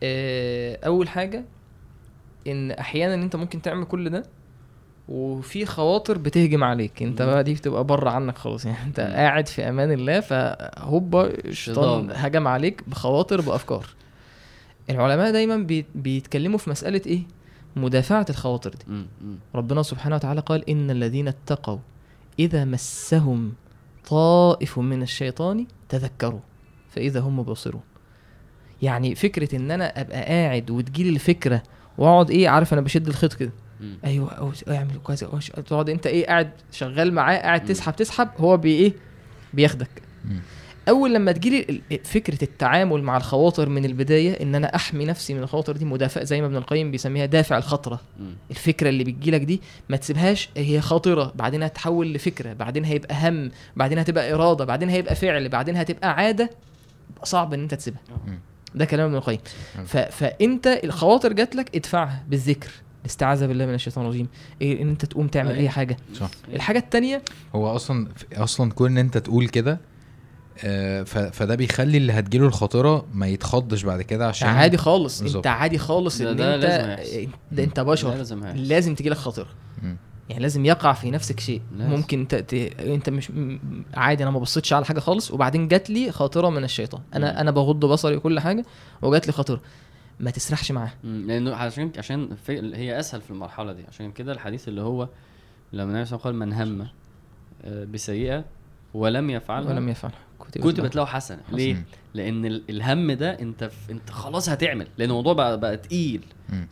آه، 0.03 0.79
أول 0.87 1.09
حاجة 1.09 1.45
إن 2.47 2.71
أحيانا 2.71 3.15
أنت 3.15 3.37
ممكن 3.37 3.63
تعمل 3.63 3.85
كل 3.85 4.11
ده 4.11 4.23
وفي 5.09 5.67
خواطر 5.67 6.19
بتهجم 6.19 6.65
عليك 6.65 7.03
انت. 7.03 7.23
بقى 7.23 7.45
دي 7.45 7.55
بتبقى 7.55 7.85
بره 7.85 8.11
عنك 8.11 8.39
خالص 8.39 8.65
يعني 8.65 8.79
انت. 8.87 9.01
قاعد 9.01 9.49
في 9.49 9.69
أمان 9.69 9.93
الله 9.93 10.21
فهوبا 10.21 11.27
الشيطان 11.27 12.03
شيطان. 12.09 12.25
هجم 12.25 12.49
عليك 12.49 12.83
بخواطر 12.89 13.41
بأفكار 13.41 13.87
العلماء 14.91 15.33
دايما 15.33 15.57
بي- 15.57 15.87
بيتكلموا 15.95 16.59
في 16.59 16.71
مسألة 16.71 17.01
إيه 17.07 17.23
مدافعة 17.77 18.27
الخواطر 18.31 18.71
دي. 18.71 19.05
ربنا 19.55 19.83
سبحانه 19.83 20.15
وتعالى 20.17 20.41
قال 20.41 20.71
إن 20.71 20.91
الذين 20.91 21.29
اتقوا 21.29 21.79
إذا 22.39 22.65
مسهم 22.65 23.53
طائف 24.09 24.79
من 24.79 25.03
الشيطان 25.03 25.67
تذكروا 25.89 26.41
فإذا 26.91 27.21
هم 27.21 27.39
مبصرون 27.39 27.83
يعني 28.83 29.15
فكرة 29.15 29.57
إن 29.57 29.71
أنا 29.71 30.01
أبقى 30.01 30.23
قاعد 30.25 30.71
وتجيلي 30.71 31.09
الفكرة 31.11 31.63
وأقعد 31.99 32.31
إيه 32.31 32.49
عارف 32.49 32.73
أنا 32.73 32.81
بشد 32.81 33.09
الخيط 33.09 33.35
كده 33.35 33.53
مم. 33.85 33.99
أو- 34.29 34.69
أعمل 34.71 34.91
أو- 35.09 35.61
تقعد 35.67 35.91
أنت 35.91 36.07
إيه 36.07 36.27
قاعد 36.27 36.51
شغال 36.73 37.15
معاه 37.15 37.37
قاعد. 37.39 37.65
تسحب 37.65 37.97
تسحب 37.97 38.29
هو 38.39 38.57
بي 38.57 38.73
إيه 38.75 38.93
بياخدك. 39.55 39.89
أول 40.89 41.15
لما 41.15 41.33
تجيلي 41.33 41.81
فكرة 42.05 42.45
التعامل 42.45 43.03
مع 43.03 43.17
الخواطر 43.17 43.69
من 43.69 43.85
البداية 43.85 44.43
إن 44.43 44.55
أنا 44.55 44.75
أحمي 44.75 45.05
نفسي 45.05 45.35
من 45.35 45.43
الخواطر 45.43 45.77
دي 45.77 45.85
مدافع 45.85 46.23
زي 46.25 46.41
ما 46.41 46.47
ابن 46.47 46.57
القيم 46.57 46.91
بيسميها 46.91 47.27
دافع 47.27 47.59
الخطرة. 47.59 48.01
الفكرة 48.51 48.89
اللي 48.89 49.05
بتجيلك 49.05 49.41
دي 49.41 49.61
ما 49.89 49.97
تسيبهاش 49.97 50.49
هي 50.57 50.81
خاطرة 50.81 51.33
بعدين 51.37 51.63
هتتحول 51.63 52.13
لفكرة 52.15 52.53
بعدين 52.53 52.85
هيبقى 52.85 53.29
هم 53.29 53.51
بعدين 53.77 53.99
هتبقى 53.99 54.33
إرادة 54.35 54.65
بعدين 54.65 54.89
هيبقى 54.89 55.15
فعل 55.15 55.49
بعدين 55.49 55.77
هتبقى 55.77 56.13
عادة 56.15 56.51
صعب 57.23 57.55
إن 57.55 57.61
أنت 57.63 57.75
تسيبها. 57.75 58.01
ده 58.75 58.85
كلام 58.85 59.07
ابن 59.07 59.17
القيم. 59.17 59.39
فأنت 60.11 60.67
الخواطر 60.85 61.33
جات 61.33 61.57
لك 61.57 61.77
ادفعها 61.77 62.25
بالذكر 62.29 62.71
الاستعاذه 63.05 63.47
بالله 63.47 63.67
من 63.67 63.75
الشيطان 63.75 64.05
الرجيم 64.05 64.29
إيه 64.63 64.83
إن 64.83 64.89
أنت 64.89 65.05
تقوم 65.05 65.29
تعمل. 65.29 65.51
أي 65.51 65.69
حاجة 65.69 65.97
صح 66.15 66.31
الحاجة 66.55 66.79
التانية 66.79 67.23
هو 67.55 67.77
أصلا 67.77 68.09
أصلا 68.33 68.73
كون 68.73 68.91
إن 68.91 68.99
أنت 68.99 69.19
تقول 69.19 69.49
كده 69.49 69.81
آه، 70.65 71.03
فده 71.03 71.55
بيخلي 71.55 71.99
اللي 71.99 72.13
هتجيله 72.13 72.47
الخاطرة 72.47 73.07
ما 73.15 73.27
يتخضش 73.27 73.83
بعد 73.83 74.03
كده 74.03 74.29
عشان 74.29 74.49
عادي 74.49 74.77
خالص 74.77 75.23
بالظبط. 75.23 75.37
انت 75.37 75.47
عادي 75.47 75.79
خالص 75.79 76.23
ده- 76.23 76.31
إن 76.31 76.37
ده 76.37 76.55
انت 76.55 76.65
لازم. 76.65 77.29
ده 77.53 77.65
أنت 77.65 77.77
ده 77.77 77.83
بشر 77.83 78.15
لازم 78.15 78.45
هيحصل. 78.45 78.63
لازم 78.63 78.95
تجيلك 78.95 79.19
مم. 79.83 79.97
يعني 80.29 80.43
لازم 80.43 80.65
يقع 80.65 80.93
في 80.93 81.11
نفسك 81.11 81.41
شيء 81.41 81.61
لازم. 81.77 81.91
ممكن 81.91 82.29
ت... 82.29 82.35
ت... 82.35 82.55
أنت 82.81 83.11
مش 83.11 83.31
م- 83.31 83.59
عادي 83.95 84.23
أنا 84.23 84.31
ما 84.31 84.39
بصيتش 84.39 84.73
على 84.73 84.85
حاجة 84.85 85.01
خالص 85.01 85.31
وبعدين 85.31 85.69
جات 85.69 85.91
لي 85.91 86.13
خاطرة 86.13 86.49
من 86.51 86.65
الشيطان 86.65 87.01
أنا 87.15 87.33
مم. 87.33 87.39
أنا 87.39 87.51
بغض 87.51 87.85
بصري 87.85 88.17
وكل 88.17 88.41
حاجة 88.41 88.65
وجات 89.03 89.27
لي 89.27 89.33
خاطرة 89.33 89.61
ما 90.21 90.31
تسرحش 90.31 90.73
معاها 90.73 90.95
مم، 91.05 91.27
لأنه 91.27 91.55
عشان 91.55 91.91
عشان 91.99 92.29
في 92.47 92.77
هي 92.77 93.01
أسهل 93.01 93.21
في 93.21 93.31
المرحلة 93.31 93.73
دي. 93.73 93.85
عشان 93.89 94.13
كده 94.13 94.33
الحديث 94.33 94.69
اللي 94.69 94.81
هو 94.81 95.09
لما 95.73 95.91
النبي 95.93 96.05
صلى 96.05 96.17
الله 96.19 96.27
عليه 96.27 96.37
وسلم 96.39 96.55
قال 96.55 96.67
من 96.69 96.81
هم 96.81 96.89
آه، 97.65 97.85
بسيئة 97.85 98.45
ولم 98.95 99.31
يفعلها 99.31 99.71
ولم 99.73 99.89
يفعل 99.89 100.11
كتبت 100.55 100.97
له 100.97 101.05
حسنة. 101.05 101.41
ليه؟ 101.53 101.75
مم. 101.75 101.85
لأن 102.15 102.45
ال- 102.47 102.63
الهم 102.71 103.13
ده 103.13 103.41
أنت 103.41 103.65
في 103.65 103.93
أنت 103.93 104.11
خلاص 104.11 104.49
هتعمل. 104.49 104.87
لأن 104.99 105.09
الموضوع 105.11 105.33
بقى 105.33 105.61
بقى 105.61 105.77
تقيل. 105.77 106.25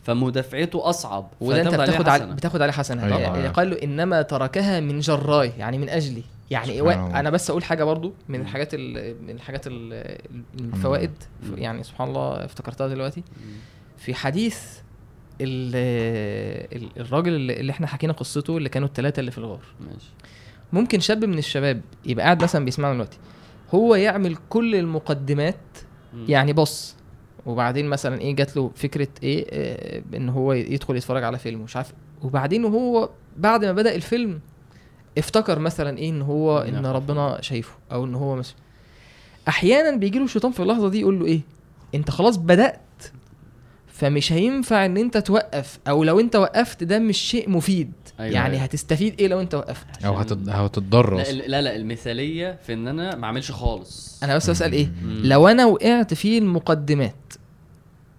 فمدافعته 0.03 0.89
أصعب. 0.89 1.29
وده 1.41 1.61
أنت 1.61 1.67
فتاخد 1.75 2.09
عليه 2.09 2.23
بتاخد. 2.25 2.35
بتاخد 2.35 2.61
عليه 2.61 2.71
حسنة. 2.73 3.05
أيوة. 3.05 3.19
يعني 3.19 3.47
قال 3.47 3.69
له 3.69 3.83
إنما 3.83 4.21
تركها 4.21 4.79
من 4.79 4.99
جراي 4.99 5.49
يعني 5.57 5.77
من 5.77 5.89
أجلي. 5.89 6.23
يعني. 6.51 6.79
الله. 6.79 7.19
أنا 7.19 7.29
بس 7.29 7.49
أقول 7.49 7.63
حاجة 7.63 7.83
برضو 7.83 8.13
من 8.29 8.41
الحاجات 8.41 8.69
ال... 8.73 9.15
من 9.23 9.29
الحاجات 9.29 9.67
ال... 9.67 9.93
الفوائد 10.59 11.11
مم. 11.43 11.57
يعني 11.57 11.83
سبحان 11.83 12.07
الله 12.07 12.45
افتكرتها 12.45 12.87
دلوقتي. 12.87 13.23
في 13.97 14.13
حديث 14.13 14.63
ال... 15.41 15.71
ال- 16.81 16.99
الراجل 17.01 17.33
اللي 17.35 17.59
اللي 17.59 17.71
إحنا 17.71 17.87
حكينا 17.87 18.13
قصته 18.13 18.57
اللي 18.57 18.69
كانوا 18.69 18.87
الثلاثه 18.87 19.19
اللي 19.19 19.31
في 19.31 19.37
الغار 19.37 19.59
ماشي 19.79 20.09
ممكن 20.73 20.99
شاب 20.99 21.25
من 21.25 21.37
الشباب 21.37 21.81
يبقى 22.05 22.25
قاعد 22.25 22.43
مثلا 22.43 22.65
بيسمعنا 22.65 22.93
دلوقتي 22.93 23.17
هو 23.75 23.95
يعمل 23.95 24.37
كل 24.49 24.75
المقدمات 24.75 25.55
مم. 26.13 26.25
يعني 26.29 26.53
بص 26.53 26.95
وبعدين 27.45 27.85
مثلا 27.89 28.21
إيه 28.21 28.35
جات 28.35 28.55
له 28.57 28.71
فكرة 28.75 29.07
إيه 29.23 29.45
آه 29.49 30.01
إن 30.17 30.29
هو 30.29 30.53
يدخل 30.53 30.95
يتفرج 30.95 31.23
على 31.23 31.37
فيلم 31.39 31.61
مش 31.61 31.75
عارف 31.75 31.93
وبعدين 32.21 32.65
وهو 32.65 33.09
بعد 33.37 33.65
ما 33.65 33.71
بدأ 33.71 33.95
الفيلم 33.95 34.39
افتكر 35.17 35.59
مثلا 35.59 35.97
إيه 35.97 36.09
إن 36.09 36.21
هو 36.21 36.57
إن 36.59 36.81
نعم. 36.81 36.85
ربنا 36.85 37.37
شايفه 37.41 37.73
أو 37.91 38.05
إن 38.05 38.15
هو 38.15 38.35
مثلا 38.35 38.55
أحيانا 39.47 39.97
بيجي 39.97 40.19
له 40.19 40.25
الشيطان 40.25 40.51
في 40.51 40.59
اللحظة 40.59 40.89
دي 40.89 40.99
يقول 40.99 41.19
له 41.19 41.25
إيه؟ 41.25 41.41
أنت 41.95 42.11
خلاص 42.11 42.37
بدأت. 42.37 42.79
فمش 43.93 44.31
هينفع 44.31 44.85
إن 44.85 44.97
أنت 44.97 45.17
توقف 45.17 45.79
أو 45.87 46.03
لو 46.03 46.19
أنت 46.19 46.35
وقفت 46.35 46.83
ده 46.83 46.99
مش 46.99 47.17
شيء 47.17 47.49
مفيد. 47.49 47.91
أيوة، 48.19 48.33
يعني 48.33 48.53
أيوة. 48.53 48.63
هتستفيد 48.63 49.21
إيه 49.21 49.27
لو 49.27 49.41
أنت 49.41 49.55
وقفت؟ 49.55 50.05
أو 50.05 50.13
هتتضرر 50.47 51.17
لا, 51.17 51.31
لا 51.31 51.61
لا 51.61 51.75
المثالية 51.75 52.59
في 52.67 52.73
إن 52.73 52.87
أنا 52.87 53.15
ما 53.15 53.25
أعملش 53.25 53.51
خالص. 53.51 54.23
أنا 54.23 54.35
بس 54.35 54.49
بسال 54.49 54.73
إيه؟ 54.73 54.87
مم. 55.03 55.21
لو 55.23 55.47
أنا 55.47 55.65
وقعت 55.65 56.13
في 56.13 56.37
المقدمات 56.37 57.15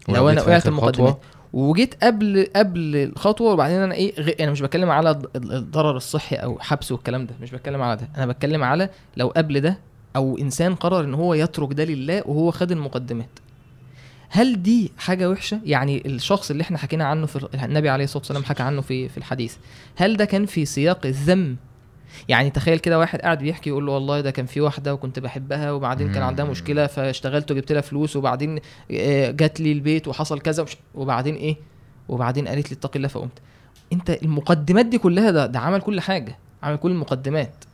لو 0.09 0.29
أنا 0.29 0.41
في 0.41 0.49
وقعت 0.49 0.61
آخر 0.61 0.69
المقدمات 0.71 1.11
خطوة، 1.11 1.21
وجيت 1.55 2.05
قبل 2.05 2.47
قبل 2.57 2.97
الخطوة 2.97 3.53
وبعدين 3.53 3.79
أنا 3.81 3.95
إيه. 3.95 4.35
أنا 4.45 4.51
مش 4.53 4.61
بتكلم 4.61 4.91
على 4.91 5.11
الض- 5.15 5.37
الضرر 5.37 5.97
الصحي 5.97 6.37
أو 6.37 6.59
حبس 6.59 6.93
والكلام 6.93 7.27
ده 7.27 7.35
مش 7.43 7.51
بتكلم 7.51 7.83
على 7.83 7.97
ده. 8.01 8.09
أنا 8.17 8.27
بتكلم 8.27 8.63
على 8.65 8.89
لو 9.17 9.29
قبل 9.29 9.61
ده 9.61 9.79
أو 10.17 10.39
إنسان 10.39 10.75
قرر 10.75 11.01
إن 11.05 11.15
هو 11.15 11.35
يترك 11.35 11.73
ده 11.73 11.85
لله 11.85 12.23
وهو 12.27 12.51
خد 12.51 12.73
المقدمات. 12.73 13.29
هل 14.29 14.63
دي 14.63 14.93
حاجة 14.99 15.31
وحشة؟ 15.31 15.61
يعني 15.65 16.03
الشخص 16.07 16.51
اللي 16.51 16.63
إحنا 16.63 16.79
حكينا 16.79 17.05
عنه 17.05 17.27
في 17.27 17.49
النبي 17.65 17.89
عليه 17.89 18.05
الصلاة 18.05 18.19
والسلام 18.21 18.45
حكى 18.45 18.63
عنه 18.63 18.81
في 18.81 19.09
في 19.09 19.19
الحديث. 19.19 19.57
هل 19.97 20.17
ده 20.17 20.25
كان 20.25 20.47
في 20.47 20.65
سياق 20.65 21.07
الذم 21.07 21.57
يعني 22.29 22.51
تخيل 22.51 22.79
كده 22.79 22.99
واحد 22.99 23.21
قاعد 23.21 23.39
بيحكي 23.39 23.71
يقول 23.71 23.87
له 23.87 23.93
والله 23.93 24.21
ده 24.21 24.31
كان 24.31 24.47
في 24.47 24.61
واحدة 24.61 24.95
وكنت 24.95 25.19
بحبها 25.19 25.73
وبعدين 25.73 26.13
كان 26.13 26.23
عندها. 26.23 26.45
مشكلة 26.45 26.87
فاشتغلت 26.87 27.51
وجبت 27.51 27.73
لها 27.73 27.81
فلوس 27.81 28.17
وبعدين 28.17 28.59
آه، 28.91 29.31
جات 29.31 29.61
لي 29.61 29.73
البيت 29.73 30.09
وحصل 30.09 30.41
كذا 30.41 30.63
ومش 30.63 30.77
وبعدين 30.95 31.35
إيه؟ 31.35 31.57
وبعدين 32.09 32.49
قالت 32.49 32.71
لي 32.71 32.77
اتقي 32.77 32.97
الله 32.97 33.09
فقمت. 33.09 33.39
أنت 33.93 34.11
المقدمات 34.11 34.87
دي 34.87 34.99
كلها 34.99 35.31
ده 35.31 35.47
ده 35.47 35.59
عمل 35.59 35.81
كل 35.81 36.01
حاجة 36.01 36.39
عمل 36.63 36.77
كل 36.77 36.91
المقدمات. 36.91 37.65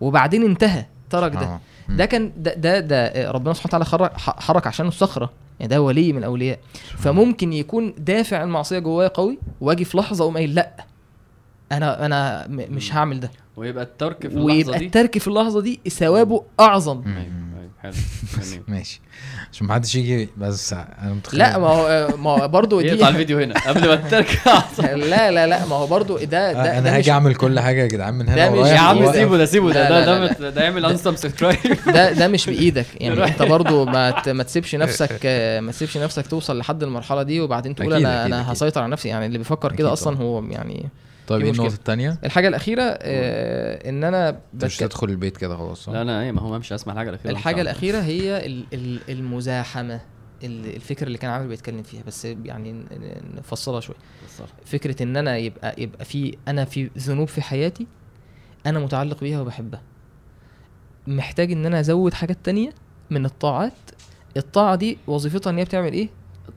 وبعدين 0.00 0.42
انتهى 0.44 0.84
ترك 1.10 1.32
ده. 1.32 1.40
آه. 1.40 1.60
ده 1.88 2.06
كان 2.06 2.32
ده 2.36 2.54
ده, 2.54 2.80
ده 2.80 3.30
ربنا 3.30 3.54
سبحانه 3.54 3.84
وتعالى 3.84 4.10
حرك 4.18 4.66
عشانه 4.66 4.88
الصخرة. 4.88 5.30
يعني 5.60 5.70
ده 5.70 5.82
ولي 5.82 6.12
من 6.12 6.18
الاولياء 6.18 6.58
فممكن 6.98 7.52
يكون 7.52 7.94
دافع 7.98 8.42
المعصية 8.42 8.78
جوايا 8.78 9.08
قوي 9.08 9.38
وأجي 9.60 9.84
في 9.84 9.98
لحظة 9.98 10.22
أقوم 10.22 10.34
قايل 10.36 10.54
لأ 10.54 10.84
أنا 11.72 12.06
أنا 12.06 12.46
مش 12.48 12.94
هعمل 12.94 13.20
ده. 13.20 13.30
ويبقى 13.58 13.84
الترك 13.84 14.20
في 14.20 14.26
اللحظة 14.26 14.44
ويبقى 14.44 14.78
دي. 14.78 14.86
الترك 14.86 15.18
في 15.18 15.28
اللحظة 15.28 15.60
دي 15.60 15.80
ثوابه 15.88 16.42
أعظم. 16.60 16.96
مم. 16.96 17.16
أيوه 17.16 17.28
أيوه 17.60 17.70
حلو 17.82 17.92
ماشي. 18.68 19.00
عشان 19.52 19.66
ما 19.66 19.74
حدش 19.74 19.94
يجي 19.94 20.28
بس 20.36 20.72
أنا 20.72 21.12
متخيل. 21.14 21.38
لا 21.40 21.58
ما 21.58 21.66
هو 21.66 22.08
ما 22.16 22.30
هو 22.30 22.48
برضه 22.48 22.80
دي 22.82 22.86
يقطع 22.88 23.08
الفيديو 23.08 23.38
هنا 23.38 23.54
قبل 23.66 23.86
ما 23.88 23.94
الترك 23.94 24.40
لا 25.10 25.30
لا 25.30 25.46
لا 25.46 25.66
ما 25.66 25.76
هو 25.76 25.86
برضه 25.86 26.18
ده 26.18 26.24
ده, 26.24 26.52
ده 26.52 26.78
أنا 26.78 26.96
هاجي 26.96 27.10
أعمل 27.10 27.34
كل 27.34 27.60
حاجة 27.60 27.82
يا 27.82 27.86
جدعان 27.86 28.14
من 28.14 28.28
هنا 28.28 28.36
ده 28.36 28.50
مش- 28.52 28.58
ورايح 28.58 28.72
يا 28.74 28.78
عم. 28.78 29.12
سيبه 29.12 29.36
ده 29.36 29.44
سيبه 29.46 29.72
ده 29.72 29.88
ده 30.04 30.26
ده, 30.32 30.50
ده 30.50 30.62
يعمل 30.62 30.98
سبسكرايب 30.98 31.58
ده 31.94 32.12
ده 32.12 32.28
مش 32.28 32.46
بايدك 32.46 32.86
يعني 32.96 33.24
أنت 33.24 33.42
برضو 33.42 33.84
ما 33.84 34.10
ت- 34.10 34.28
ما 34.28 34.42
تسيبش 34.42 34.74
نفسك 34.74 35.26
ما 35.62 35.72
تسيبش 35.72 35.96
نفسك 35.98 36.26
توصل 36.26 36.58
لحد 36.58 36.82
المرحلة 36.82 37.22
دي 37.22 37.40
وبعدين 37.40 37.74
تقول 37.74 37.94
أنا 37.94 38.26
أنا. 38.26 38.52
هسيطر 38.52 38.80
على 38.82 38.92
نفسي. 38.92 39.08
يعني 39.08 39.26
اللي 39.26 39.38
بيفكر 39.38 39.72
كده 39.72 39.92
أصلا. 39.92 40.16
هو 40.16 40.42
يعني 40.44 40.88
طيب 41.28 41.42
إيه. 41.44 41.50
النقطة 41.50 41.74
الثانية 41.74 42.18
الحاجة 42.24 42.48
الأخيرة 42.48 42.82
آه 42.82 43.88
إن 43.88 44.04
أنا 44.04 44.28
أنت 44.54 44.64
مش 44.64 44.82
هتدخل 44.82 45.08
البيت 45.10 45.36
كده 45.36 45.56
خلاص؟ 45.56 45.88
لا 45.88 46.20
إيه 46.22 46.32
ما 46.32 46.40
هو 46.40 46.58
مش 46.58 46.72
هسمع 46.72 46.92
الحاجة 46.92 47.08
الأخيرة 47.10 47.32
الحاجة 47.32 47.60
الأخيرة 47.60 48.00
هي 48.00 48.46
ال- 48.46 48.64
ال- 48.72 49.00
المزاحمة 49.10 50.00
ال- 50.44 50.74
الفكرة 50.76 51.06
اللي 51.06 51.18
كان 51.18 51.30
عامل 51.30 51.48
بيتكلم 51.48 51.82
فيها 51.82 52.02
بس 52.06 52.24
يعني 52.24 52.84
نفصلها 53.36 53.80
شوية. 53.80 53.96
فكرة 54.64 55.02
إن 55.02 55.16
أنا 55.16 55.36
يبقى 55.36 55.74
يبقى 55.78 56.04
في 56.04 56.36
أنا 56.48 56.64
في 56.64 56.90
ذنوب 56.98 57.28
في 57.28 57.42
حياتي 57.42 57.86
أنا 58.66 58.78
متعلق 58.78 59.20
بيها 59.20 59.40
وبحبها. 59.40 59.82
محتاج 61.06 61.52
إن 61.52 61.66
أنا 61.66 61.80
أزود 61.80 62.14
حاجات 62.14 62.38
تانية 62.44 62.70
من 63.10 63.24
الطاعات. 63.24 63.72
الطاعة 64.36 64.74
دي 64.76 64.98
وظيفتها 65.06 65.50
إن 65.50 65.58
هي 65.58 65.64
بتعمل 65.64 65.92
إيه؟ 65.92 66.08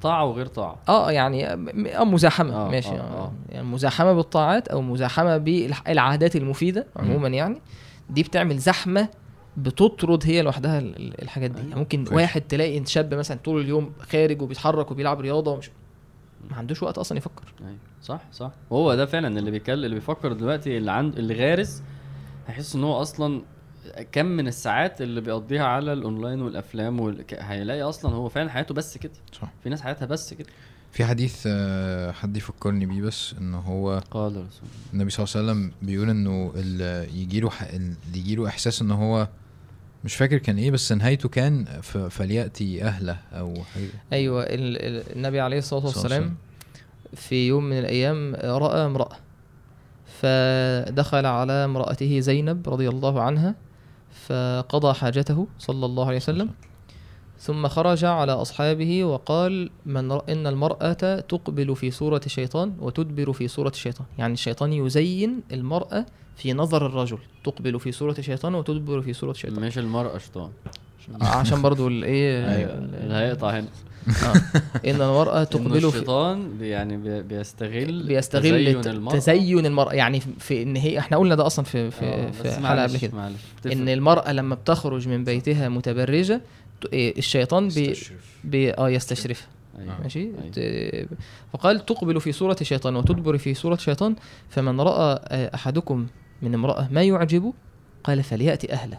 طاعة 0.02 0.26
وغير 0.26 0.46
طاعة. 0.46 0.78
آه 0.90 1.12
يعني 1.12 1.56
م- 1.56 1.86
آه 1.88 2.04
مزاحمة. 2.04 2.54
آه، 2.56 2.70
ماشي. 2.72 2.90
آه، 2.90 2.94
آه. 2.94 3.24
آه. 3.26 3.32
يعني 3.50 3.68
مزاحمة 3.68 4.14
بالطاعات 4.14 4.68
أو 4.68 4.82
مزاحمة 4.82 5.38
بالعادات 5.38 6.36
المفيدة 6.36 6.88
عموما 6.96 7.28
يعني. 7.28 7.62
دي 8.10 8.24
بتعمل 8.24 8.58
زحمة 8.58 9.08
بتطرد 9.58 10.24
هي 10.26 10.42
لوحدها 10.42 10.80
ال- 10.80 10.96
ال- 10.98 11.22
الحاجات 11.22 11.52
دي. 11.52 11.60
يعني 11.62 11.76
ممكن 11.76 12.06
كويس. 12.06 12.16
واحد 12.22 12.42
تلاقي 12.42 12.86
شاب 12.86 13.14
مثلا 13.14 13.38
طول 13.44 13.62
اليوم 13.62 13.92
خارج 14.12 14.42
وبيتحرك 14.42 14.92
وبيلعب 14.92 15.22
رياضة 15.22 15.52
ومش 15.52 15.72
ما 16.50 16.58
عندوش 16.58 16.84
وقت 16.84 16.98
أصلا 16.98 17.18
يفكر. 17.18 17.54
أيوه. 17.62 17.78
صح 18.02 18.20
صح. 18.32 18.52
وهو 18.70 18.96
ده 18.96 19.06
فعلا 19.06 19.40
اللي 19.40 19.52
بيتكلم 19.52 19.84
اللي 19.86 19.96
بيفكر 19.96 20.34
دلوقتي 20.34 20.78
اللي 20.78 20.92
عنده 20.92 21.18
اللي 21.18 21.34
غارز 21.34 21.82
هيحس 22.48 22.76
إن 22.76 22.84
هو 22.84 23.02
أصلا 23.02 23.42
كم 24.12 24.26
من 24.26 24.48
الساعات 24.48 25.02
اللي 25.02 25.22
بيقضيها 25.22 25.64
على 25.64 25.94
الأونلاين 25.94 26.42
والأفلام 26.42 27.00
وال... 27.00 27.26
هيلاقي 27.40 27.82
أصلا 27.82 28.16
هو 28.16 28.30
فعلا 28.30 28.50
حياته 28.50 28.74
بس 28.74 28.98
كده. 28.98 29.12
صح. 29.42 29.52
في 29.64 29.70
ناس 29.70 29.82
حياتها 29.82 30.06
بس 30.06 30.34
كده. 30.34 30.48
في 30.92 31.06
حديث 31.06 31.44
آه، 31.48 32.12
حد 32.12 32.38
يفكرني 32.38 32.86
بيه 32.86 33.02
بس 33.02 33.34
إن 33.42 33.54
هو 33.54 34.02
قال 34.12 34.32
رسول 34.32 34.68
النبي 34.94 35.10
صلى 35.10 35.26
الله 35.26 35.36
عليه 35.52 35.62
وسلم 35.62 35.72
بيقول 35.82 36.10
إنه 36.10 36.52
اللي 36.56 37.08
يجيله 37.22 37.50
ح... 37.50 37.62
اللي 37.64 37.96
يجيله 38.16 38.48
إحساس 38.48 38.82
إن 38.82 38.92
هو 38.92 39.28
مش 40.04 40.16
فاكر 40.16 40.38
كان 40.38 40.58
إيه 40.58 40.72
بس 40.72 40.92
نهايته 40.92 41.30
كان 41.30 41.66
ف... 41.82 41.98
فليأتي 41.98 42.84
أهله 42.84 43.18
أو 43.34 43.54
حاجة. 43.74 43.88
أيوه 44.14 44.44
ال- 44.44 44.78
ال- 44.78 45.16
النبي 45.16 45.40
عليه 45.40 45.58
الصلاة 45.58 45.86
والسلام 45.86 46.36
في 47.14 47.48
يوم 47.48 47.64
من 47.64 47.80
الأيام 47.80 48.36
رأى 48.36 48.86
امرأة 48.86 49.18
فدخل 50.06 51.26
على 51.26 51.54
امرأته 51.54 52.20
زينب 52.20 52.70
رضي 52.70 52.90
الله 52.90 53.22
عنها 53.22 53.56
فقضى 54.12 54.94
حاجته 54.94 55.48
صلى 55.60 55.86
الله 55.86 56.06
عليه 56.08 56.18
وسلم. 56.18 56.50
ثم 57.40 57.68
خرج 57.68 58.06
على 58.06 58.32
أصحابه 58.32 59.04
وقال 59.04 59.70
من 59.86 60.12
إن 60.12 60.48
المرأة 60.48 61.20
تقبل 61.20 61.76
في 61.76 61.92
صورة 61.92 62.22
شيطان 62.28 62.74
وتدبر 62.80 63.34
في 63.34 63.48
صورة 63.48 63.72
شيطان 63.72 64.06
يعني 64.18 64.34
الشيطان 64.34 64.74
يزين 64.74 65.42
المرأة 65.52 66.06
في 66.36 66.54
نظر 66.54 66.86
الرجل. 66.86 67.18
تقبل 67.44 67.80
في 67.80 67.92
صورة 67.92 68.14
شيطان 68.14 68.56
وتدبر 68.56 69.02
في 69.02 69.14
صورة 69.14 69.34
شيطان 69.34 69.68
مش 69.68 69.78
المرأة 69.78 70.18
شيطان. 70.18 70.52
عشان 71.22 71.62
برضو 71.62 71.88
الايه 71.88 72.56
أيوه. 72.56 72.72
اللي 72.74 73.14
هيقطع 73.16 73.50
هنا. 73.50 73.68
آه. 74.08 74.34
إن 74.90 74.96
المرأة 75.02 75.38
انه 75.38 75.44
تقبل 75.44 75.80
في 75.82 75.88
الشيطان 75.88 76.58
بي- 76.58 76.70
يعني 76.70 76.98
بي- 76.98 77.22
بيستغل 77.22 78.04
بيستغل 78.08 78.42
تزين 78.42 78.82
تزين 79.12 79.66
المرأة. 79.66 79.94
يعني 79.94 80.20
في 80.20 80.64
إن 80.64 80.76
هي 80.76 81.00
إحنا 81.00 81.18
قلنا 81.18 81.36
ده 81.36 81.46
أصلا 81.48 81.66
في 81.66 81.92
في, 81.92 82.06
آه، 82.06 82.32
في 82.32 82.44
بس 82.44 82.54
حلقة 82.56 82.84
قبل 82.84 82.98
كده. 82.98 83.28
إن. 83.74 83.90
المرأة 83.90 84.32
لما 84.32 84.56
بتخرج 84.56 85.08
من 85.08 85.24
بيتها 85.24 85.70
متبرجة 85.70 86.42
ت- 86.82 86.86
إيه، 86.94 87.18
الشيطان 87.18 87.68
بي 87.68 87.96
بي 88.44 88.72
آه 88.74 88.90
يستشرفها. 88.90 89.48
أيوة. 89.80 90.02
ماشي؟ 90.04 90.30
أيوة. 90.58 91.08
فقال 91.54 91.86
تقبل 91.86 92.22
في 92.22 92.32
صورة 92.32 92.58
شيطان. 92.62 92.96
وتدبر 92.96 93.38
في 93.38 93.54
صورة 93.54 93.76
شيطان 93.76 94.16
فمن 94.50 94.82
رأى 94.82 95.20
آه، 95.28 95.56
أحدكم 95.56 96.08
من 96.42 96.54
امرأة 96.54 96.88
ما 96.92 97.04
يعجبه 97.04 97.54
قال 98.04 98.24
فليأتي 98.24 98.74
أهله. 98.74 98.98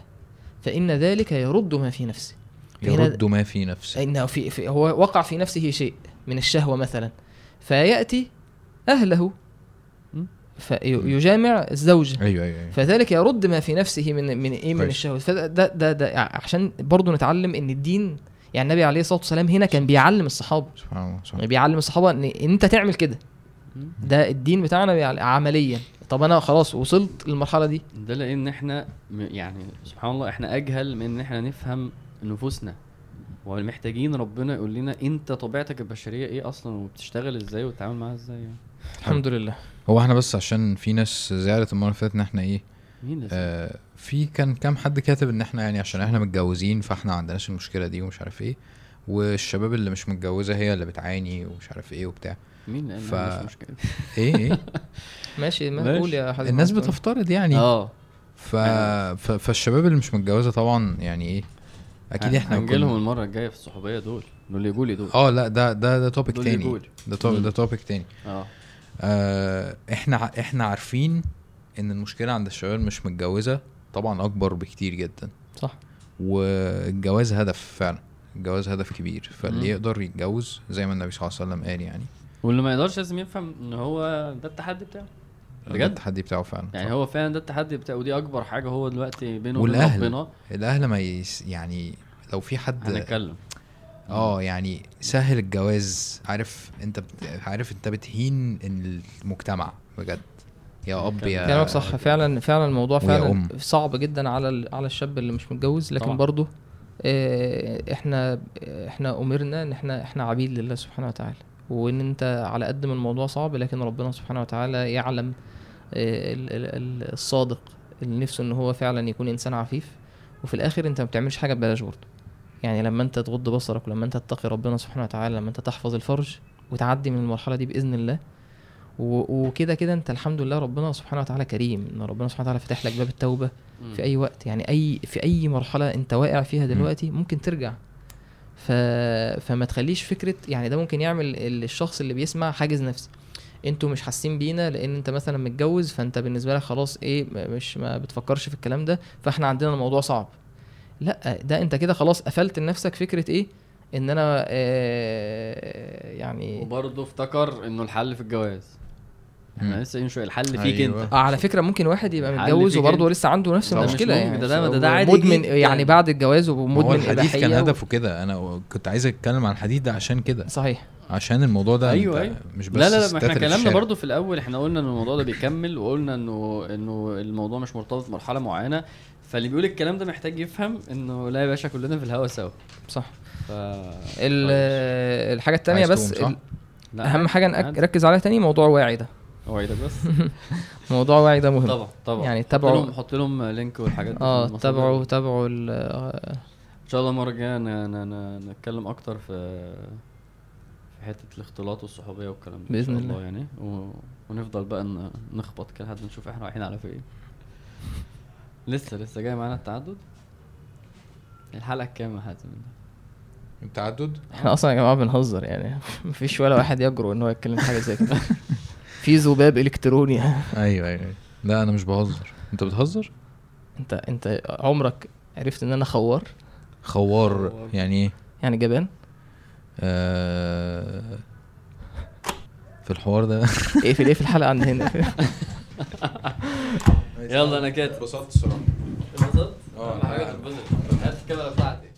فإن 0.63 0.91
ذلك 0.91 1.31
يرد 1.31 1.75
ما 1.75 1.89
في 1.89 2.05
نفسه 2.05 2.35
يرد 2.81 3.23
ما 3.23 3.43
في 3.43 3.65
نفسه 3.65 4.03
إنه 4.03 4.25
في, 4.25 4.49
في 4.49 4.69
هو 4.69 4.81
وقع 4.81 5.21
في 5.21 5.37
نفسه 5.37 5.71
شيء 5.71 5.93
من 6.27 6.37
الشهوة 6.37 6.75
مثلا 6.75 7.11
فيأتي 7.59 8.27
أهله. 8.89 9.31
فيجامع 10.57 11.67
الزوجة 11.71 12.21
أيوه 12.21 12.45
أيوه, 12.45 12.59
أيوة. 12.59 12.71
فذلك 12.71 13.11
يرد 13.11 13.45
ما 13.45 13.59
في 13.59 13.73
نفسه 13.73 14.13
من 14.13 14.37
من 14.37 14.51
إيه 14.51 14.73
من. 14.73 14.85
الشهوة 14.85 15.17
فده 15.17 15.47
ده, 15.47 15.67
ده, 15.67 15.91
ده 15.91 16.11
عشان 16.15 16.71
برضه 16.79 17.13
نتعلم 17.13 17.55
إن 17.55 17.69
الدين 17.69 18.17
يعني 18.53 18.67
النبي 18.67 18.83
عليه 18.83 18.99
الصلاة 19.01 19.19
والسلام 19.19 19.47
هنا 19.47 19.65
كان 19.65 19.85
بيعلم 19.85 20.25
الصحابة 20.25 20.67
سبحان 20.75 21.03
الله. 21.03 21.21
يعني 21.33 21.47
بيعلم 21.47 21.77
الصحابة 21.77 22.11
إن 22.11 22.23
أنت 22.23 22.65
تعمل 22.65 22.93
كده. 22.93 23.19
ده 24.03 24.29
الدين 24.29 24.61
بتاعنا 24.61 25.21
عمليا 25.21 25.79
طب 26.09 26.23
أنا 26.23 26.39
خلاص 26.39 26.75
وصلت 26.75 27.27
للمرحلة 27.27 27.65
دي. 27.65 27.81
ده 28.07 28.13
لأن 28.13 28.47
إحنا 28.47 28.87
يعني 29.11 29.65
سبحان 29.83 30.11
الله 30.11 30.29
إحنا 30.29 30.55
أجهل 30.55 30.95
من 30.95 31.05
إن 31.05 31.19
إحنا 31.19 31.41
نفهم 31.41 31.91
نفوسنا. 32.23 32.75
ومحتاجين 33.45 34.15
ربنا 34.15 34.55
يقول 34.55 34.73
لنا 34.73 34.95
أنت 35.03 35.31
طبيعتك 35.31 35.81
البشرية 35.81 36.25
إيه 36.25 36.49
أصلا 36.49 36.73
وبتشتغل 36.75 37.35
إزاي 37.35 37.63
وتتعامل 37.63 37.95
معاها 37.95 38.13
إزاي 38.13 38.37
يعني. 38.41 38.55
الحمد 38.99 39.27
لله. 39.27 39.55
هو 39.89 39.99
إحنا 39.99 40.13
بس 40.13 40.35
عشان 40.35 40.75
في 40.75 40.93
ناس 40.93 41.33
زعلت 41.33 41.73
المرة 41.73 41.87
اللي 41.87 41.99
فاتت 41.99 42.15
إن 42.15 42.21
إحنا 42.21 42.41
إيه 42.41 42.61
مين 43.03 43.17
اللي 43.17 43.29
آه 43.31 43.77
في 43.95 44.25
كان 44.25 44.55
كام 44.55 44.77
حد 44.77 44.99
كاتب 44.99 45.29
إن 45.29 45.41
إحنا 45.41 45.63
يعني 45.63 45.79
عشان 45.79 46.01
إحنا 46.01 46.19
متجوزين 46.19 46.81
فإحنا 46.81 47.11
ما 47.11 47.17
عندناش 47.17 47.49
المشكلة 47.49 47.87
دي 47.87 48.01
ومش 48.01 48.19
عارف 48.21 48.41
إيه. 48.41 48.55
والشباب 49.07 49.73
اللي 49.73 49.89
مش 49.89 50.09
متجوزة 50.09 50.55
هي 50.55 50.73
اللي 50.73 50.85
بتعاني 50.85 51.45
ومش 51.45 51.69
عارف 51.71 51.93
إيه 51.93 52.05
وبتاع. 52.05 52.37
مين؟ 52.67 52.99
ف- 52.99 53.13
مش 53.15 53.45
مشكلة. 53.45 53.75
إيه 54.17 54.35
إيه. 54.35 54.59
ماشي 55.39 55.69
ما 55.69 55.83
ماشي. 55.83 55.99
قول 55.99 56.13
يا 56.13 56.33
حازم 56.33 56.49
الناس. 56.49 56.71
بتفترض 56.71 57.29
يعني. 57.31 57.57
آه. 57.57 57.91
ف... 58.35 58.55
ف... 58.55 59.31
فالشباب 59.31 59.85
اللي 59.85 59.97
مش 59.97 60.13
متجوزة 60.13 60.51
طبعا 60.51 60.97
يعني 60.99 61.25
إيه 61.27 61.43
أكيد 62.11 62.35
إحنا 62.35 62.57
هنجي 62.57 62.75
لهم 62.77 62.95
المرة 62.95 63.23
الجاية 63.23 63.47
في 63.49 63.55
الصحوبية 63.55 63.99
دول. 63.99 64.23
دول 64.49 64.57
اللي 64.57 64.69
يقولي 64.69 64.95
دول. 64.95 65.09
آه 65.13 65.29
لا 65.29 65.47
ده 65.47 65.73
ده 65.73 65.99
ده 65.99 66.09
topic 66.09 66.35
تاني. 66.37 66.79
ده 67.07 67.15
topic. 67.15 67.43
ده 67.43 67.51
topic 67.51 67.81
تاني. 67.83 68.05
آه. 68.27 68.45
آه 69.01 69.75
إحنا 69.93 70.31
إحنا 70.39 70.65
عارفين 70.65 71.21
إن 71.79 71.91
المشكلة 71.91 72.31
عند 72.31 72.45
الشباب 72.47 72.79
مش 72.79 73.05
متجوزة 73.05 73.59
طبعا 73.93 74.25
أكبر 74.25 74.53
بكتير 74.53 74.93
جدا. 74.93 75.29
صح. 75.61 75.73
والجواز 76.19 77.33
هدف 77.33 77.57
فعلا. 77.79 77.99
الجواز 78.35 78.69
هدف 78.69 78.93
كبير. 78.93 79.29
فاللي 79.41 79.59
مم. 79.59 79.65
يقدر 79.71 80.01
يتجوز 80.01 80.61
زي 80.69 80.85
ما 80.85 80.93
النبي 80.93 81.11
صلى 81.11 81.27
الله 81.29 81.39
عليه 81.41 81.51
وسلم 81.53 81.69
قال 81.69 81.81
يعني. 81.81 82.03
واللي 82.43 82.61
ما 82.61 82.71
يقدرش 82.71 82.97
لازم 82.97 83.19
يفهم 83.19 83.55
إن 83.61 83.73
هو 83.73 83.99
ده 84.43 84.49
التحدي 84.49 84.85
بتاعه. 84.85 85.05
ده 85.67 85.73
بجد؟ 85.73 85.89
التحدي 85.89 86.21
بتاعه 86.21 86.43
فعلا 86.43 86.67
يعني 86.73 86.87
صح. 86.87 86.91
هو 86.93 87.05
فعلا 87.05 87.33
ده 87.33 87.39
التحدي 87.39 87.77
بتاعه. 87.77 87.95
ودي 87.95 88.17
أكبر 88.17 88.43
حاجة 88.43 88.67
هو 88.69 88.89
دلوقتي 88.89 89.39
بينه 89.39 89.59
وبين 89.59 89.75
والأهل 89.75 90.03
ربنا 90.03 90.27
الأهل 90.51 90.85
ما 90.85 90.99
يس 90.99 91.41
يعني 91.41 91.95
لو 92.33 92.39
في 92.39 92.57
حد 92.57 92.89
هنتكلم. 92.89 93.35
آه 94.09 94.41
يعني 94.41 94.83
سهل 95.01 95.37
الجواز. 95.37 96.21
عارف 96.25 96.71
أنت 96.83 96.99
بت... 96.99 97.07
عارف 97.45 97.71
أنت 97.71 97.87
بتهين 97.87 98.59
المجتمع. 99.23 99.73
بجد. 99.97 100.19
يا 100.87 101.07
اب 101.07 101.23
يا 101.23 101.45
كلامك 101.47 101.67
صح. 101.67 101.95
فعلا 101.95 102.39
فعلا 102.39 102.65
الموضوع 102.65 102.99
فعلا 102.99 103.31
أم. 103.31 103.47
صعب 103.57 103.95
جدا 103.95 104.29
على 104.29 104.49
ال- 104.49 104.75
على 104.75 104.85
الشاب 104.85 105.17
اللي 105.17 105.33
مش 105.33 105.51
متجوز. 105.51 105.93
لكن. 105.93 106.17
برضه 106.17 106.47
آه، 107.05 107.91
إحنا 107.93 108.39
إحنا 108.65 109.17
أمرنا 109.21 109.63
إن 109.63 109.71
إحنا 109.71 110.01
إحنا 110.03 110.23
عبيد 110.23 110.59
لله 110.59 110.75
سبحانه 110.75 111.07
وتعالى. 111.07 111.35
وإن 111.69 111.99
أنت 111.99 112.45
على 112.47 112.65
قد 112.65 112.85
ما 112.85 112.93
الموضوع 112.93 113.27
صعب 113.27 113.55
لكن 113.55 113.81
ربنا 113.81 114.11
سبحانه 114.11 114.41
وتعالى 114.41 114.93
يعلم 114.93 115.33
آه، 115.93 116.33
ال- 116.33 116.49
ال- 116.53 116.75
ال- 117.03 117.13
الصادق 117.13 117.59
اللي 118.01 118.19
نفسه 118.19 118.43
إن 118.43 118.51
هو 118.51 118.73
فعلا 118.73 119.09
يكون 119.09 119.27
إنسان 119.27 119.53
عفيف. 119.53 119.91
وفي 120.43 120.53
الآخر 120.53 120.87
أنت 120.87 121.01
ما 121.01 121.07
بتعملش 121.07 121.37
حاجة 121.37 121.53
ببلاش 121.53 121.81
برضه. 121.81 122.07
يعني 122.63 122.81
لما 122.81 123.03
أنت 123.03 123.19
تغض 123.19 123.49
بصرك 123.49 123.87
ولما 123.87 124.05
أنت 124.05 124.17
تتقي 124.17 124.49
ربنا 124.49 124.77
سبحانه 124.77 125.03
وتعالى 125.03 125.35
لما 125.35 125.47
أنت 125.49 125.59
تحفظ 125.59 125.95
الفرج 125.95 126.37
وتعدي 126.71 127.09
من 127.09 127.17
المرحلة 127.17 127.55
دي 127.55 127.65
بإذن 127.65 127.93
الله. 127.93 128.19
وكده 128.99 129.75
كده 129.75 129.93
أنت 129.93 130.09
الحمد 130.09 130.41
لله 130.41 130.59
ربنا 130.59 130.91
سبحانه 130.91 131.21
وتعالى 131.21 131.45
كريم. 131.45 131.87
إن 131.95 132.01
ربنا 132.01 132.27
سبحانه 132.27 132.49
وتعالى 132.49 132.59
فتح 132.59 132.85
لك 132.85 132.97
باب 132.97 133.07
التوبة. 133.07 133.49
في 133.95 134.03
أي 134.03 134.17
وقت. 134.17 134.45
يعني 134.45 134.69
أي 134.69 134.99
في 135.03 135.23
أي 135.23 135.47
مرحلة 135.47 135.93
أنت 135.93 136.13
واقع 136.13 136.41
فيها 136.41 136.65
دلوقتي 136.65 137.11
ممكن 137.11 137.41
ترجع. 137.41 137.73
ف... 138.55 138.71
فما 139.47 139.65
تخليش 139.65 140.01
فكرة 140.03 140.35
يعني 140.47 140.69
ده 140.69 140.77
ممكن 140.77 141.01
يعمل 141.01 141.25
ال- 141.25 141.63
الشخص 141.63 142.01
اللي 142.01 142.13
بيسمع 142.13 142.51
حاجز 142.51 142.81
نفسي. 142.81 143.09
أنتوا 143.65 143.89
مش 143.89 144.01
حاسين 144.01 144.39
بينا 144.39 144.69
لأن 144.69 144.95
انت 144.95 145.09
مثلا 145.09 145.37
متجوز 145.37 145.91
فانت 145.91 146.19
بالنسبة 146.19 146.55
لك 146.55 146.61
خلاص 146.61 146.97
إيه 147.03 147.25
مش 147.33 147.77
ما 147.77 147.97
بتفكرش 147.97 148.49
في 148.49 148.55
الكلام 148.55 148.85
ده 148.85 148.99
فاحنا 149.23 149.47
عندنا 149.47 149.73
الموضوع 149.73 150.01
صعب. 150.01 150.27
لا 151.01 151.37
ده 151.43 151.61
انت 151.61 151.75
كده 151.75 151.93
خلاص 151.93 152.21
قفلت 152.21 152.59
لنفسك 152.59 152.95
فكرة 152.95 153.31
إيه 153.31 153.47
ان 153.95 154.09
أنا 154.09 154.45
آه 154.47 156.11
يعني 156.13 156.61
وبرضه 156.61 157.03
افتكر 157.03 157.65
انه 157.67 157.83
الحل 157.83 158.15
في 158.15 158.21
الجواز. 158.21 158.77
إحنا. 159.57 159.81
لسه 159.81 159.91
قايلين 159.93 160.09
شوية 160.09 160.23
الحل 160.23 160.45
فيك 160.45 160.59
أيوة. 160.79 161.03
أنت 161.03 161.13
آه 161.13 161.17
على 161.17 161.37
فكرة 161.37 161.61
ممكن 161.61 161.87
واحد 161.87 162.13
يبقى 162.13 162.33
متجوز 162.33 162.77
وبرضه. 162.77 163.09
لسه 163.09 163.29
عنده 163.29 163.55
نفس 163.55 163.73
المشكلة 163.73 164.15
يعني 164.15 164.37
ده- 164.37 164.47
ده- 164.47 164.69
ده- 164.69 164.77
ده 164.77 164.89
عادي 164.89 165.11
مدمن. 165.11 165.43
يعني 165.43 165.85
بعد 165.85 166.09
الجواز 166.09 166.49
ومدمن 166.49 166.95
الحديث 166.95 167.31
كان 167.35 167.43
إباحية 167.43 167.61
و- 167.63 167.65
هدفه 167.65 167.87
كده 167.87 168.23
أنا 168.23 168.61
كنت 168.71 168.87
عايز 168.87 169.05
أتكلم 169.05 169.45
عن 169.45 169.51
الحديث 169.51 169.81
ده 169.81 169.91
عشان 169.93 170.19
كده 170.19 170.47
صحيح 170.47 170.85
عشان 171.09 171.43
الموضوع 171.43 171.77
ده 171.77 171.87
أنت 171.93 171.99
أيوه 172.01 172.35
مش 172.57 172.69
بس 172.69 172.77
لا 172.77 172.89
لا 172.89 172.99
لا 173.11 173.17
إحنا 173.17 173.33
كلامنا. 173.33 173.69
برضو 173.71 173.95
في 173.95 174.03
الأول 174.03 174.37
إحنا 174.37 174.57
قلنا 174.57 174.79
إن 174.79 174.85
الموضوع 174.85 175.15
ده 175.17 175.23
بيكمل 175.23 175.77
وقلنا 175.77 176.15
إنه 176.15 176.65
إنه 176.69 177.15
الموضوع 177.19 177.59
مش 177.59 177.75
مرتبط 177.75 178.07
بمرحلة 178.07 178.39
معينة 178.39 178.83
فاللي 179.29 179.47
بيقول 179.47 179.65
الكلام 179.65 179.97
ده 179.97 180.05
محتاج 180.05 180.39
يفهم 180.39 180.79
إنه 180.91 181.29
لا 181.29 181.41
يا 181.41 181.45
باشا 181.47 181.67
كلنا 181.69 181.97
في 181.97 182.03
الهوا 182.05 182.27
سوا 182.27 182.49
صح 182.87 183.05
ف 183.47 183.51
ال- 183.51 185.33
الحاجة 185.37 185.61
عايز 185.67 185.91
بس؟ 185.91 186.11
ال- 186.13 186.35
أهم 186.99 187.27
حاجة. 187.27 187.47
نركز 187.71 188.05
عليها 188.05 188.19
تاني 188.19 188.39
موضوع 188.39 188.67
واعي 188.67 188.95
ده 188.95 189.07
اوعدك 189.47 189.77
بس؟ 189.85 189.93
موضوع 190.91 191.19
واعي 191.19 191.39
ده 191.39 191.49
مهم. 191.49 191.67
طبعا 191.67 191.87
طبعا. 192.05 192.23
يعني 192.25 192.43
تابعوا- 192.43 192.75
لهم 192.75 192.93
حط 192.93 193.15
لهم 193.15 193.43
لينك 193.43 193.79
والحاجات 193.79 194.15
دي 194.15 194.21
آه. 194.23 194.47
تابعوا 194.57 195.03
تابعوا 195.03 195.47
ال- 195.47 195.69
إن 196.83 196.89
شاء 196.89 197.01
الله 197.01 197.11
المرة 197.11 197.29
الجاية 197.29 197.57
نتكلم 198.51 198.87
أكتر 198.87 199.17
في 199.17 199.33
في 200.99 201.05
حتة 201.05 201.35
الاختلاط 201.37 201.83
والصحوبية 201.83 202.27
والكلام 202.29 202.59
ده 202.69 202.81
شاء 202.81 202.97
الله. 203.11 203.21
يعني. 203.21 203.45
و... 203.61 203.89
ونفضل 204.29 204.63
بقى 204.65 204.83
ن- 204.83 205.11
نخبط 205.33 205.71
كده 205.71 205.85
لحد 205.87 206.03
نشوف 206.05 206.27
إحنا 206.27 206.43
رايحين 206.43 206.63
على 206.63 206.77
فين. 206.77 207.01
لسه 208.67 208.97
لسه 208.97 209.21
جاي 209.21 209.35
معانا 209.35 209.55
التعدد؟ 209.55 209.95
الحلقة 211.53 211.85
الكام 211.85 212.15
يا 212.15 212.21
حازم؟ 212.21 212.49
التعدد؟ 213.63 214.17
إحنا 214.33 214.53
أصلا 214.53 214.71
يا 214.71 214.75
جماعة 214.75 214.95
بنهزر 214.95 215.43
يعني. 215.43 215.79
مفيش 216.05 216.39
ولا 216.39 216.55
واحد 216.55 216.79
يجرؤ 216.79 217.11
إن 217.11 217.21
هو 217.21 217.29
يتكلم 217.29 217.55
في 217.55 217.65
حاجة 217.65 217.79
زي 217.79 217.97
كده. 217.97 218.17
في 219.03 219.15
ذباب 219.15 219.57
إلكتروني. 219.57 220.21
أيوه 220.21 220.33
أيوه. 220.57 220.87
أيوة. 220.87 221.13
لا 221.43 221.63
أنا 221.63 221.71
مش 221.71 221.83
بهزر. 221.83 222.31
أنت 222.53 222.63
بتهزر؟ 222.63 223.11
أنت 223.79 223.93
أنت 223.93 224.41
عمرك 224.49 225.09
عرفت 225.37 225.63
إن 225.63 225.73
أنا 225.73 225.85
خوار؟ 225.85 226.23
خوار. 226.83 227.53
يعني 227.73 227.95
إيه؟ 227.95 228.11
يعني 228.43 228.57
جبان؟ 228.57 228.87
آه 229.79 231.01
في 232.83 232.91
الحوار 232.91 233.25
ده؟ 233.25 233.39
إيه 233.83 233.93
في 233.93 234.07
إيه 234.07 234.13
في 234.13 234.21
الحلقة 234.21 234.49
عند 234.49 234.63
هنا. 234.63 234.91
يلا 237.19 237.57
أنا 237.57 237.69
كاتب. 237.69 237.93
اتبسطت 237.93 238.35
الصراحة. 238.35 238.57
انبسطت؟ 239.21 239.55
آه، 239.77 239.99
حاجة 240.05 240.23
تتبسط. 240.23 240.57
هات 241.03 241.17
الكاميرا 241.23 241.49
بتاعتك 241.49 241.92